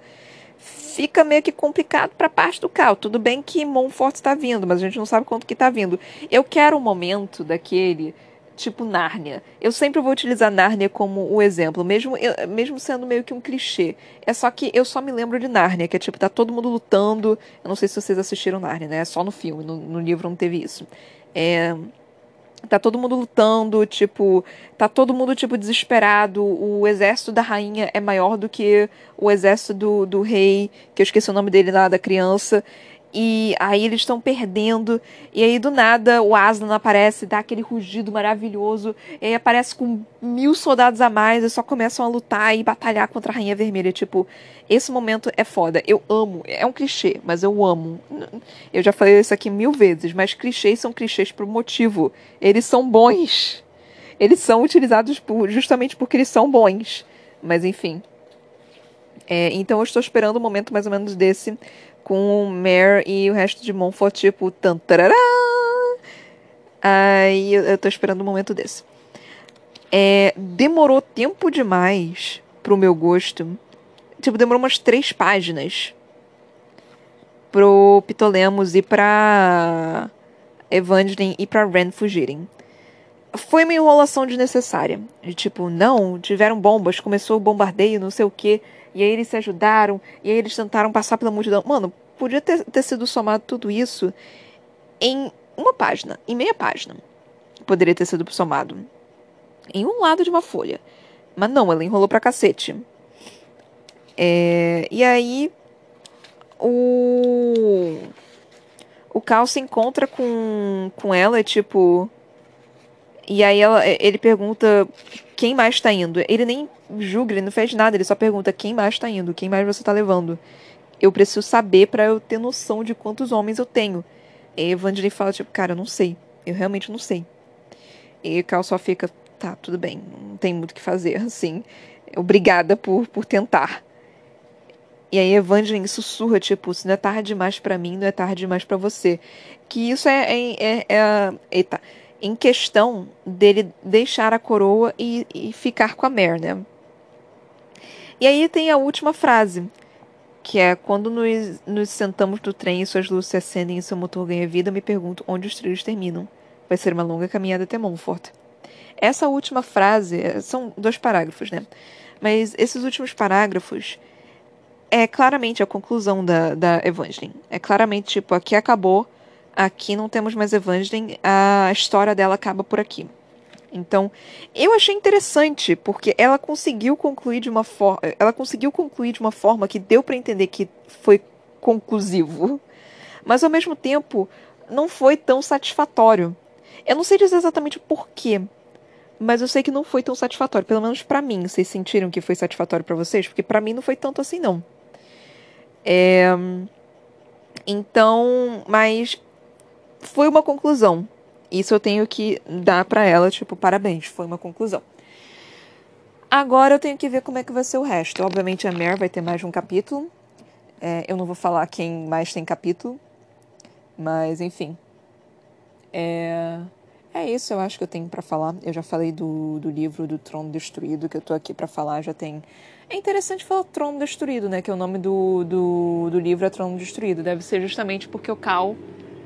fica 0.97 1.23
meio 1.23 1.43
que 1.43 1.51
complicado 1.51 2.11
para 2.17 2.30
parte 2.30 2.59
do 2.59 2.67
Cal. 2.67 2.95
Tudo 2.95 3.19
bem 3.19 3.41
que 3.41 3.63
Monfort 3.63 4.15
está 4.15 4.34
vindo, 4.34 4.65
mas 4.65 4.80
a 4.80 4.82
gente 4.82 4.97
não 4.97 5.05
sabe 5.05 5.25
quanto 5.25 5.45
que 5.45 5.53
está 5.53 5.69
vindo. 5.69 5.99
Eu 6.32 6.43
quero 6.43 6.78
um 6.78 6.80
momento 6.80 7.43
daquele 7.43 8.15
tipo 8.58 8.84
Nárnia. 8.84 9.41
Eu 9.62 9.72
sempre 9.72 10.01
vou 10.01 10.12
utilizar 10.12 10.51
Nárnia 10.51 10.89
como 10.89 11.32
o 11.32 11.41
exemplo, 11.41 11.84
mesmo, 11.84 12.16
mesmo 12.49 12.80
sendo 12.80 13.05
meio 13.05 13.24
que 13.24 13.34
um 13.34 13.39
clichê. 13.39 13.95
É 14.26 14.34
só 14.34 14.51
que 14.51 14.72
eu 14.74 14.84
só 14.84 15.01
me 15.01 15.12
lembro 15.12 15.39
de 15.39 15.47
Nárnia, 15.47 15.88
que 15.88 15.95
é 15.95 15.99
tipo, 15.99 16.20
tá 16.20 16.28
todo 16.28 16.51
mundo 16.51 16.68
lutando. 16.68 17.39
Eu 17.64 17.70
não 17.70 17.76
sei 17.76 17.88
se 17.88 18.01
vocês 18.01 18.18
assistiram 18.20 18.60
Nárnia, 18.60 18.89
né? 18.89 18.97
É 18.97 19.05
só 19.05 19.24
no 19.24 19.32
filme, 19.32 19.64
no, 19.64 19.78
no 19.78 19.99
livro 19.99 20.28
não 20.28 20.36
teve 20.36 20.62
isso. 20.62 20.86
É, 21.34 21.76
Tá 22.68 22.80
todo 22.80 22.97
mundo 22.97 23.16
lutando, 23.16 23.86
tipo, 23.86 24.43
tá 24.78 24.89
todo 24.89 25.14
mundo, 25.14 25.36
tipo, 25.36 25.58
desesperado. 25.58 26.43
O 26.43 26.86
exército 26.88 27.32
da 27.32 27.41
rainha 27.41 27.89
é 27.93 27.99
maior 27.99 28.36
do 28.36 28.49
que 28.49 28.89
o 29.18 29.32
exército 29.32 29.74
do, 29.74 30.05
do 30.05 30.22
rei, 30.22 30.70
que 30.93 31.01
eu 31.01 31.03
esqueci 31.03 31.30
o 31.30 31.34
nome 31.34 31.49
dele 31.49 31.72
lá, 31.72 31.88
da 31.88 31.99
criança. 31.99 32.64
E 33.14 33.55
aí 33.60 33.86
eles 33.86 34.01
estão 34.01 34.20
perdendo. 34.20 35.01
E 35.34 35.43
aí 35.43 35.58
do 35.60 35.72
nada 35.72 36.22
o 36.22 36.36
Aslan 36.36 36.74
aparece, 36.74 37.26
dá 37.26 37.39
aquele 37.39 37.62
rugido 37.62 38.12
maravilhoso. 38.12 38.95
E 39.22 39.28
aí 39.28 39.36
aparece 39.36 39.76
com 39.76 40.01
mil 40.22 40.53
soldados 40.53 41.01
a 41.01 41.10
mais 41.10 41.43
e 41.43 41.49
só 41.49 41.64
começam 41.64 42.05
a 42.05 42.10
lutar 42.10 42.55
e 42.55 42.64
batalhar 42.64 43.08
contra 43.08 43.32
a 43.32 43.36
Rainha 43.36 43.55
Vermelha. 43.55 43.91
Tipo, 43.91 44.28
esse 44.70 44.91
momento 44.91 45.32
é 45.38 45.43
foda. 45.43 45.82
Eu 45.88 46.03
amo. 46.10 46.43
É 46.45 46.66
um 46.66 46.72
clichê, 46.72 47.20
mas 47.24 47.43
eu 47.43 47.64
amo. 47.64 47.99
Eu 48.74 48.84
já 48.84 48.91
falei 48.91 49.20
isso 49.20 49.34
aqui 49.34 49.49
mil 49.49 49.72
vezes, 49.72 50.14
mas 50.14 50.34
clichês 50.34 50.80
são 50.80 50.91
clichês 50.91 51.32
por 51.32 51.45
motivo. 51.45 52.12
Eles 52.41 52.66
são 52.66 52.88
bons. 52.88 53.64
Eles 54.20 54.39
são 54.39 54.64
utilizados 54.64 55.20
por, 55.20 55.49
justamente 55.49 55.95
porque 55.95 56.18
eles 56.18 56.28
são 56.28 56.49
bons. 56.49 57.05
Mas 57.41 57.64
enfim. 57.64 58.01
É, 59.30 59.49
então 59.53 59.80
eu 59.80 59.84
estou 59.84 59.99
esperando 59.99 60.38
um 60.38 60.41
momento 60.41 60.72
mais 60.72 60.86
ou 60.86 60.91
menos 60.91 61.16
desse 61.16 61.58
com 62.08 62.45
o 62.45 62.49
Mare 62.49 63.03
e 63.05 63.30
o 63.30 63.34
resto 63.34 63.62
de 63.62 63.74
Monfort, 63.74 64.16
tipo, 64.16 64.49
tantarará. 64.49 65.14
Aí 66.82 67.53
eu, 67.53 67.64
eu 67.64 67.78
tô 67.78 67.89
esperando 67.89 68.22
um 68.22 68.24
momento 68.24 68.53
desse. 68.53 68.82
É, 69.91 70.34
demorou 70.38 71.01
tempo 71.01 71.51
demais 71.51 72.41
pro 72.64 72.78
meu 72.78 72.95
gosto. 72.95 73.60
Tipo, 74.22 74.38
demorou 74.38 74.58
umas 74.58 74.78
três 74.78 75.12
páginas 75.12 75.93
pro 77.51 78.01
Pitolemos 78.08 78.74
e 78.74 78.82
pra 78.82 80.10
Evangeline 80.72 81.36
e 81.38 81.45
pra 81.45 81.66
Ren 81.66 81.91
fugirem. 81.91 82.47
Foi 83.34 83.66
uma 83.66 83.74
enrolação 83.74 84.26
desnecessária. 84.26 85.01
De 85.22 85.34
tipo, 85.34 85.70
não, 85.70 86.18
tiveram 86.18 86.58
bombas, 86.58 87.01
começou 87.01 87.36
o 87.36 87.41
bombardeio, 87.41 87.99
não 87.99 88.10
sei 88.10 88.24
o 88.24 88.32
quê. 88.32 88.62
E 88.98 89.04
aí 89.04 89.12
eles 89.12 89.28
se 89.28 89.38
ajudaram, 89.38 90.02
e 90.24 90.32
aí 90.32 90.38
eles 90.38 90.56
tentaram 90.56 90.91
passar 90.91 91.20
pela 91.20 91.30
multidão. 91.30 91.64
Mano, 91.64 91.93
podia 92.18 92.41
ter, 92.41 92.64
ter 92.66 92.82
sido 92.82 93.06
somado 93.06 93.43
tudo 93.45 93.70
isso 93.70 94.12
em 95.00 95.32
uma 95.56 95.72
página, 95.72 96.20
em 96.28 96.36
meia 96.36 96.52
página. 96.52 96.95
Poderia 97.64 97.93
ter 97.93 98.08
sido 98.08 98.26
somado 98.34 98.76
em 99.72 99.86
um 99.86 100.02
lado 100.02 100.24
de 100.24 100.32
uma 100.32 100.41
folha. 100.41 100.82
Mas 101.36 101.52
não, 101.52 101.72
ela 101.72 101.84
enrolou 101.84 102.08
pra 102.08 102.20
cacete. 102.20 102.76
É, 104.18 104.88
e 104.89 105.04
aí 105.04 105.52
o 106.60 108.00
o 109.14 109.22
Cal 109.22 109.45
se 109.45 109.60
encontra 109.60 110.08
com, 110.08 110.89
com 110.95 111.14
ela, 111.14 111.43
tipo. 111.43 112.10
E 113.28 113.43
aí 113.43 113.62
ela, 113.62 113.86
ele 113.86 114.18
pergunta 114.18 114.88
quem 115.38 115.53
mais 115.53 115.79
tá 115.79 115.93
indo. 115.93 116.21
Ele 116.27 116.43
nem 116.43 116.67
julga, 116.99 117.33
ele 117.33 117.41
não 117.41 117.51
fez 117.51 117.73
nada, 117.73 117.95
ele 117.95 118.03
só 118.03 118.15
pergunta 118.15 118.51
quem 118.51 118.73
mais 118.73 118.97
tá 118.97 119.07
indo, 119.07 119.33
quem 119.33 119.47
mais 119.47 119.65
você 119.65 119.83
tá 119.83 119.91
levando. 119.93 120.38
Eu 120.99 121.11
preciso 121.11 121.43
saber 121.43 121.88
para 121.88 122.05
eu 122.05 122.19
ter 122.19 122.39
noção 122.39 122.83
de 122.83 122.95
quantos 122.95 123.31
homens 123.31 123.59
eu 123.59 123.65
tenho. 123.65 124.03
E 124.57 124.71
Evangeline 124.71 125.11
fala, 125.11 125.31
tipo, 125.31 125.51
cara, 125.51 125.73
eu 125.73 125.75
não 125.75 125.85
sei. 125.85 126.17
Eu 126.43 126.55
realmente 126.55 126.91
não 126.91 126.97
sei. 126.97 127.23
E 128.23 128.41
Cal 128.41 128.63
só 128.63 128.79
fica, 128.79 129.09
tá, 129.38 129.55
tudo 129.61 129.77
bem, 129.77 130.01
não 130.27 130.38
tem 130.38 130.53
muito 130.55 130.71
o 130.71 130.73
que 130.73 130.81
fazer, 130.81 131.17
assim. 131.21 131.63
Obrigada 132.15 132.75
por, 132.75 133.07
por 133.07 133.23
tentar. 133.23 133.83
E 135.11 135.19
aí 135.19 135.35
Evangeline 135.35 135.88
sussurra, 135.88 136.39
tipo, 136.39 136.73
se 136.73 136.88
não 136.88 136.95
é 136.95 136.97
tarde 136.97 137.27
demais 137.27 137.59
para 137.59 137.77
mim, 137.77 137.95
não 137.95 138.07
é 138.07 138.11
tarde 138.11 138.35
demais 138.35 138.63
para 138.65 138.75
você. 138.75 139.19
Que 139.69 139.91
isso 139.91 140.09
é, 140.09 140.25
é, 140.31 140.55
é, 140.59 140.85
é, 140.89 141.33
eita, 141.51 141.79
em 142.22 142.36
questão 142.36 143.07
dele 143.26 143.72
deixar 143.84 144.34
a 144.34 144.39
coroa 144.39 144.93
e, 144.97 145.26
e 145.34 145.53
ficar 145.53 145.95
com 145.95 146.05
a 146.05 146.09
Mer, 146.09 146.39
né? 146.39 146.57
E 148.20 148.26
aí 148.26 148.49
tem 148.49 148.72
a 148.72 148.78
última 148.78 149.13
frase, 149.13 149.70
que 150.41 150.57
é 150.57 150.76
quando 150.76 151.09
nos, 151.09 151.61
nos 151.68 151.89
sentamos 151.89 152.39
no 152.41 152.53
trem 152.53 152.82
e 152.82 152.86
suas 152.86 153.09
luzes 153.09 153.30
se 153.30 153.38
acendem 153.38 153.78
e 153.78 153.82
seu 153.82 153.95
motor 153.95 154.26
ganha 154.26 154.47
vida, 154.47 154.72
me 154.72 154.82
pergunto 154.82 155.24
onde 155.28 155.47
os 155.47 155.55
trilhos 155.55 155.84
terminam. 155.84 156.28
Vai 156.68 156.78
ser 156.78 156.93
uma 156.93 157.03
longa 157.03 157.28
caminhada 157.28 157.65
até 157.65 157.78
Montfort. 157.78 158.30
Essa 158.97 159.28
última 159.28 159.61
frase, 159.61 160.41
são 160.41 160.74
dois 160.76 160.97
parágrafos, 160.97 161.51
né? 161.51 161.65
Mas 162.20 162.55
esses 162.57 162.84
últimos 162.84 163.13
parágrafos 163.13 163.99
é 164.89 165.05
claramente 165.05 165.61
a 165.61 165.68
conclusão 165.68 166.26
da, 166.26 166.55
da 166.55 166.82
Evangeline. 166.84 167.36
É 167.49 167.59
claramente, 167.59 168.13
tipo, 168.13 168.34
aqui 168.34 168.55
acabou, 168.55 169.07
aqui 169.58 169.95
não 169.95 170.08
temos 170.08 170.36
mais 170.36 170.53
Evangeline, 170.53 171.20
a 171.24 171.72
história 171.72 172.14
dela 172.14 172.36
acaba 172.36 172.64
por 172.64 172.80
aqui. 172.80 173.10
Então, 173.74 174.12
eu 174.55 174.74
achei 174.74 174.93
interessante 174.95 175.76
porque 175.76 176.14
ela 176.18 176.38
conseguiu 176.38 176.95
concluir 176.95 177.39
de 177.39 177.49
uma 177.49 177.64
forma, 177.64 177.99
ela 178.20 178.32
conseguiu 178.32 178.72
concluir 178.72 179.12
de 179.14 179.20
uma 179.20 179.32
forma 179.32 179.68
que 179.68 179.80
deu 179.80 180.03
para 180.03 180.16
entender 180.16 180.47
que 180.47 180.70
foi 180.88 181.22
conclusivo, 181.60 182.62
mas 183.26 183.43
ao 183.43 183.49
mesmo 183.49 183.76
tempo 183.76 184.30
não 184.70 184.88
foi 184.88 185.18
tão 185.18 185.41
satisfatório. 185.41 186.36
Eu 186.86 186.95
não 186.95 187.03
sei 187.03 187.18
dizer 187.18 187.36
exatamente 187.36 187.80
por 187.80 188.08
quê, 188.16 188.41
mas 189.20 189.41
eu 189.41 189.47
sei 189.47 189.64
que 189.64 189.72
não 189.72 189.84
foi 189.84 190.03
tão 190.03 190.16
satisfatório, 190.16 190.66
pelo 190.66 190.82
menos 190.82 191.01
para 191.01 191.22
mim. 191.22 191.45
Vocês 191.45 191.68
sentiram 191.68 192.12
que 192.12 192.22
foi 192.22 192.36
satisfatório 192.36 192.86
para 192.86 192.95
vocês? 192.95 193.28
Porque 193.28 193.43
para 193.43 193.60
mim 193.60 193.74
não 193.74 193.82
foi 193.82 193.95
tanto 193.95 194.22
assim 194.22 194.39
não. 194.39 194.64
É... 195.84 196.30
Então, 197.66 198.64
mas 198.66 199.20
foi 200.00 200.28
uma 200.28 200.43
conclusão. 200.43 201.08
Isso 201.50 201.74
eu 201.74 201.80
tenho 201.80 202.06
que 202.06 202.41
dar 202.45 202.84
para 202.86 203.06
ela, 203.06 203.32
tipo, 203.32 203.56
parabéns, 203.56 204.06
foi 204.06 204.26
uma 204.26 204.38
conclusão. 204.38 204.82
Agora 206.30 206.76
eu 206.76 206.80
tenho 206.80 206.98
que 206.98 207.08
ver 207.08 207.22
como 207.22 207.38
é 207.38 207.43
que 207.43 207.54
vai 207.54 207.64
ser 207.64 207.78
o 207.78 207.84
resto. 207.84 208.22
Obviamente 208.24 208.68
a 208.68 208.72
Mare 208.72 209.00
vai 209.00 209.08
ter 209.08 209.22
mais 209.22 209.43
um 209.43 209.52
capítulo. 209.52 210.12
É, 210.82 211.06
eu 211.08 211.16
não 211.16 211.26
vou 211.26 211.36
falar 211.36 211.66
quem 211.68 212.06
mais 212.06 212.34
tem 212.34 212.43
capítulo, 212.43 213.00
mas 213.98 214.41
enfim. 214.41 214.78
É, 215.93 216.60
é 217.14 217.30
isso, 217.32 217.54
eu 217.54 217.60
acho 217.60 217.78
que 217.78 217.84
eu 217.84 217.88
tenho 217.88 218.10
para 218.10 218.22
falar. 218.22 218.56
Eu 218.62 218.74
já 218.74 218.84
falei 218.84 219.12
do, 219.12 219.58
do 219.60 219.70
livro 219.70 220.06
do 220.06 220.18
Trono 220.18 220.52
Destruído, 220.52 221.08
que 221.08 221.16
eu 221.16 221.22
tô 221.22 221.34
aqui 221.34 221.54
para 221.54 221.66
falar, 221.66 222.02
já 222.02 222.14
tem. 222.14 222.43
É 222.89 222.95
interessante 222.95 223.45
falar 223.45 223.64
Trono 223.64 223.98
Destruído, 223.98 224.50
né? 224.50 224.62
Que 224.62 224.70
é 224.70 224.74
o 224.74 224.78
nome 224.78 225.00
do, 225.00 225.45
do, 225.45 226.10
do 226.12 226.20
livro 226.20 226.45
é 226.45 226.50
Trono 226.50 226.78
Destruído. 226.78 227.24
Deve 227.24 227.41
ser 227.41 227.62
justamente 227.62 228.08
porque 228.08 228.30
o 228.30 228.36
Cal 228.36 228.76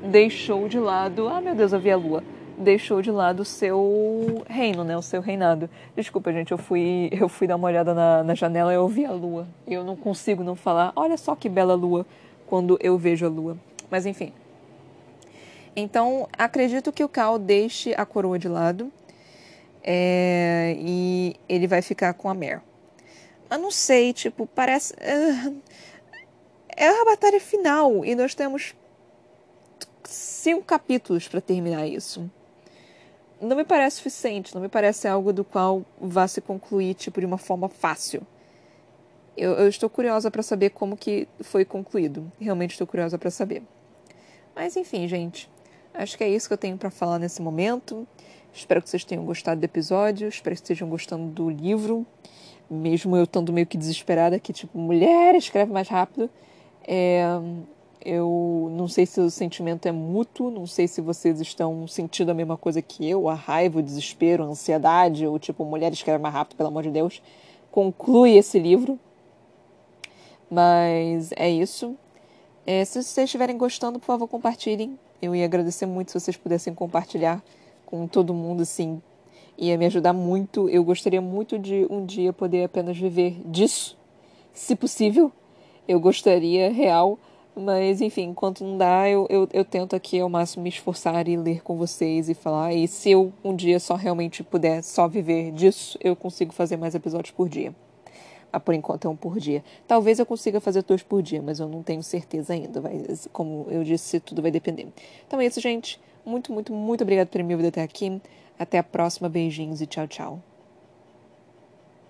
deixou 0.02 0.68
de 0.68 0.78
lado. 0.78 1.28
Ah, 1.28 1.40
meu 1.40 1.54
Deus, 1.54 1.72
eu 1.72 1.80
vi 1.80 1.90
a 1.90 1.96
lua. 1.96 2.22
Deixou 2.58 3.00
de 3.00 3.10
lado 3.10 3.40
o 3.40 3.44
seu 3.44 4.44
reino, 4.48 4.84
né? 4.84 4.96
O 4.96 5.02
seu 5.02 5.20
reinado. 5.20 5.70
Desculpa, 5.96 6.32
gente, 6.32 6.52
eu 6.52 6.58
fui, 6.58 7.08
eu 7.12 7.28
fui 7.28 7.46
dar 7.46 7.56
uma 7.56 7.68
olhada 7.68 7.94
na, 7.94 8.22
na 8.22 8.34
janela 8.34 8.72
e 8.72 8.76
eu 8.76 8.86
vi 8.88 9.04
a 9.04 9.12
lua. 9.12 9.46
Eu 9.66 9.84
não 9.84 9.96
consigo 9.96 10.42
não 10.44 10.54
falar, 10.54 10.92
olha 10.94 11.16
só 11.16 11.34
que 11.34 11.48
bela 11.48 11.74
lua, 11.74 12.06
quando 12.46 12.78
eu 12.80 12.98
vejo 12.98 13.24
a 13.26 13.28
lua. 13.28 13.56
Mas 13.90 14.06
enfim. 14.06 14.32
Então, 15.74 16.28
acredito 16.36 16.92
que 16.92 17.02
o 17.02 17.08
Cal 17.08 17.38
deixe 17.38 17.94
a 17.94 18.04
coroa 18.04 18.38
de 18.38 18.48
lado. 18.48 18.92
É, 19.84 20.76
e 20.78 21.34
ele 21.48 21.66
vai 21.66 21.82
ficar 21.82 22.14
com 22.14 22.28
a 22.28 22.34
Mer. 22.34 22.60
Mas 23.50 23.60
não 23.60 23.70
sei, 23.70 24.12
tipo, 24.12 24.46
parece. 24.46 24.94
Uh, 24.94 25.56
é 26.76 26.88
a 26.88 27.04
batalha 27.04 27.40
final 27.40 28.04
e 28.04 28.14
nós 28.14 28.34
temos 28.34 28.74
cinco 30.04 30.64
capítulos 30.64 31.28
para 31.28 31.40
terminar 31.40 31.86
isso. 31.86 32.30
Não 33.40 33.56
me 33.56 33.64
parece 33.64 33.96
suficiente, 33.96 34.54
não 34.54 34.62
me 34.62 34.68
parece 34.68 35.08
algo 35.08 35.32
do 35.32 35.44
qual 35.44 35.84
vá 36.00 36.28
se 36.28 36.40
concluir 36.40 36.94
tipo 36.94 37.18
de 37.20 37.26
uma 37.26 37.38
forma 37.38 37.68
fácil. 37.68 38.22
Eu, 39.36 39.52
eu 39.52 39.68
estou 39.68 39.88
curiosa 39.90 40.30
para 40.30 40.42
saber 40.42 40.70
como 40.70 40.96
que 40.96 41.26
foi 41.40 41.64
concluído. 41.64 42.30
Realmente 42.38 42.72
estou 42.72 42.86
curiosa 42.86 43.18
para 43.18 43.30
saber. 43.30 43.62
Mas 44.54 44.76
enfim, 44.76 45.08
gente, 45.08 45.50
acho 45.94 46.16
que 46.16 46.22
é 46.22 46.28
isso 46.28 46.46
que 46.46 46.54
eu 46.54 46.58
tenho 46.58 46.76
para 46.76 46.90
falar 46.90 47.18
nesse 47.18 47.40
momento. 47.42 48.06
Espero 48.52 48.82
que 48.82 48.88
vocês 48.88 49.04
tenham 49.04 49.24
gostado 49.24 49.60
do 49.60 49.64
episódio, 49.64 50.28
espero 50.28 50.54
que 50.54 50.62
estejam 50.62 50.88
gostando 50.88 51.26
do 51.26 51.48
livro. 51.48 52.06
Mesmo 52.70 53.16
eu 53.16 53.24
estando 53.24 53.52
meio 53.52 53.66
que 53.66 53.78
desesperada, 53.78 54.38
que 54.38 54.52
tipo, 54.52 54.78
mulher, 54.78 55.34
escreve 55.34 55.72
mais 55.72 55.88
rápido. 55.88 56.30
É, 56.86 57.24
eu 58.04 58.68
não 58.72 58.88
sei 58.88 59.06
se 59.06 59.20
o 59.20 59.30
sentimento 59.30 59.86
é 59.86 59.92
mútuo, 59.92 60.50
não 60.50 60.66
sei 60.66 60.88
se 60.88 61.00
vocês 61.00 61.40
estão 61.40 61.86
sentindo 61.86 62.30
a 62.30 62.34
mesma 62.34 62.56
coisa 62.56 62.82
que 62.82 63.08
eu, 63.08 63.28
a 63.28 63.34
raiva, 63.34 63.78
o 63.78 63.82
desespero, 63.82 64.42
a 64.42 64.46
ansiedade, 64.46 65.26
ou 65.26 65.38
tipo, 65.38 65.64
mulher 65.64 65.92
escreve 65.92 66.22
mais 66.22 66.34
rápido, 66.34 66.56
pelo 66.56 66.68
amor 66.68 66.82
de 66.82 66.90
Deus. 66.90 67.22
Conclui 67.70 68.36
esse 68.36 68.58
livro. 68.58 68.98
Mas 70.50 71.30
é 71.36 71.48
isso. 71.48 71.96
É, 72.66 72.84
se 72.84 73.02
vocês 73.02 73.24
estiverem 73.26 73.56
gostando, 73.56 73.98
por 73.98 74.06
favor, 74.06 74.28
compartilhem. 74.28 74.98
Eu 75.20 75.34
ia 75.34 75.44
agradecer 75.44 75.86
muito 75.86 76.10
se 76.10 76.20
vocês 76.20 76.36
pudessem 76.36 76.74
compartilhar 76.74 77.42
com 77.86 78.06
todo 78.06 78.34
mundo, 78.34 78.62
assim. 78.62 79.00
Ia 79.56 79.78
me 79.78 79.86
ajudar 79.86 80.12
muito. 80.12 80.68
Eu 80.68 80.84
gostaria 80.84 81.20
muito 81.20 81.58
de 81.58 81.86
um 81.88 82.04
dia 82.04 82.32
poder 82.32 82.64
apenas 82.64 82.98
viver 82.98 83.40
disso, 83.44 83.96
se 84.52 84.74
possível. 84.74 85.30
Eu 85.86 86.00
gostaria, 86.00 86.70
real, 86.70 87.18
Mas, 87.54 88.00
enfim, 88.00 88.28
enquanto 88.30 88.64
não 88.64 88.78
dá, 88.78 89.08
eu, 89.08 89.26
eu, 89.28 89.46
eu 89.52 89.64
tento 89.64 89.94
aqui 89.94 90.18
ao 90.18 90.28
máximo 90.28 90.62
me 90.62 90.70
esforçar 90.70 91.28
e 91.28 91.36
ler 91.36 91.62
com 91.62 91.76
vocês 91.76 92.28
e 92.28 92.34
falar. 92.34 92.72
E 92.72 92.88
se 92.88 93.10
eu 93.10 93.32
um 93.44 93.54
dia 93.54 93.78
só 93.78 93.94
realmente 93.94 94.42
puder 94.42 94.82
só 94.82 95.06
viver 95.06 95.52
disso, 95.52 95.98
eu 96.02 96.16
consigo 96.16 96.52
fazer 96.52 96.78
mais 96.78 96.94
episódios 96.94 97.30
por 97.30 97.48
dia. 97.48 97.74
Ah, 98.50 98.60
por 98.60 98.74
enquanto 98.74 99.06
é 99.06 99.10
um 99.10 99.16
por 99.16 99.38
dia. 99.38 99.62
Talvez 99.86 100.18
eu 100.18 100.26
consiga 100.26 100.60
fazer 100.60 100.82
dois 100.82 101.02
por 101.02 101.22
dia, 101.22 101.42
mas 101.42 101.60
eu 101.60 101.68
não 101.68 101.82
tenho 101.82 102.02
certeza 102.02 102.54
ainda. 102.54 102.80
Vai, 102.80 103.02
como 103.32 103.66
eu 103.70 103.84
disse, 103.84 104.20
tudo 104.20 104.42
vai 104.42 104.50
depender. 104.50 104.88
Então 105.26 105.40
é 105.40 105.46
isso, 105.46 105.60
gente. 105.60 106.00
Muito, 106.24 106.52
muito, 106.52 106.72
muito 106.72 107.02
obrigado 107.02 107.28
por 107.28 107.42
me 107.42 107.54
ouvir 107.54 107.68
até 107.68 107.82
aqui. 107.82 108.20
Até 108.58 108.78
a 108.78 108.82
próxima. 108.82 109.28
Beijinhos 109.28 109.80
e 109.80 109.86
tchau, 109.86 110.06
tchau. 110.06 110.51